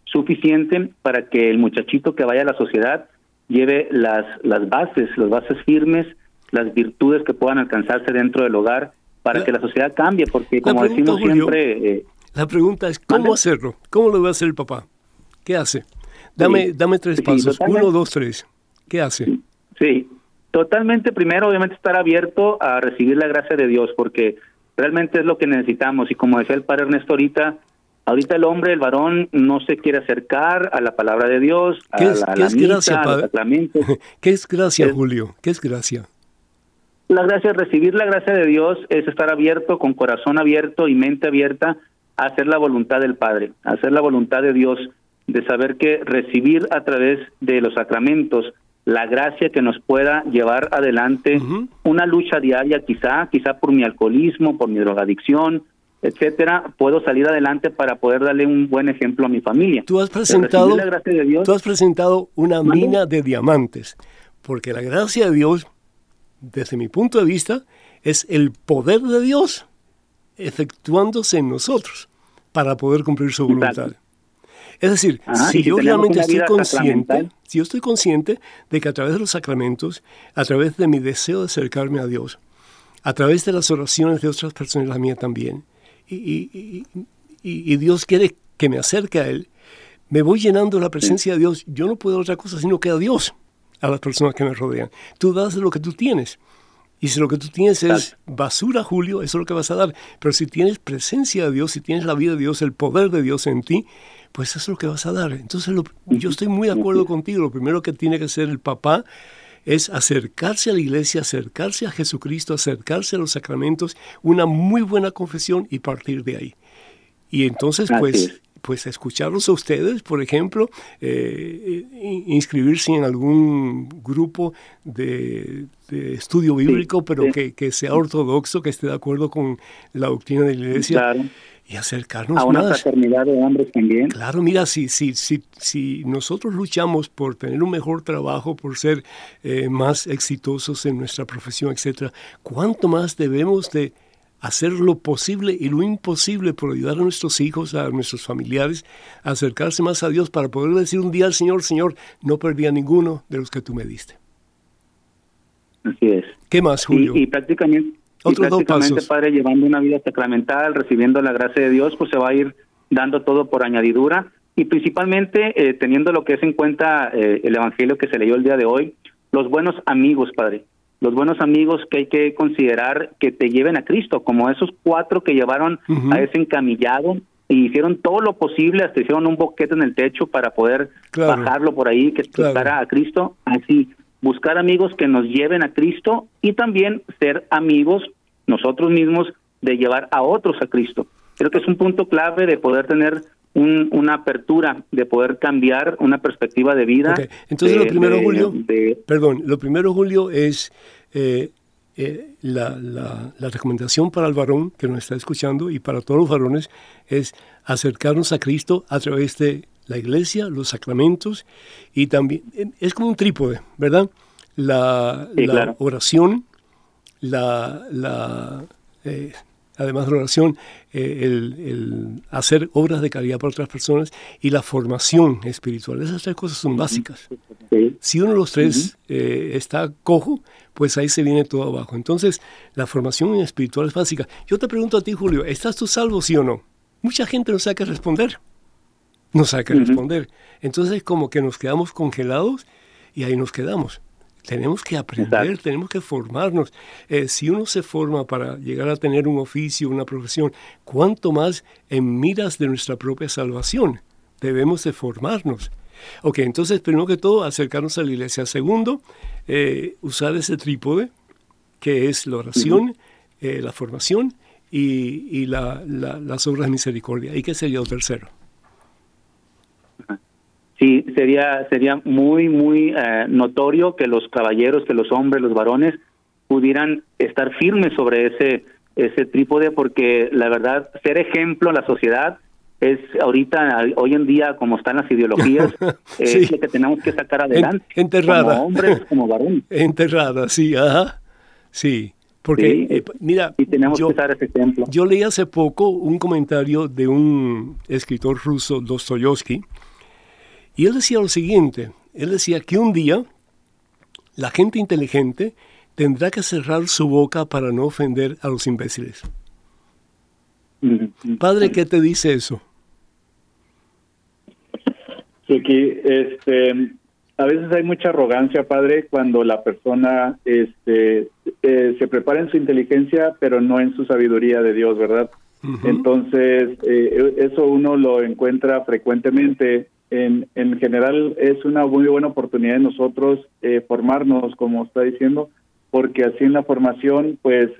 suficiente 0.04 0.90
para 1.02 1.28
que 1.28 1.50
el 1.50 1.58
muchachito 1.58 2.14
que 2.14 2.24
vaya 2.24 2.42
a 2.42 2.46
la 2.46 2.56
sociedad 2.56 3.06
lleve 3.48 3.88
las, 3.90 4.24
las 4.42 4.68
bases, 4.68 5.08
las 5.16 5.28
bases 5.28 5.56
firmes, 5.64 6.06
las 6.50 6.72
virtudes 6.74 7.22
que 7.24 7.34
puedan 7.34 7.58
alcanzarse 7.58 8.12
dentro 8.12 8.44
del 8.44 8.54
hogar 8.54 8.92
para 9.22 9.44
que 9.44 9.52
la 9.52 9.60
sociedad 9.60 9.92
cambie, 9.94 10.26
porque 10.26 10.60
como 10.60 10.84
decimos 10.84 11.20
siempre... 11.20 11.92
Eh, 11.92 12.04
la 12.34 12.46
pregunta 12.46 12.88
es, 12.88 12.98
¿cómo 12.98 13.34
hacerlo? 13.34 13.76
¿Cómo 13.90 14.10
lo 14.10 14.22
va 14.22 14.28
a 14.28 14.30
hacer 14.30 14.48
el 14.48 14.54
papá? 14.54 14.86
¿Qué 15.44 15.56
hace? 15.56 15.84
Dame, 16.36 16.72
dame 16.72 16.98
tres 16.98 17.20
pasos. 17.20 17.58
Uno, 17.66 17.90
dos, 17.90 18.10
tres. 18.10 18.46
¿Qué 18.88 19.00
hace? 19.00 19.38
Sí, 19.78 20.08
totalmente. 20.64 21.12
Primero, 21.12 21.48
obviamente, 21.48 21.74
estar 21.76 21.96
abierto 21.96 22.60
a 22.60 22.80
recibir 22.80 23.16
la 23.16 23.26
gracia 23.28 23.56
de 23.56 23.66
Dios, 23.66 23.90
porque 23.96 24.36
realmente 24.76 25.20
es 25.20 25.24
lo 25.24 25.38
que 25.38 25.46
necesitamos. 25.46 26.10
Y 26.10 26.14
como 26.14 26.38
decía 26.38 26.56
el 26.56 26.62
padre 26.62 26.82
Ernesto 26.84 27.12
ahorita, 27.12 27.54
ahorita 28.06 28.36
el 28.36 28.44
hombre, 28.44 28.72
el 28.72 28.78
varón, 28.80 29.28
no 29.32 29.60
se 29.60 29.76
quiere 29.76 29.98
acercar 29.98 30.70
a 30.72 30.80
la 30.80 30.96
palabra 30.96 31.28
de 31.28 31.40
Dios, 31.40 31.78
a 31.92 31.98
¿Qué 31.98 32.04
es, 32.04 32.20
la, 32.20 32.34
qué 32.34 32.40
la 32.40 32.46
es 32.46 32.54
misa, 32.54 32.68
gracia, 32.68 33.02
padre? 33.02 33.70
¿Qué 34.20 34.30
es 34.30 34.48
gracia, 34.48 34.86
Es- 34.86 34.92
Julio? 34.92 35.34
¿Qué 35.42 35.50
es 35.50 35.60
gracia? 35.60 36.06
La 37.08 37.22
gracia, 37.22 37.52
recibir 37.54 37.94
la 37.94 38.04
gracia 38.04 38.34
de 38.34 38.46
Dios 38.46 38.78
es 38.90 39.08
estar 39.08 39.32
abierto, 39.32 39.78
con 39.78 39.94
corazón 39.94 40.38
abierto 40.38 40.88
y 40.88 40.94
mente 40.94 41.28
abierta 41.28 41.78
a 42.18 42.26
hacer 42.26 42.46
la 42.46 42.58
voluntad 42.58 43.00
del 43.00 43.14
Padre, 43.14 43.52
a 43.64 43.72
hacer 43.72 43.92
la 43.92 44.00
voluntad 44.02 44.42
de 44.42 44.52
Dios, 44.52 44.78
de 45.26 45.42
saber 45.46 45.76
que 45.76 46.00
recibir 46.04 46.66
a 46.70 46.84
través 46.84 47.20
de 47.40 47.60
los 47.62 47.72
sacramentos 47.74 48.52
la 48.88 49.04
gracia 49.04 49.50
que 49.50 49.60
nos 49.60 49.78
pueda 49.80 50.24
llevar 50.24 50.70
adelante 50.72 51.38
una 51.84 52.06
lucha 52.06 52.40
diaria, 52.40 52.80
quizá, 52.86 53.28
quizá 53.30 53.58
por 53.58 53.70
mi 53.70 53.84
alcoholismo, 53.84 54.56
por 54.56 54.70
mi 54.70 54.78
drogadicción, 54.78 55.64
etcétera, 56.00 56.72
puedo 56.78 57.02
salir 57.04 57.28
adelante 57.28 57.68
para 57.68 57.96
poder 57.96 58.22
darle 58.24 58.46
un 58.46 58.70
buen 58.70 58.88
ejemplo 58.88 59.26
a 59.26 59.28
mi 59.28 59.42
familia. 59.42 59.82
Tú 59.86 60.00
has 60.00 60.08
presentado, 60.08 60.74
la 60.74 60.86
gracia 60.86 61.12
de 61.12 61.24
Dios, 61.24 61.44
tú 61.44 61.52
has 61.52 61.60
presentado 61.60 62.30
una 62.34 62.62
mina 62.62 63.04
de 63.04 63.20
diamantes, 63.20 63.98
porque 64.40 64.72
la 64.72 64.80
gracia 64.80 65.28
de 65.28 65.36
Dios, 65.36 65.66
desde 66.40 66.78
mi 66.78 66.88
punto 66.88 67.18
de 67.18 67.26
vista, 67.26 67.64
es 68.02 68.26
el 68.30 68.52
poder 68.52 69.02
de 69.02 69.20
Dios 69.20 69.66
efectuándose 70.38 71.36
en 71.36 71.50
nosotros 71.50 72.08
para 72.52 72.78
poder 72.78 73.04
cumplir 73.04 73.32
su 73.32 73.44
voluntad. 73.44 73.70
Exacto. 73.70 74.07
Es 74.80 74.90
decir, 74.90 75.20
Ajá, 75.26 75.50
si 75.50 75.62
yo 75.62 75.76
realmente 75.86 76.20
estoy 76.20 76.36
consciente, 76.46 77.28
si 77.48 77.58
yo 77.58 77.62
estoy 77.64 77.80
consciente 77.80 78.40
de 78.70 78.80
que 78.80 78.88
a 78.88 78.92
través 78.92 79.12
de 79.14 79.18
los 79.18 79.30
sacramentos, 79.30 80.02
a 80.34 80.44
través 80.44 80.76
de 80.76 80.86
mi 80.86 80.98
deseo 81.00 81.40
de 81.40 81.46
acercarme 81.46 81.98
a 82.00 82.06
Dios, 82.06 82.38
a 83.02 83.12
través 83.12 83.44
de 83.44 83.52
las 83.52 83.70
oraciones 83.70 84.20
de 84.20 84.28
otras 84.28 84.52
personas, 84.52 84.88
la 84.88 84.98
mía 84.98 85.16
también, 85.16 85.64
y, 86.06 86.14
y- 86.16 86.84
y- 86.94 87.72
y- 87.72 87.76
Dios 87.76 88.06
quiere 88.06 88.34
que 88.56 88.68
me 88.68 88.78
acerque 88.78 89.18
a 89.20 89.28
Él, 89.28 89.48
me 90.10 90.22
voy 90.22 90.40
llenando 90.40 90.78
de 90.78 90.84
la 90.84 90.90
presencia 90.90 91.32
de 91.34 91.38
Dios. 91.40 91.64
Yo 91.66 91.86
no 91.86 91.96
puedo 91.96 92.18
otra 92.18 92.36
cosa 92.36 92.58
sino 92.60 92.78
que 92.80 92.88
a 92.90 92.96
Dios, 92.96 93.34
a 93.80 93.88
las 93.88 94.00
personas 94.00 94.34
que 94.34 94.44
me 94.44 94.54
rodean. 94.54 94.90
Tú 95.18 95.32
das 95.32 95.54
lo 95.54 95.70
que 95.70 95.80
tú 95.80 95.92
tienes. 95.92 96.38
Y 97.00 97.08
si 97.08 97.20
lo 97.20 97.28
que 97.28 97.36
tú 97.38 97.48
tienes 97.48 97.82
es 97.84 98.16
basura, 98.26 98.82
Julio, 98.82 99.22
eso 99.22 99.38
es 99.38 99.40
lo 99.40 99.44
que 99.46 99.54
vas 99.54 99.70
a 99.70 99.76
dar. 99.76 99.94
Pero 100.18 100.32
si 100.32 100.46
tienes 100.46 100.78
presencia 100.80 101.44
de 101.44 101.52
Dios, 101.52 101.72
si 101.72 101.80
tienes 101.80 102.04
la 102.04 102.14
vida 102.14 102.32
de 102.32 102.38
Dios, 102.38 102.60
el 102.62 102.72
poder 102.72 103.10
de 103.10 103.22
Dios 103.22 103.46
en 103.46 103.62
ti, 103.62 103.86
pues 104.38 104.50
eso 104.50 104.58
es 104.60 104.68
lo 104.68 104.76
que 104.76 104.86
vas 104.86 105.04
a 105.04 105.12
dar. 105.12 105.32
Entonces 105.32 105.74
lo- 105.74 105.82
yo 106.06 106.30
estoy 106.30 106.46
muy 106.46 106.68
de 106.68 106.74
acuerdo 106.74 107.04
contigo. 107.06 107.40
Lo 107.40 107.50
primero 107.50 107.82
que 107.82 107.92
tiene 107.92 108.18
que 108.20 108.26
hacer 108.26 108.48
el 108.48 108.60
papá 108.60 109.04
es 109.64 109.90
acercarse 109.90 110.70
a 110.70 110.74
la 110.74 110.80
iglesia, 110.80 111.22
acercarse 111.22 111.86
a 111.86 111.90
Jesucristo, 111.90 112.54
acercarse 112.54 113.16
a 113.16 113.18
los 113.18 113.32
sacramentos, 113.32 113.96
una 114.22 114.46
muy 114.46 114.82
buena 114.82 115.10
confesión 115.10 115.66
y 115.70 115.80
partir 115.80 116.22
de 116.22 116.36
ahí. 116.36 116.54
Y 117.30 117.46
entonces, 117.46 117.90
pues, 117.98 118.14
es. 118.14 118.40
pues 118.62 118.86
escucharlos 118.86 119.48
a 119.48 119.52
ustedes, 119.52 120.02
por 120.04 120.22
ejemplo, 120.22 120.70
eh, 121.00 121.84
in- 122.00 122.32
inscribirse 122.32 122.92
en 122.92 123.02
algún 123.02 123.88
grupo 124.04 124.52
de, 124.84 125.66
de 125.88 126.14
estudio 126.14 126.54
bíblico, 126.54 127.04
pero 127.04 127.24
sí. 127.24 127.32
Que, 127.32 127.52
que 127.54 127.72
sea 127.72 127.92
ortodoxo, 127.94 128.62
que 128.62 128.70
esté 128.70 128.86
de 128.86 128.94
acuerdo 128.94 129.30
con 129.30 129.58
la 129.92 130.06
doctrina 130.06 130.42
de 130.42 130.54
la 130.54 130.64
iglesia 130.68 130.98
claro, 131.00 131.24
y 131.68 131.76
acercarnos 131.76 132.38
a 132.38 132.44
una 132.44 132.62
más. 132.62 132.80
fraternidad 132.80 133.26
de 133.26 133.32
hombres 133.32 133.70
también. 133.72 134.08
Claro, 134.08 134.40
mira, 134.40 134.64
si, 134.64 134.88
si, 134.88 135.14
si, 135.14 135.42
si 135.58 136.02
nosotros 136.06 136.54
luchamos 136.54 137.10
por 137.10 137.34
tener 137.34 137.62
un 137.62 137.70
mejor 137.70 138.00
trabajo, 138.00 138.56
por 138.56 138.78
ser 138.78 139.04
eh, 139.42 139.68
más 139.68 140.06
exitosos 140.06 140.86
en 140.86 140.96
nuestra 140.96 141.26
profesión, 141.26 141.70
etcétera, 141.70 142.10
¿cuánto 142.42 142.88
más 142.88 143.18
debemos 143.18 143.70
de 143.70 143.92
hacer 144.40 144.72
lo 144.72 144.98
posible 144.98 145.54
y 145.58 145.68
lo 145.68 145.82
imposible 145.82 146.54
por 146.54 146.72
ayudar 146.72 146.96
a 146.96 147.02
nuestros 147.02 147.38
hijos, 147.40 147.74
a 147.74 147.90
nuestros 147.90 148.24
familiares, 148.24 148.86
a 149.22 149.32
acercarse 149.32 149.82
más 149.82 150.02
a 150.02 150.08
Dios 150.08 150.30
para 150.30 150.48
poder 150.48 150.74
decir 150.74 151.00
un 151.00 151.10
día 151.10 151.26
al 151.26 151.34
Señor, 151.34 151.62
Señor, 151.62 151.96
no 152.22 152.38
perdí 152.38 152.64
a 152.64 152.72
ninguno 152.72 153.24
de 153.28 153.38
los 153.38 153.50
que 153.50 153.60
tú 153.60 153.74
me 153.74 153.84
diste? 153.84 154.16
Así 155.84 156.06
es. 156.06 156.24
¿Qué 156.48 156.62
más, 156.62 156.86
Julio? 156.86 157.14
Y, 157.14 157.24
y 157.24 157.26
prácticamente, 157.26 157.98
y 158.24 158.30
dos 158.34 158.38
prácticamente, 158.38 158.94
pasos. 158.94 159.06
padre, 159.08 159.30
llevando 159.30 159.66
una 159.66 159.80
vida 159.80 159.98
sacramental, 160.04 160.74
recibiendo 160.74 161.20
la 161.22 161.32
gracia 161.32 161.62
de 161.64 161.70
Dios, 161.70 161.94
pues 161.96 162.10
se 162.10 162.18
va 162.18 162.28
a 162.30 162.34
ir 162.34 162.54
dando 162.90 163.22
todo 163.22 163.48
por 163.50 163.64
añadidura 163.64 164.26
y 164.56 164.64
principalmente 164.64 165.52
eh, 165.68 165.74
teniendo 165.74 166.10
lo 166.12 166.24
que 166.24 166.34
es 166.34 166.42
en 166.42 166.52
cuenta 166.52 167.10
eh, 167.12 167.40
el 167.44 167.54
evangelio 167.56 167.96
que 167.98 168.08
se 168.08 168.18
leyó 168.18 168.34
el 168.34 168.42
día 168.44 168.56
de 168.56 168.64
hoy, 168.64 168.94
los 169.32 169.48
buenos 169.48 169.74
amigos, 169.86 170.30
padre. 170.34 170.64
Los 171.00 171.14
buenos 171.14 171.40
amigos 171.40 171.80
que 171.92 171.98
hay 171.98 172.06
que 172.06 172.34
considerar 172.34 173.10
que 173.20 173.30
te 173.30 173.50
lleven 173.50 173.76
a 173.76 173.84
Cristo, 173.84 174.24
como 174.24 174.50
esos 174.50 174.70
cuatro 174.82 175.22
que 175.22 175.32
llevaron 175.34 175.78
a 176.10 176.20
ese 176.20 176.38
encamillado 176.38 177.18
y 177.48 177.66
hicieron 177.66 177.98
todo 177.98 178.18
lo 178.20 178.32
posible, 178.32 178.82
hasta 178.82 179.00
hicieron 179.00 179.26
un 179.28 179.36
boquete 179.36 179.74
en 179.74 179.82
el 179.84 179.94
techo 179.94 180.26
para 180.26 180.50
poder 180.50 180.90
Claro. 181.12 181.40
bajarlo 181.40 181.72
por 181.72 181.86
ahí, 181.88 182.10
que 182.10 182.22
Claro. 182.24 182.72
a 182.72 182.86
Cristo. 182.86 183.36
Así, 183.44 183.88
buscar 184.20 184.58
amigos 184.58 184.92
que 184.96 185.06
nos 185.08 185.24
lleven 185.26 185.62
a 185.62 185.72
Cristo 185.72 186.26
y 186.42 186.52
también 186.54 187.02
ser 187.20 187.46
amigos 187.50 188.02
nosotros 188.46 188.90
mismos 188.90 189.28
de 189.60 189.76
llevar 189.76 190.08
a 190.10 190.22
otros 190.22 190.56
a 190.60 190.66
Cristo. 190.66 191.06
Creo 191.36 191.50
que 191.50 191.58
es 191.58 191.66
un 191.68 191.76
punto 191.76 192.08
clave 192.08 192.46
de 192.46 192.58
poder 192.58 192.86
tener 192.86 193.22
un- 193.54 193.88
una 193.92 194.14
apertura, 194.14 194.84
de 194.92 195.04
poder 195.06 195.38
cambiar 195.38 195.96
una 196.00 196.18
perspectiva 196.18 196.74
de 196.74 196.84
vida. 196.84 197.14
Entonces 197.48 197.78
de- 197.78 197.84
lo 197.84 197.88
primero, 197.90 198.16
de- 198.16 198.22
Julio, 198.24 198.52
de- 198.54 198.98
perdón, 199.06 199.42
lo 199.46 199.58
primero, 199.58 199.92
Julio, 199.94 200.30
es 200.30 200.72
eh, 201.14 201.50
eh, 201.96 202.34
la, 202.42 202.76
la- 202.80 203.32
la 203.38 203.48
recomendación 203.48 204.10
para 204.10 204.26
el 204.28 204.34
varón 204.34 204.70
que 204.76 204.86
nos 204.88 204.98
está 204.98 205.16
escuchando 205.16 205.70
y 205.70 205.78
para 205.80 206.00
todos 206.02 206.20
los 206.20 206.28
varones 206.28 206.70
es 207.08 207.34
acercarnos 207.64 208.32
a 208.32 208.38
Cristo 208.38 208.84
a 208.88 209.00
través 209.00 209.36
de 209.38 209.64
la 209.88 209.98
iglesia, 209.98 210.48
los 210.48 210.68
sacramentos 210.68 211.44
y 211.92 212.06
también, 212.06 212.44
eh, 212.54 212.66
es 212.78 212.94
como 212.94 213.08
un 213.08 213.16
trípode, 213.16 213.60
¿verdad? 213.76 214.08
La, 214.54 215.28
Sí, 215.36 215.46
la 215.46 215.52
claro. 215.52 215.76
oración, 215.80 216.44
la, 217.20 217.86
la 217.90 218.64
eh, 219.04 219.32
además 219.76 220.06
de 220.06 220.10
la 220.12 220.18
oración, 220.18 220.58
eh, 220.92 221.20
el, 221.22 221.54
el 221.58 222.22
hacer 222.30 222.68
obras 222.72 223.00
de 223.00 223.10
caridad 223.10 223.38
para 223.38 223.50
otras 223.50 223.68
personas 223.68 224.10
y 224.40 224.50
la 224.50 224.62
formación 224.62 225.40
espiritual. 225.44 226.02
Esas 226.02 226.22
tres 226.22 226.34
cosas 226.34 226.58
son 226.58 226.76
básicas. 226.76 227.28
Si 228.00 228.20
uno 228.20 228.30
de 228.32 228.36
los 228.36 228.52
tres 228.52 228.98
eh, 229.08 229.52
está 229.54 229.92
cojo, 230.02 230.40
pues 230.74 230.96
ahí 230.98 231.08
se 231.08 231.22
viene 231.22 231.44
todo 231.44 231.62
abajo. 231.62 231.94
Entonces, 231.94 232.40
la 232.74 232.86
formación 232.86 233.36
espiritual 233.36 233.86
es 233.86 233.94
básica. 233.94 234.28
Yo 234.48 234.58
te 234.58 234.66
pregunto 234.68 234.96
a 234.96 235.00
ti, 235.02 235.12
Julio, 235.12 235.44
¿estás 235.44 235.76
tú 235.76 235.86
salvo, 235.86 236.20
sí 236.22 236.36
o 236.36 236.42
no? 236.42 236.62
Mucha 237.02 237.24
gente 237.26 237.52
no 237.52 237.58
sabe 237.60 237.76
qué 237.76 237.84
responder. 237.84 238.40
No 239.32 239.44
sabe 239.44 239.64
qué 239.64 239.74
Ujú. 239.74 239.80
responder. 239.84 240.20
responder. 240.22 240.38
Entonces, 240.60 241.02
como 241.02 241.30
que 241.30 241.42
nos 241.42 241.58
quedamos 241.58 241.92
congelados 241.92 242.66
y 243.14 243.24
ahí 243.24 243.36
nos 243.36 243.52
quedamos. 243.52 244.00
Tenemos 244.46 244.82
que 244.82 244.96
aprender, 244.96 245.42
Exacto. 245.42 245.62
tenemos 245.64 245.88
que 245.90 246.00
formarnos. 246.00 246.72
Eh, 247.08 247.28
si 247.28 247.50
uno 247.50 247.66
se 247.66 247.82
forma 247.82 248.26
para 248.26 248.56
llegar 248.56 248.88
a 248.88 248.96
tener 248.96 249.28
un 249.28 249.38
oficio, 249.38 249.90
una 249.90 250.06
profesión, 250.06 250.52
¿cuánto 250.84 251.32
más 251.32 251.64
en 251.90 252.18
miras 252.18 252.56
de 252.56 252.68
nuestra 252.68 252.96
propia 252.96 253.28
salvación? 253.28 254.00
Debemos 254.40 254.84
de 254.84 254.92
formarnos. 254.94 255.70
Ok, 256.22 256.38
entonces, 256.38 256.80
primero 256.80 257.06
que 257.06 257.16
todo, 257.18 257.44
acercarnos 257.44 257.98
a 257.98 258.02
la 258.04 258.12
iglesia. 258.12 258.46
Segundo, 258.46 259.02
eh, 259.48 259.96
usar 260.00 260.34
ese 260.36 260.56
trípode, 260.56 261.10
que 261.80 262.08
es 262.08 262.26
la 262.26 262.38
oración, 262.38 262.96
eh, 263.40 263.60
la 263.60 263.72
formación 263.72 264.34
y, 264.70 265.28
y 265.30 265.46
la- 265.46 265.82
la- 265.86 266.18
las 266.20 266.46
obras 266.46 266.66
de 266.66 266.70
misericordia. 266.70 267.36
¿Y 267.36 267.42
qué 267.42 267.54
sería 267.54 267.80
lo 267.80 267.84
tercero? 267.86 268.28
Sí, 270.78 271.04
sería 271.16 271.66
sería 271.70 272.00
muy 272.04 272.48
muy 272.48 272.94
eh, 272.96 273.26
notorio 273.28 273.96
que 273.96 274.06
los 274.06 274.28
caballeros, 274.28 274.84
que 274.84 274.94
los 274.94 275.10
hombres, 275.10 275.42
los 275.42 275.52
varones 275.52 275.94
pudieran 276.46 277.02
estar 277.18 277.52
firmes 277.54 277.92
sobre 277.94 278.26
ese 278.26 278.64
ese 278.94 279.26
trípode 279.26 279.70
porque 279.70 280.28
la 280.32 280.48
verdad 280.48 280.90
ser 281.02 281.18
ejemplo 281.18 281.70
a 281.70 281.72
la 281.72 281.86
sociedad 281.86 282.38
es 282.80 282.98
ahorita 283.20 283.86
hoy 283.96 284.14
en 284.14 284.26
día 284.26 284.56
como 284.56 284.76
están 284.76 284.96
las 284.96 285.10
ideologías 285.10 285.72
es 286.18 286.50
lo 286.50 286.58
que 286.60 286.68
tenemos 286.68 287.00
que 287.00 287.12
sacar 287.12 287.42
adelante 287.42 287.84
enterrada. 287.96 288.54
como 288.54 288.66
hombres 288.66 289.00
como 289.08 289.26
varones 289.26 289.62
Enterrada, 289.70 290.48
sí, 290.48 290.74
ajá. 290.76 291.20
Sí, 291.70 292.12
porque, 292.42 292.70
Sí, 292.70 292.86
eh, 292.90 293.04
mira, 293.20 293.54
y 293.58 293.66
tenemos 293.66 293.98
yo, 293.98 294.08
que 294.08 294.14
usar 294.14 294.30
ese 294.30 294.46
ejemplo 294.46 294.86
yo 294.88 295.04
leí 295.04 295.22
hace 295.22 295.44
poco 295.44 295.88
un 295.88 296.18
comentario 296.18 296.88
de 296.88 297.06
un 297.08 297.76
escritor 297.88 298.38
ruso, 298.42 298.80
Dostoyevsky, 298.80 299.60
y 300.78 300.86
él 300.86 300.94
decía 300.94 301.18
lo 301.18 301.26
siguiente, 301.26 301.90
él 302.14 302.30
decía 302.30 302.60
que 302.60 302.78
un 302.78 302.92
día 302.92 303.24
la 304.36 304.50
gente 304.50 304.78
inteligente 304.78 305.54
tendrá 305.96 306.30
que 306.30 306.44
cerrar 306.44 306.86
su 306.86 307.08
boca 307.08 307.46
para 307.46 307.72
no 307.72 307.84
ofender 307.84 308.36
a 308.42 308.48
los 308.48 308.68
imbéciles. 308.68 309.24
Padre, 311.40 311.72
¿qué 311.72 311.84
te 311.84 312.00
dice 312.00 312.32
eso? 312.32 312.62
Sí, 315.48 315.60
que 315.64 316.00
este 316.04 316.92
a 317.38 317.44
veces 317.44 317.72
hay 317.72 317.82
mucha 317.82 318.10
arrogancia, 318.10 318.68
padre, 318.68 319.06
cuando 319.10 319.42
la 319.42 319.64
persona 319.64 320.38
este, 320.44 321.28
eh, 321.62 321.96
se 321.98 322.06
prepara 322.06 322.38
en 322.38 322.50
su 322.50 322.56
inteligencia, 322.56 323.34
pero 323.40 323.60
no 323.60 323.80
en 323.80 323.96
su 323.96 324.04
sabiduría 324.04 324.62
de 324.62 324.74
Dios, 324.74 324.96
¿verdad? 324.96 325.28
Entonces, 325.84 326.78
eh, 326.84 327.34
eso 327.38 327.66
uno 327.66 327.96
lo 327.96 328.22
encuentra 328.22 328.84
frecuentemente. 328.84 329.88
En, 330.10 330.48
en 330.54 330.78
general, 330.78 331.34
es 331.38 331.64
una 331.64 331.86
muy 331.86 332.06
buena 332.06 332.28
oportunidad 332.28 332.74
de 332.74 332.80
nosotros 332.80 333.40
eh, 333.62 333.84
formarnos, 333.86 334.54
como 334.56 334.84
está 334.84 335.02
diciendo, 335.02 335.50
porque 335.90 336.24
así 336.24 336.44
en 336.44 336.52
la 336.52 336.62
formación, 336.62 337.38
pues, 337.40 337.70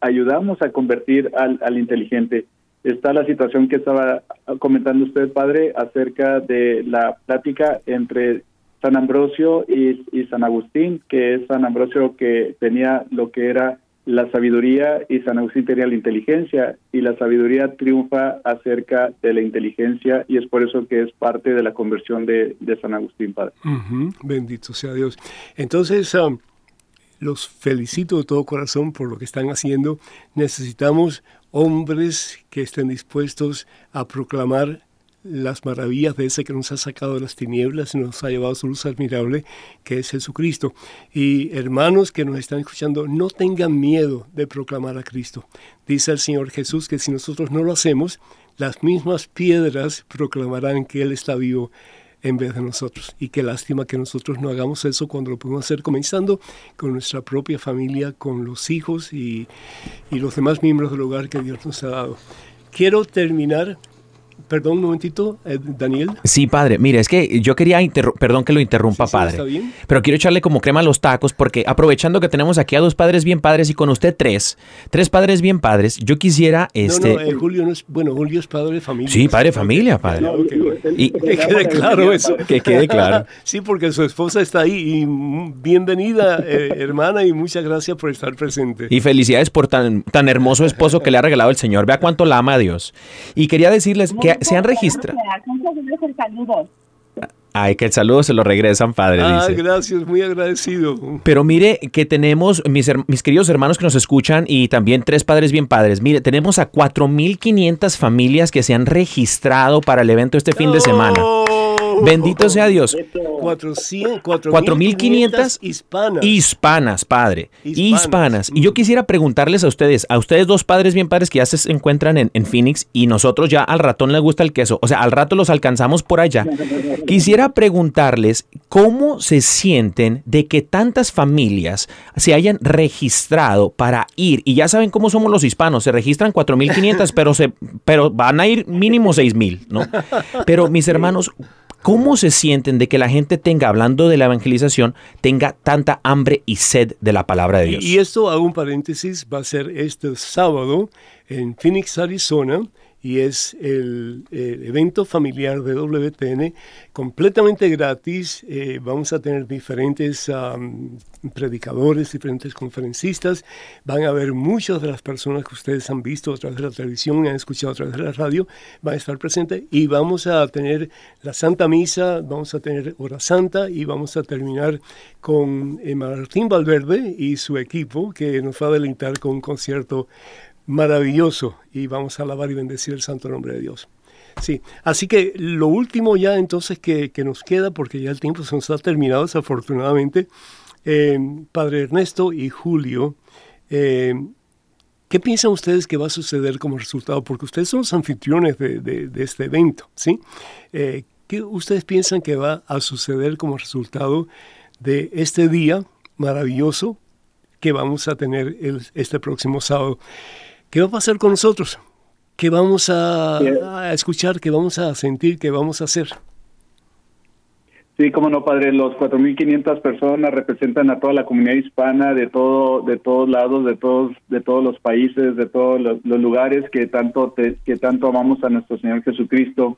ayudamos 0.00 0.62
a 0.62 0.70
convertir 0.70 1.30
al, 1.36 1.58
al 1.62 1.78
inteligente. 1.78 2.46
Está 2.84 3.12
la 3.12 3.26
situación 3.26 3.68
que 3.68 3.76
estaba 3.76 4.22
comentando 4.58 5.04
usted, 5.04 5.32
padre, 5.32 5.72
acerca 5.76 6.40
de 6.40 6.82
la 6.84 7.16
plática 7.26 7.80
entre 7.86 8.42
San 8.80 8.96
Ambrosio 8.96 9.64
y, 9.68 10.24
San 10.30 10.44
Agustín, 10.44 11.02
que 11.08 11.34
es 11.34 11.46
San 11.46 11.64
Ambrosio 11.64 12.16
que 12.16 12.56
tenía 12.58 13.04
lo 13.10 13.30
que 13.30 13.48
era 13.48 13.78
la 14.10 14.28
sabiduría 14.32 15.06
y 15.08 15.20
San 15.20 15.38
Agustín 15.38 15.64
tenía 15.64 15.86
la 15.86 15.94
inteligencia 15.94 16.76
y 16.90 17.00
la 17.00 17.16
sabiduría 17.16 17.76
triunfa 17.76 18.40
acerca 18.44 19.12
de 19.22 19.32
la 19.32 19.40
inteligencia 19.40 20.24
y 20.26 20.36
es 20.36 20.46
por 20.46 20.64
eso 20.64 20.88
que 20.88 21.02
es 21.02 21.12
parte 21.12 21.54
de 21.54 21.62
la 21.62 21.74
conversión 21.74 22.26
de, 22.26 22.56
San 22.82 22.92
Agustín, 22.92 23.32
Padre. 23.32 23.52
Bendito 24.24 24.72
sea 24.72 24.94
Dios. 24.94 25.16
Entonces, 25.56 26.12
um, 26.14 26.38
los 27.20 27.46
felicito 27.46 28.18
de 28.18 28.24
todo 28.24 28.44
corazón 28.44 28.92
por 28.92 29.08
lo 29.08 29.16
que 29.16 29.24
están 29.24 29.48
haciendo. 29.48 30.00
Necesitamos 30.34 31.22
hombres 31.52 32.44
que 32.50 32.62
estén 32.62 32.88
dispuestos 32.88 33.68
a 33.92 34.08
proclamar 34.08 34.80
las 35.22 35.64
maravillas 35.64 36.16
de 36.16 36.26
ese 36.26 36.44
que 36.44 36.52
nos 36.52 36.72
ha 36.72 36.76
sacado 36.76 37.14
de 37.14 37.20
las 37.20 37.36
tinieblas 37.36 37.94
y 37.94 37.98
nos 37.98 38.22
ha 38.24 38.30
llevado 38.30 38.52
a 38.52 38.56
su 38.56 38.66
luz 38.66 38.86
admirable, 38.86 39.44
que 39.84 39.98
es 39.98 40.10
Jesucristo. 40.10 40.74
Y 41.12 41.56
hermanos 41.56 42.12
que 42.12 42.24
nos 42.24 42.38
están 42.38 42.60
escuchando, 42.60 43.06
no 43.06 43.28
tengan 43.28 43.78
miedo 43.78 44.26
de 44.32 44.46
proclamar 44.46 44.96
a 44.98 45.02
Cristo. 45.02 45.46
Dice 45.86 46.12
el 46.12 46.18
Señor 46.18 46.50
Jesús 46.50 46.88
que 46.88 46.98
si 46.98 47.10
nosotros 47.10 47.50
no 47.50 47.62
lo 47.62 47.72
hacemos, 47.72 48.20
las 48.56 48.82
mismas 48.82 49.26
piedras 49.26 50.04
proclamarán 50.08 50.84
que 50.84 51.02
Él 51.02 51.12
está 51.12 51.34
vivo 51.34 51.70
en 52.22 52.36
vez 52.36 52.54
de 52.54 52.62
nosotros. 52.62 53.14
Y 53.18 53.28
qué 53.28 53.42
lástima 53.42 53.86
que 53.86 53.98
nosotros 53.98 54.40
no 54.40 54.50
hagamos 54.50 54.84
eso 54.84 55.08
cuando 55.08 55.30
lo 55.30 55.38
podemos 55.38 55.64
hacer 55.64 55.82
comenzando 55.82 56.40
con 56.76 56.92
nuestra 56.92 57.22
propia 57.22 57.58
familia, 57.58 58.12
con 58.12 58.44
los 58.44 58.70
hijos 58.70 59.12
y, 59.12 59.48
y 60.10 60.18
los 60.18 60.36
demás 60.36 60.62
miembros 60.62 60.90
del 60.90 61.00
hogar 61.02 61.28
que 61.28 61.40
Dios 61.40 61.64
nos 61.64 61.82
ha 61.82 61.88
dado. 61.88 62.16
Quiero 62.70 63.04
terminar 63.04 63.78
Perdón 64.50 64.78
un 64.78 64.82
momentito, 64.82 65.38
eh, 65.44 65.60
Daniel. 65.62 66.10
Sí, 66.24 66.48
padre. 66.48 66.76
Mire, 66.76 66.98
es 66.98 67.06
que 67.06 67.40
yo 67.40 67.54
quería, 67.54 67.78
perdón 68.18 68.42
que 68.42 68.52
lo 68.52 68.58
interrumpa, 68.58 69.06
padre. 69.06 69.30
está 69.30 69.44
bien. 69.44 69.72
Pero 69.86 70.02
quiero 70.02 70.16
echarle 70.16 70.40
como 70.40 70.60
crema 70.60 70.80
a 70.80 70.82
los 70.82 71.00
tacos 71.00 71.32
porque 71.32 71.62
aprovechando 71.68 72.18
que 72.18 72.28
tenemos 72.28 72.58
aquí 72.58 72.74
a 72.74 72.80
dos 72.80 72.96
padres 72.96 73.24
bien 73.24 73.38
padres 73.38 73.70
y 73.70 73.74
con 73.74 73.90
usted 73.90 74.12
tres, 74.18 74.58
tres 74.90 75.08
padres 75.08 75.40
bien 75.40 75.60
padres, 75.60 75.98
yo 75.98 76.18
quisiera 76.18 76.68
este... 76.74 77.14
No, 77.14 77.20
no, 77.20 77.26
eh, 77.26 77.32
Julio 77.32 77.64
no 77.64 77.70
es, 77.70 77.84
bueno, 77.86 78.12
Julio 78.12 78.40
es 78.40 78.48
padre 78.48 78.74
de 78.74 78.80
familia. 78.80 79.12
Sí, 79.12 79.28
padre 79.28 79.50
de 79.50 79.52
familia, 79.52 79.98
padre. 79.98 80.26
y, 80.96 81.10
que 81.12 81.36
quede 81.36 81.68
claro 81.68 82.12
eso. 82.12 82.36
Que 82.48 82.60
quede 82.60 82.88
claro. 82.88 83.26
sí, 83.44 83.60
porque 83.60 83.92
su 83.92 84.02
esposa 84.02 84.40
está 84.40 84.62
ahí 84.62 84.72
y 84.72 85.06
bienvenida, 85.62 86.42
eh, 86.44 86.74
hermana, 86.76 87.24
y 87.24 87.32
muchas 87.32 87.62
gracias 87.62 87.96
por 87.96 88.10
estar 88.10 88.34
presente. 88.34 88.88
Y 88.90 89.00
felicidades 89.00 89.48
por 89.48 89.68
tan, 89.68 90.02
tan 90.02 90.28
hermoso 90.28 90.64
esposo 90.64 90.98
que 90.98 91.12
le 91.12 91.18
ha 91.18 91.22
regalado 91.22 91.50
el 91.50 91.56
Señor. 91.56 91.86
Vea 91.86 92.00
cuánto 92.00 92.24
la 92.24 92.38
ama 92.38 92.54
a 92.54 92.58
Dios. 92.58 92.94
Y 93.36 93.46
quería 93.46 93.70
decirles 93.70 94.12
que 94.20 94.39
se 94.40 94.56
han 94.56 94.64
registrado. 94.64 95.18
Ay, 97.52 97.74
que 97.74 97.86
el 97.86 97.92
saludo 97.92 98.22
se 98.22 98.32
lo 98.32 98.44
regresan, 98.44 98.94
padre. 98.94 99.22
Ah, 99.22 99.48
gracias, 99.50 100.06
muy 100.06 100.22
agradecido. 100.22 100.94
Pero 101.24 101.42
mire 101.42 101.78
que 101.92 102.06
tenemos, 102.06 102.62
mis, 102.68 102.90
mis 103.08 103.22
queridos 103.22 103.48
hermanos 103.48 103.76
que 103.76 103.84
nos 103.84 103.96
escuchan 103.96 104.44
y 104.46 104.68
también 104.68 105.02
tres 105.02 105.24
padres 105.24 105.50
bien 105.50 105.66
padres, 105.66 106.00
mire, 106.00 106.20
tenemos 106.20 106.60
a 106.60 106.70
4.500 106.70 107.96
familias 107.96 108.50
que 108.52 108.62
se 108.62 108.74
han 108.74 108.86
registrado 108.86 109.80
para 109.80 110.02
el 110.02 110.10
evento 110.10 110.38
este 110.38 110.52
fin 110.52 110.70
de 110.70 110.80
semana. 110.80 111.20
Bendito 112.02 112.48
sea 112.48 112.66
Dios. 112.66 112.96
4.500 112.96 115.58
hispanas. 115.60 116.24
Hispanas, 116.24 117.04
padre. 117.04 117.50
Hispanas. 117.64 118.50
Y 118.54 118.62
yo 118.62 118.72
quisiera 118.74 119.04
preguntarles 119.04 119.64
a 119.64 119.68
ustedes, 119.68 120.06
a 120.08 120.18
ustedes 120.18 120.46
dos 120.46 120.64
padres 120.64 120.94
bien 120.94 121.08
padres 121.08 121.30
que 121.30 121.38
ya 121.38 121.46
se 121.46 121.70
encuentran 121.70 122.18
en, 122.18 122.30
Phoenix 122.46 122.88
y 122.92 123.06
nosotros 123.06 123.50
ya 123.50 123.62
al 123.62 123.78
ratón 123.78 124.12
le 124.12 124.18
gusta 124.18 124.42
el 124.42 124.52
queso, 124.52 124.78
o 124.82 124.88
sea, 124.88 125.00
al 125.00 125.12
rato 125.12 125.36
los 125.36 125.50
alcanzamos 125.50 126.02
por 126.02 126.20
allá. 126.20 126.46
Quisiera 127.06 127.52
preguntarles 127.52 128.46
cómo 128.68 129.20
se 129.20 129.40
sienten 129.40 130.22
de 130.24 130.46
que 130.46 130.62
tantas 130.62 131.12
familias 131.12 131.88
se 132.16 132.34
hayan 132.34 132.58
registrado 132.60 133.70
para 133.70 134.06
ir. 134.16 134.42
Y 134.44 134.54
ya 134.54 134.68
saben 134.68 134.90
cómo 134.90 135.10
somos 135.10 135.30
los 135.30 135.44
hispanos, 135.44 135.84
se 135.84 135.92
registran 135.92 136.32
4.500, 136.32 137.12
pero, 137.14 137.34
se, 137.34 137.52
pero 137.84 138.10
van 138.10 138.40
a 138.40 138.46
ir 138.46 138.66
mínimo 138.66 139.12
6.000, 139.12 139.66
¿no? 139.68 139.86
Pero 140.46 140.68
mis 140.68 140.88
hermanos, 140.88 141.32
¿Cómo 141.82 142.18
se 142.18 142.30
sienten 142.30 142.78
de 142.78 142.88
que 142.88 142.98
la 142.98 143.08
gente 143.08 143.38
tenga, 143.38 143.68
hablando 143.68 144.08
de 144.08 144.18
la 144.18 144.26
evangelización, 144.26 144.94
tenga 145.22 145.56
tanta 145.62 146.00
hambre 146.02 146.42
y 146.44 146.56
sed 146.56 146.92
de 147.00 147.12
la 147.12 147.26
palabra 147.26 147.60
de 147.60 147.66
Dios? 147.66 147.84
Y 147.84 147.98
esto, 147.98 148.28
hago 148.28 148.44
un 148.44 148.52
paréntesis, 148.52 149.26
va 149.32 149.38
a 149.38 149.44
ser 149.44 149.70
este 149.70 150.14
sábado 150.16 150.90
en 151.28 151.56
Phoenix, 151.56 151.96
Arizona, 151.96 152.60
y 153.02 153.20
es 153.20 153.56
el, 153.60 154.24
evento 154.30 155.04
familiar 155.04 155.62
de 155.62 155.74
WTN 155.74 156.54
completamente 156.92 157.68
gratis. 157.68 158.44
Eh, 158.48 158.78
vamos 158.82 159.12
a 159.12 159.20
tener 159.20 159.46
diferentes 159.46 160.30
predicadores, 161.34 162.12
diferentes 162.12 162.54
conferencistas. 162.54 163.44
Van 163.84 164.04
a 164.04 164.12
ver 164.12 164.32
muchas 164.32 164.80
de 164.82 164.88
las 164.88 165.02
personas 165.02 165.44
que 165.44 165.54
ustedes 165.54 165.88
han 165.90 166.02
visto 166.02 166.32
a 166.32 166.36
través 166.36 166.58
de 166.58 166.64
la 166.64 166.70
televisión, 166.70 167.26
han 167.26 167.36
escuchado 167.36 167.72
a 167.72 167.76
través 167.76 167.96
de 167.96 168.02
la 168.02 168.12
radio, 168.12 168.46
van 168.82 168.94
a 168.94 168.96
estar 168.96 169.18
presentes 169.18 169.62
y 169.70 169.86
vamos 169.86 170.26
a 170.26 170.46
tener 170.48 170.90
la 171.22 171.32
Santa 171.32 171.68
Misa, 171.68 172.20
vamos 172.20 172.54
a 172.54 172.60
tener 172.60 172.94
Hora 172.98 173.20
Santa 173.20 173.70
y 173.70 173.84
vamos 173.84 174.16
a 174.16 174.22
terminar 174.22 174.80
con 175.20 175.80
eh, 175.82 175.94
Martín 175.94 176.48
Valverde 176.48 177.14
y 177.18 177.36
su 177.36 177.58
equipo 177.58 178.12
que 178.12 178.40
nos 178.42 178.60
va 178.60 178.68
a 178.68 178.70
deleitar 178.70 179.18
con 179.18 179.32
un 179.32 179.40
concierto 179.40 180.08
maravilloso 180.70 181.56
y 181.72 181.86
vamos 181.86 182.18
a 182.18 182.22
alabar 182.22 182.50
y 182.50 182.54
bendecir 182.54 182.94
el 182.94 183.02
santo 183.02 183.28
nombre 183.28 183.54
de 183.54 183.60
Dios. 183.60 183.88
Sí, 184.40 184.62
así 184.84 185.06
que 185.08 185.32
lo 185.36 185.66
último 185.66 186.16
ya 186.16 186.36
entonces 186.36 186.78
que, 186.78 187.12
nos 187.24 187.42
queda, 187.42 187.72
porque 187.72 188.00
ya 188.00 188.10
el 188.10 188.20
tiempo 188.20 188.44
se 188.44 188.54
nos 188.54 188.70
ha 188.70 188.78
terminado 188.78 189.22
desafortunadamente, 189.22 190.28
eh, 190.84 191.18
Padre 191.52 191.82
Ernesto 191.82 192.32
y 192.32 192.48
Julio, 192.48 193.16
eh, 193.68 194.14
¿qué 195.08 195.20
piensan 195.20 195.50
ustedes 195.50 195.86
que 195.86 195.96
va 195.96 196.06
a 196.06 196.10
suceder 196.10 196.58
como 196.58 196.78
resultado? 196.78 197.22
Porque 197.22 197.44
ustedes 197.44 197.68
son 197.68 197.80
los 197.80 197.92
anfitriones 197.92 198.56
de, 198.56 199.10
este 199.16 199.44
evento, 199.44 199.90
¿sí? 199.94 200.20
Eh, 200.72 201.04
¿Qué 201.26 201.42
ustedes 201.42 201.84
piensan 201.84 202.22
que 202.22 202.36
va 202.36 202.62
a 202.66 202.80
suceder 202.80 203.36
como 203.36 203.58
resultado 203.58 204.26
de 204.78 205.10
este 205.12 205.48
día 205.48 205.84
maravilloso 206.16 206.96
que 207.60 207.72
vamos 207.72 208.08
a 208.08 208.16
tener 208.16 208.56
este 208.94 209.20
próximo 209.20 209.60
sábado? 209.60 209.98
¿Qué 210.70 210.80
va 210.80 210.86
a 210.86 210.90
pasar 210.90 211.18
con 211.18 211.30
nosotros? 211.30 211.80
¿Qué 212.36 212.48
vamos 212.48 212.88
a, 212.90 213.92
escuchar? 213.92 214.38
¿Qué 214.38 214.50
vamos 214.50 214.78
a 214.78 214.94
sentir? 214.94 215.36
¿Qué 215.36 215.50
vamos 215.50 215.80
a 215.80 215.84
hacer? 215.84 216.06
Sí, 217.98 218.12
como 218.12 218.30
no, 218.30 218.44
padre, 218.44 218.72
los 218.72 218.94
4.500 218.94 219.82
personas 219.82 220.32
representan 220.32 220.88
a 220.90 221.00
toda 221.00 221.12
la 221.12 221.24
comunidad 221.24 221.54
hispana 221.54 222.14
de 222.14 222.28
todo, 222.28 222.82
de 222.82 222.98
todos 222.98 223.28
lados, 223.28 223.64
de 223.64 223.76
todos, 223.76 224.12
de 224.28 224.40
todos 224.40 224.62
los 224.62 224.78
países, 224.78 225.34
de 225.34 225.46
todos 225.46 225.80
los, 225.80 226.04
lugares 226.04 226.70
que 226.70 226.86
tanto, 226.86 227.34
que 227.34 227.76
tanto 227.76 228.06
amamos 228.06 228.42
a 228.44 228.48
nuestro 228.48 228.78
Señor 228.78 229.02
Jesucristo. 229.02 229.76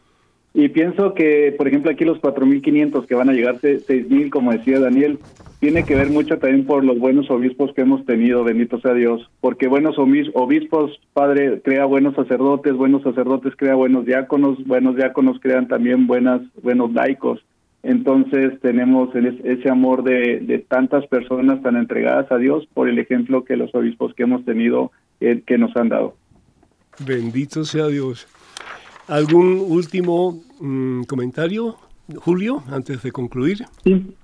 Y 0.54 0.68
pienso 0.68 1.14
que, 1.14 1.54
por 1.56 1.66
ejemplo, 1.66 1.90
aquí 1.90 2.04
los 2.04 2.20
4.500 2.20 3.06
que 3.06 3.14
van 3.14 3.30
a 3.30 3.32
llegar 3.32 3.58
6.000, 3.60 4.30
como 4.30 4.52
decía 4.52 4.80
Daniel, 4.80 5.18
tiene 5.60 5.84
que 5.84 5.94
ver 5.94 6.10
mucho 6.10 6.38
también 6.38 6.66
por 6.66 6.84
los 6.84 6.98
buenos 6.98 7.30
obispos 7.30 7.72
que 7.72 7.82
hemos 7.82 8.04
tenido, 8.04 8.44
bendito 8.44 8.80
sea 8.80 8.92
Dios, 8.92 9.30
porque 9.40 9.68
buenos 9.68 9.96
obispos, 9.98 11.00
Padre, 11.14 11.62
crea 11.62 11.86
buenos 11.86 12.16
sacerdotes, 12.16 12.74
buenos 12.74 13.02
sacerdotes 13.02 13.54
crea 13.56 13.74
buenos 13.74 14.04
diáconos, 14.04 14.58
buenos 14.66 14.96
diáconos 14.96 15.38
crean 15.40 15.68
también 15.68 16.06
buenas, 16.06 16.42
buenos 16.62 16.92
laicos. 16.92 17.42
Entonces 17.82 18.60
tenemos 18.60 19.08
ese 19.14 19.70
amor 19.70 20.04
de, 20.04 20.64
tantas 20.68 21.06
personas 21.06 21.62
tan 21.62 21.76
entregadas 21.76 22.30
a 22.30 22.36
Dios 22.36 22.68
por 22.74 22.88
el 22.88 22.98
ejemplo 22.98 23.44
que 23.44 23.56
los 23.56 23.74
obispos 23.74 24.14
que 24.14 24.24
hemos 24.24 24.44
tenido 24.44 24.92
eh, 25.20 25.42
que 25.46 25.58
nos 25.58 25.74
han 25.76 25.88
dado. 25.88 26.14
Bendito 27.06 27.64
sea 27.64 27.86
Dios. 27.86 28.28
¿Algún 29.12 29.58
último 29.68 30.42
mm, 30.58 31.02
comentario, 31.02 31.76
Julio, 32.16 32.62
antes 32.70 33.02
de 33.02 33.12
concluir? 33.12 33.58
Sí. 33.84 34.16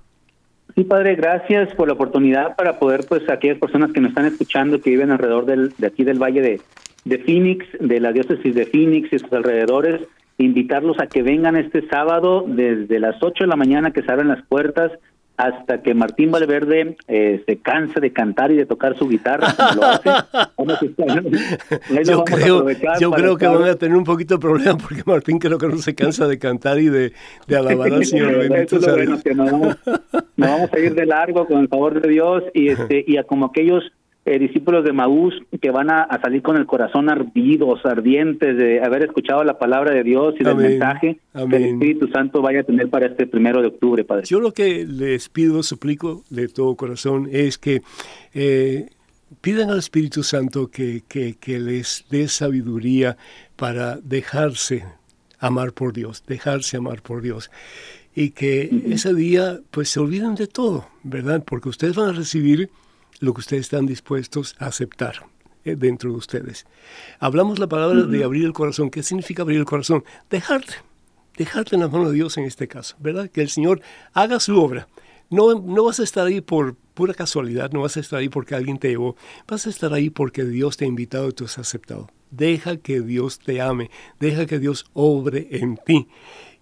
Padre, 0.87 1.13
gracias 1.13 1.75
por 1.75 1.87
la 1.87 1.93
oportunidad 1.93 2.55
para 2.55 2.79
poder, 2.79 3.05
pues, 3.07 3.29
aquellas 3.29 3.59
personas 3.59 3.91
que 3.91 4.01
nos 4.01 4.09
están 4.09 4.25
escuchando, 4.25 4.81
que 4.81 4.89
viven 4.89 5.11
alrededor 5.11 5.45
del, 5.45 5.73
de 5.77 5.85
aquí 5.85 6.03
del 6.03 6.17
Valle 6.17 6.41
de, 6.41 6.61
de 7.05 7.17
Phoenix, 7.19 7.67
de 7.79 7.99
la 7.99 8.11
diócesis 8.11 8.55
de 8.55 8.65
Phoenix 8.65 9.13
y 9.13 9.19
sus 9.19 9.31
alrededores, 9.31 10.01
invitarlos 10.39 10.99
a 10.99 11.05
que 11.05 11.21
vengan 11.21 11.55
este 11.55 11.87
sábado 11.87 12.45
desde 12.47 12.99
las 12.99 13.21
8 13.21 13.43
de 13.43 13.47
la 13.47 13.57
mañana 13.57 13.91
que 13.91 14.01
se 14.01 14.11
abren 14.11 14.29
las 14.29 14.43
puertas 14.47 14.91
hasta 15.39 15.81
que 15.81 15.93
Martín 15.93 16.31
Valverde 16.31 16.97
eh, 17.07 17.41
se 17.45 17.59
canse 17.59 18.01
de 18.01 18.11
cantar 18.11 18.51
y 18.51 18.57
de 18.57 18.65
tocar 18.65 18.97
su 18.97 19.07
guitarra. 19.07 19.47
yo 22.05 22.25
creo, 22.25 22.69
yo 22.99 23.11
creo 23.11 23.37
que 23.37 23.47
van 23.47 23.63
a 23.63 23.75
tener 23.75 23.97
un 23.97 24.03
poquito 24.03 24.33
de 24.33 24.41
problema 24.41 24.77
porque 24.77 25.01
Martín 25.05 25.39
creo 25.39 25.57
que 25.57 25.69
no 25.69 25.77
se 25.77 25.95
cansa 25.95 26.27
de 26.27 26.37
cantar 26.37 26.77
y 26.79 26.89
de, 26.89 27.13
de 27.47 27.55
alabar 27.55 27.93
al 27.93 28.05
Señor. 28.05 28.53
Eso 28.53 28.97
es 28.97 29.23
que 29.23 29.33
nos 29.33 29.49
vamos, 29.49 29.77
nos 30.35 30.49
vamos, 30.49 30.73
a 30.73 30.79
ir 30.79 30.93
de 30.93 31.05
largo 31.05 31.47
con 31.47 31.59
el 31.59 31.69
favor 31.69 32.01
de 32.01 32.09
Dios 32.09 32.43
y, 32.53 32.71
este, 32.71 33.05
y 33.07 33.15
a 33.15 33.23
como 33.23 33.45
aquellos 33.45 33.93
eh, 34.29 34.37
discípulos 34.37 34.83
de 34.83 34.93
Maús 34.93 35.33
que 35.59 35.71
van 35.71 35.89
a, 35.89 36.07
salir 36.21 36.43
con 36.43 36.55
el 36.55 36.67
corazón 36.67 37.09
ardidos, 37.09 37.83
ardientes 37.83 38.55
de 38.57 38.79
haber 38.79 39.01
escuchado 39.01 39.43
la 39.43 39.57
palabra 39.57 39.91
de 39.91 40.03
Dios 40.03 40.35
y 40.39 40.43
del 40.43 40.55
mensaje 40.55 41.19
que 41.33 41.55
el 41.55 41.65
Espíritu 41.65 42.07
Santo 42.09 42.39
vaya 42.43 42.59
a 42.59 42.63
tener 42.63 42.89
para 42.89 43.07
este 43.07 43.25
primero 43.25 43.59
de 43.61 43.69
octubre, 43.69 44.03
Padre. 44.03 44.25
Yo 44.27 44.39
lo 44.39 44.51
que 44.51 44.85
les 44.85 45.29
pido, 45.29 45.63
suplico 45.63 46.21
de 46.29 46.47
todo 46.47 46.75
corazón 46.75 47.27
es 47.31 47.57
que 47.57 47.81
eh, 48.35 48.89
pidan 49.41 49.71
al 49.71 49.79
Espíritu 49.79 50.21
Santo 50.21 50.67
que, 50.67 51.01
que, 51.07 51.59
les 51.59 52.05
dé 52.11 52.27
sabiduría 52.27 53.17
para 53.55 53.97
dejarse 53.97 54.83
amar 55.39 55.73
por 55.73 55.91
Dios, 55.91 56.23
dejarse 56.27 56.77
amar 56.77 57.01
por 57.01 57.23
Dios 57.23 57.49
y 58.13 58.29
que 58.29 58.69
ese 58.85 59.11
día 59.15 59.59
pues 59.71 59.89
se 59.89 59.99
olviden 59.99 60.35
de 60.35 60.45
todo, 60.45 60.85
¿verdad? 61.01 61.43
Porque 61.43 61.69
ustedes 61.69 61.95
van 61.95 62.09
a 62.09 62.13
recibir 62.13 62.69
lo 63.19 63.33
que 63.33 63.41
ustedes 63.41 63.61
están 63.61 63.85
dispuestos 63.85 64.55
a 64.59 64.67
aceptar 64.67 65.25
eh, 65.65 65.75
dentro 65.75 66.11
de 66.11 66.17
ustedes. 66.17 66.65
Hablamos 67.19 67.59
la 67.59 67.67
palabra 67.67 68.03
de 68.03 68.23
abrir 68.23 68.45
el 68.45 68.53
corazón. 68.53 68.89
¿Qué 68.89 69.03
significa 69.03 69.41
abrir 69.41 69.59
el 69.59 69.65
corazón? 69.65 70.03
Dejarte, 70.29 70.75
dejarte 71.37 71.75
en 71.75 71.81
las 71.81 71.91
manos 71.91 72.09
de 72.09 72.15
Dios 72.15 72.37
en 72.37 72.45
este 72.45 72.67
caso, 72.67 72.95
¿verdad? 72.99 73.29
Que 73.29 73.41
el 73.41 73.49
Señor 73.49 73.81
haga 74.13 74.39
su 74.39 74.59
obra. 74.59 74.87
No, 75.29 75.53
no 75.59 75.83
vas 75.83 75.99
a 75.99 76.03
estar 76.03 76.25
ahí 76.25 76.41
por 76.41 76.75
pura 76.95 77.13
casualidad, 77.13 77.71
no 77.71 77.81
vas 77.81 77.97
a 77.97 77.99
estar 77.99 78.19
ahí 78.19 78.29
porque 78.29 78.55
alguien 78.55 78.79
te 78.79 78.89
llevó, 78.89 79.15
vas 79.47 79.67
a 79.67 79.69
estar 79.69 79.93
ahí 79.93 80.09
porque 80.09 80.43
Dios 80.43 80.75
te 80.75 80.85
ha 80.85 80.87
invitado 80.87 81.29
y 81.29 81.33
tú 81.33 81.45
has 81.45 81.59
aceptado. 81.59 82.09
Deja 82.31 82.77
que 82.77 83.01
Dios 83.01 83.39
te 83.39 83.61
ame, 83.61 83.91
deja 84.19 84.45
que 84.45 84.59
Dios 84.59 84.85
obre 84.93 85.47
en 85.51 85.77
ti 85.77 86.07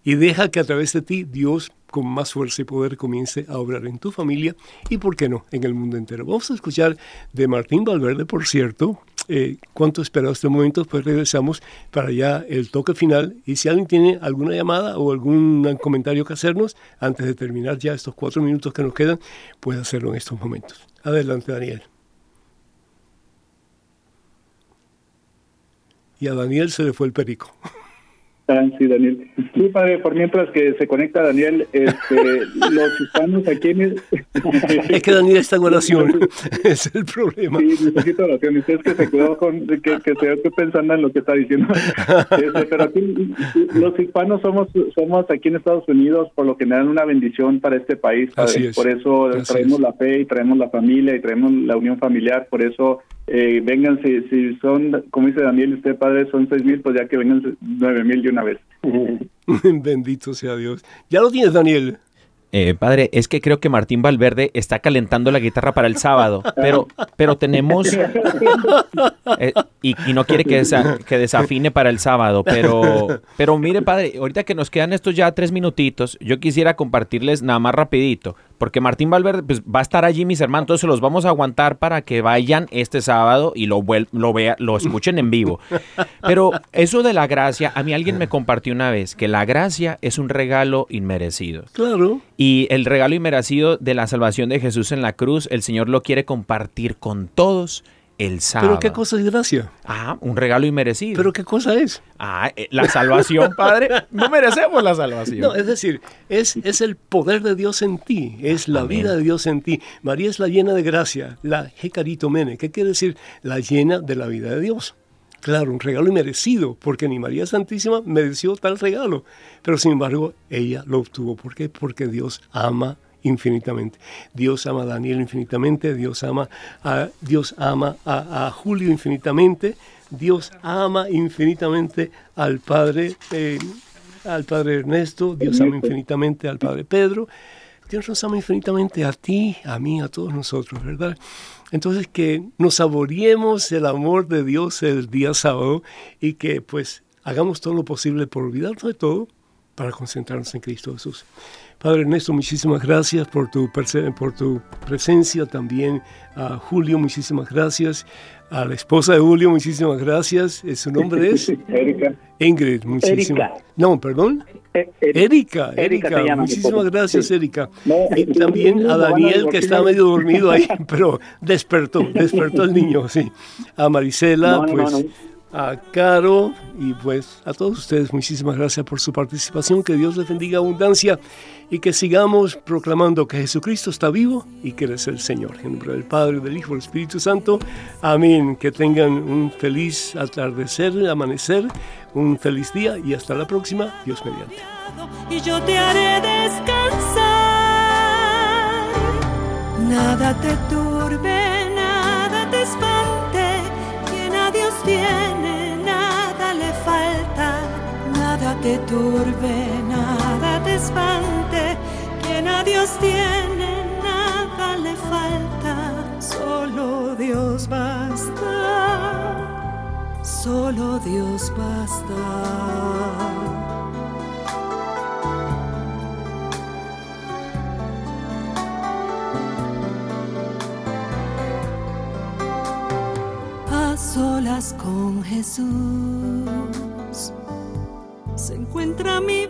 y 0.08 0.16
deja 0.16 0.48
que 0.48 0.62
a 0.62 0.64
través 0.64 0.94
de 0.94 1.02
ti 1.02 1.26
Dios 1.26 1.70
con 1.92 2.08
más 2.08 2.32
fuerza 2.32 2.62
y 2.62 2.66
poder 2.66 2.96
comience 2.96 3.46
a 3.50 3.58
obrar 3.58 3.86
en 3.86 4.00
tu 4.00 4.10
familia 4.10 4.56
y, 4.90 5.00
¿por 5.00 5.18
qué 5.18 5.28
no?, 5.28 5.46
en 5.52 5.66
el 5.66 5.74
mundo 5.74 5.98
entero. 5.98 6.24
Vamos 6.26 6.50
a 6.50 6.54
escuchar 6.54 6.96
de 7.34 7.48
Martín 7.50 7.84
Valverde, 7.84 8.26
por 8.26 8.48
cierto, 8.48 9.02
eh, 9.28 9.58
cuánto 9.74 10.02
esperado 10.02 10.32
este 10.32 10.48
momento, 10.48 10.86
pues 10.86 11.04
regresamos 11.04 11.62
para 11.92 12.10
ya 12.10 12.38
el 12.48 12.72
toque 12.72 12.96
final. 12.96 13.36
Y 13.46 13.58
si 13.58 13.68
alguien 13.68 13.86
tiene 13.86 14.18
alguna 14.22 14.56
llamada 14.56 14.98
o 14.98 15.12
algún 15.12 15.78
comentario 15.82 16.24
que 16.24 16.32
hacernos 16.32 16.78
antes 17.02 17.26
de 17.26 17.34
terminar 17.34 17.78
ya 17.78 17.92
estos 17.92 18.16
cuatro 18.16 18.42
minutos 18.42 18.72
que 18.72 18.84
nos 18.84 18.94
quedan, 18.94 19.20
puede 19.60 19.82
hacerlo 19.82 20.12
en 20.12 20.16
estos 20.16 20.40
momentos. 20.40 20.88
Adelante, 21.04 21.52
Daniel. 21.52 21.84
Y 26.22 26.30
a 26.30 26.34
Daniel 26.34 26.72
se 26.72 26.84
le 26.84 26.94
fue 26.94 27.08
el 27.08 27.12
perico. 27.12 27.52
Ah, 28.50 28.66
sí, 28.78 28.88
Daniel. 28.88 29.30
Sí, 29.54 29.64
padre, 29.74 30.00
por 30.00 30.16
mientras 30.16 30.50
que 30.52 30.74
se 30.76 30.88
conecta 30.88 31.22
Daniel, 31.22 31.68
este, 31.74 32.16
los 32.72 33.02
hispanos 33.02 33.46
aquí 33.46 33.70
en 33.72 33.82
Es 34.90 35.02
que 35.02 35.12
Daniel 35.12 35.38
está 35.38 35.58
en 35.58 35.64
oración, 35.64 36.20
es 36.64 36.96
el 36.96 37.04
problema. 37.06 37.60
Sí, 37.60 37.66
necesito 37.86 38.24
oración. 38.24 38.58
Es 38.58 38.66
que 38.66 38.94
se 38.94 39.10
quedó 39.10 39.38
con, 39.38 39.68
que, 39.68 39.80
que 39.82 40.14
se 40.16 40.52
pensando 40.52 40.94
en 40.94 41.02
lo 41.02 41.12
que 41.12 41.20
está 41.20 41.34
diciendo. 41.34 41.74
Este, 41.74 42.66
pero 42.70 42.84
aquí, 42.84 43.34
los 43.74 44.00
hispanos 44.00 44.42
somos, 44.42 44.70
somos 44.96 45.30
aquí 45.30 45.50
en 45.50 45.58
Estados 45.58 45.88
Unidos, 45.90 46.30
por 46.34 46.46
lo 46.46 46.56
que 46.56 46.66
dan 46.66 46.88
una 46.88 47.04
bendición 47.04 47.60
para 47.60 47.76
este 47.76 47.98
país, 47.98 48.32
padre. 48.34 48.72
Por 48.74 48.88
eso 48.88 49.30
traemos 49.46 49.80
la 49.82 49.92
fe 49.94 50.22
y 50.22 50.26
traemos 50.26 50.58
la 50.58 50.70
familia 50.70 51.16
y 51.16 51.22
traemos 51.22 51.52
la 51.52 51.76
unión 51.76 51.98
familiar, 51.98 52.48
por 52.50 52.62
eso 52.62 53.02
eh, 53.28 53.62
vengan, 53.62 54.02
si, 54.02 54.22
si 54.30 54.56
son, 54.58 55.04
como 55.12 55.28
dice 55.28 55.42
Daniel, 55.42 55.74
usted 55.74 55.98
padre, 55.98 56.30
son 56.32 56.48
seis 56.50 56.64
mil, 56.64 56.80
pues 56.80 56.96
ya 56.96 57.10
que 57.10 57.18
vengan 57.18 57.58
nueve 57.60 58.06
mil 58.06 58.22
de 58.22 58.30
una 58.38 58.44
vez. 58.44 58.60
Bendito 59.84 60.34
sea 60.34 60.56
Dios. 60.56 60.84
Ya 61.10 61.22
lo 61.22 61.32
tienes, 61.32 61.54
Daniel. 61.54 61.98
Eh, 62.54 62.76
padre, 62.76 63.10
es 63.12 63.28
que 63.28 63.42
creo 63.42 63.60
que 63.60 63.68
Martín 63.68 64.02
Valverde 64.02 64.52
está 64.54 64.80
calentando 64.80 65.32
la 65.32 65.40
guitarra 65.40 65.74
para 65.74 65.88
el 65.88 65.98
sábado, 65.98 66.42
pero, 66.56 66.88
pero 67.18 67.38
tenemos 67.38 67.92
eh, 69.40 69.54
y, 69.82 69.96
no 70.14 70.24
quiere 70.24 70.46
que, 70.46 70.64
que 71.06 71.18
desafine 71.18 71.72
para 71.72 71.90
el 71.90 72.00
sábado, 72.00 72.46
pero, 72.46 73.22
pero 73.36 73.58
mire, 73.58 73.82
padre, 73.82 74.14
ahorita 74.18 74.46
que 74.46 74.56
nos 74.56 74.70
quedan 74.70 74.94
estos 74.94 75.14
ya 75.14 75.30
tres 75.34 75.52
minutitos, 75.52 76.18
yo 76.22 76.40
quisiera 76.40 76.78
compartirles 76.78 77.44
nada 77.44 77.60
más 77.60 77.76
rapidito 77.76 78.38
porque 78.58 78.82
Martín 78.82 79.10
Valverde 79.10 79.44
pues, 79.44 79.62
va 79.62 79.80
a 79.80 79.82
estar 79.82 80.06
allí, 80.06 80.26
mis 80.26 80.42
hermanos, 80.42 80.64
entonces 80.64 80.82
se 80.82 80.88
los 80.88 81.02
vamos 81.02 81.26
a 81.26 81.30
aguantar 81.30 81.78
para 81.78 82.02
que 82.02 82.22
vayan 82.22 82.68
este 82.72 83.02
sábado 83.02 83.54
y 83.56 83.66
lo, 83.68 83.84
lo, 84.12 84.34
vea, 84.34 84.56
lo 84.60 84.78
escuchen 84.78 85.20
en 85.20 85.30
vivo. 85.30 85.60
Pero 86.22 86.52
eso 86.72 87.04
de 87.04 87.14
la 87.14 87.28
gracia, 87.28 87.72
a 87.76 87.84
mí 87.84 87.94
alguien 87.94 88.18
me 88.18 88.28
compartió 88.28 88.74
una 88.74 88.92
vez 88.92 89.16
que 89.16 89.28
la 89.28 89.46
gracia 89.46 89.98
es 90.02 90.18
un 90.18 90.30
regalo 90.30 90.88
inmerecido. 90.90 91.66
Claro. 91.74 92.22
Y 92.38 92.68
el 92.70 92.86
regalo 92.86 93.16
inmerecido 93.16 93.78
de 93.78 93.94
la 93.94 94.08
salvación 94.08 94.50
de 94.50 94.60
Jesús 94.60 94.92
en 94.92 95.02
la 95.02 95.14
cruz, 95.14 95.48
el 95.52 95.62
Señor 95.62 95.90
lo 95.90 96.02
quiere 96.02 96.26
compartir 96.26 96.98
con 96.98 97.28
todos 97.28 97.84
el 98.18 98.42
sábado. 98.42 98.70
¿Pero 98.70 98.80
qué 98.80 98.92
cosa 98.96 99.18
es 99.18 99.26
gracia? 99.26 99.72
Ah, 99.86 100.18
un 100.22 100.36
regalo 100.36 100.66
inmerecido. 100.66 101.18
¿Pero 101.18 101.34
qué 101.34 101.44
cosa 101.44 101.76
es? 101.76 102.02
Ah, 102.18 102.52
eh, 102.56 102.68
la 102.72 102.88
salvación, 102.88 103.54
Padre. 103.56 103.90
No 104.12 104.30
merecemos 104.30 104.82
la 104.84 104.96
salvación. 104.96 105.40
No, 105.40 105.56
es 105.56 105.68
decir, 105.68 106.02
es, 106.30 106.56
es 106.58 106.82
el 106.82 106.96
poder 106.96 107.42
de 107.42 107.56
Dios 107.56 107.82
en 107.82 108.00
ti, 108.00 108.38
es 108.42 108.68
la 108.68 108.84
vida 108.84 109.16
de 109.16 109.22
Dios 109.22 109.46
en 109.46 109.62
ti. 109.62 109.82
María 110.02 110.30
es 110.30 110.40
la 110.40 110.48
llena 110.48 110.74
de 110.74 110.84
gracia, 110.84 111.38
la 111.44 111.72
Mene. 112.30 112.58
¿Qué 112.58 112.72
quiere 112.72 112.90
decir? 112.90 113.18
La 113.44 113.60
llena 113.60 114.00
de 114.00 114.16
la 114.16 114.28
vida 114.28 114.50
de 114.50 114.62
Dios. 114.62 114.96
Claro, 115.42 115.72
un 115.72 115.80
regalo 115.80 116.08
inmerecido, 116.08 116.76
porque 116.76 117.08
ni 117.08 117.20
María 117.20 117.46
Santísima 117.46 118.02
mereció 118.04 118.56
tal 118.56 118.80
regalo. 118.80 119.24
Pero 119.62 119.78
sin 119.78 119.94
embargo, 119.94 120.34
ella 120.50 120.84
lo 120.88 121.00
obtuvo. 121.00 121.36
¿Por 121.36 121.54
qué? 121.54 121.70
Porque 121.70 122.08
Dios 122.08 122.42
ama 122.52 122.98
infinitamente. 123.28 124.00
Dios 124.34 124.66
ama 124.66 124.84
a 124.84 124.86
Daniel 124.86 125.22
infinitamente, 125.22 125.94
Dios 125.94 126.24
ama 126.24 126.50
a, 126.84 127.10
Dios 127.22 127.56
ama 127.58 127.98
a, 128.06 128.52
Julio 128.52 128.90
infinitamente, 128.92 129.76
Dios 130.10 130.52
ama 130.62 131.10
infinitamente 131.10 132.12
al 132.36 132.60
Padre, 132.60 133.16
eh, 133.32 133.60
al 134.26 134.44
Padre 134.44 134.76
Ernesto, 134.80 135.36
Dios 135.36 135.60
ama 135.62 135.76
infinitamente 135.76 136.48
al 136.48 136.58
Padre 136.58 136.86
Pedro, 136.86 137.28
Dios 137.90 138.10
nos 138.10 138.24
ama 138.24 138.36
infinitamente 138.36 139.06
a 139.06 139.14
ti, 139.14 139.56
a 139.64 139.80
mí, 139.80 140.02
a 140.02 140.10
todos 140.10 140.34
nosotros, 140.34 140.84
¿verdad? 140.84 141.18
Entonces 141.72 142.08
que 142.08 142.44
nos 142.58 142.76
saboreemos 142.76 143.72
el 143.72 143.86
amor 143.86 144.28
de 144.28 144.44
Dios 144.44 144.84
el 144.84 145.10
día 145.10 145.34
sábado 145.34 145.84
y 146.20 146.34
que 146.34 146.62
pues 146.62 147.04
hagamos 147.24 147.62
todo 147.62 147.74
lo 147.74 147.86
posible 147.86 148.28
por 148.28 148.44
olvidarnos 148.44 148.84
de 148.84 148.94
todo 148.94 149.28
para 149.76 149.92
concentrarnos 149.92 150.54
en 150.56 150.62
Cristo 150.62 150.94
Jesús. 150.94 151.26
Padre 151.80 152.02
Ernesto, 152.02 152.34
muchísimas 152.34 152.82
gracias 152.82 153.28
por 153.28 153.52
tu, 153.52 153.70
por 154.18 154.34
tu 154.34 154.62
presencia 154.86 155.46
también. 155.46 156.02
A 156.36 156.58
Julio, 156.58 156.98
muchísimas 156.98 157.50
gracias. 157.50 158.06
A 158.50 158.66
la 158.66 158.74
esposa 158.74 159.14
de 159.14 159.20
Julio, 159.20 159.52
muchísimas 159.52 160.00
gracias. 160.00 160.64
¿Su 160.74 160.92
nombre 160.92 161.30
es? 161.30 161.50
Erika. 161.68 162.14
Ingrid, 162.40 162.84
muchísimas. 162.84 163.52
No, 163.76 164.00
perdón. 164.00 164.44
E, 164.74 164.90
Erika, 165.02 165.74
Erika, 165.76 166.36
muchísimas 166.36 166.86
gracias, 166.90 167.30
Erika. 167.30 167.70
y 168.16 168.26
también 168.26 168.90
a 168.90 168.98
Daniel, 168.98 169.48
que 169.50 169.58
está 169.58 169.82
medio 169.84 170.06
dormido 170.06 170.50
ahí, 170.50 170.68
pero 170.88 171.20
despertó, 171.42 172.08
despertó 172.14 172.64
el 172.64 172.74
niño, 172.74 173.08
sí. 173.08 173.32
A 173.76 173.90
Marisela, 173.90 174.66
pues 174.66 175.06
a 175.58 175.76
Caro 175.92 176.54
y 176.80 176.94
pues 176.94 177.42
a 177.44 177.52
todos 177.52 177.80
ustedes 177.80 178.14
muchísimas 178.14 178.56
gracias 178.58 178.86
por 178.86 179.00
su 179.00 179.12
participación, 179.12 179.82
que 179.82 179.94
Dios 179.94 180.16
les 180.16 180.30
bendiga 180.30 180.60
abundancia 180.60 181.20
y 181.72 181.80
que 181.80 181.94
sigamos 181.94 182.56
proclamando 182.56 183.28
que 183.28 183.38
Jesucristo 183.38 183.90
está 183.90 184.12
vivo 184.12 184.46
y 184.62 184.74
que 184.74 184.86
Él 184.86 184.92
es 184.92 185.08
el 185.08 185.20
Señor. 185.20 185.56
En 185.64 185.72
nombre 185.72 185.94
del 185.94 186.04
Padre, 186.04 186.40
del 186.40 186.56
Hijo 186.56 186.70
del 186.70 186.80
Espíritu 186.80 187.20
Santo. 187.20 187.58
Amén. 188.02 188.56
Que 188.56 188.72
tengan 188.72 189.12
un 189.12 189.52
feliz 189.52 190.16
atardecer, 190.16 191.10
amanecer, 191.10 191.68
un 192.14 192.38
feliz 192.38 192.72
día 192.72 193.00
y 193.00 193.16
hasta 193.16 193.34
la 193.34 193.48
próxima. 193.48 194.02
Dios 194.06 194.24
mediante. 194.24 194.58
Y 195.32 195.42
yo 195.42 195.60
te 195.64 195.76
haré 195.76 196.22
descansar. 196.22 197.26
Nada 199.90 200.40
te 200.40 200.56
turbe, 200.70 201.74
nada 201.76 202.48
te 202.52 202.62
espante. 202.62 203.08
te 208.62 208.78
turbe, 208.80 209.84
nada 209.88 210.64
te 210.64 210.76
espante, 210.76 211.78
quien 212.22 212.48
a 212.48 212.64
Dios 212.64 212.90
tiene, 213.00 213.86
nada 214.04 214.78
le 214.78 214.96
falta, 214.96 215.76
solo 216.20 217.16
Dios 217.16 217.68
basta, 217.68 218.54
solo 220.24 221.00
Dios 221.00 221.52
basta. 221.58 222.68
solas 233.98 234.74
con 234.78 235.24
Jesús 235.24 236.17
se 238.38 238.54
encuentra 238.54 239.20
mi 239.20 239.48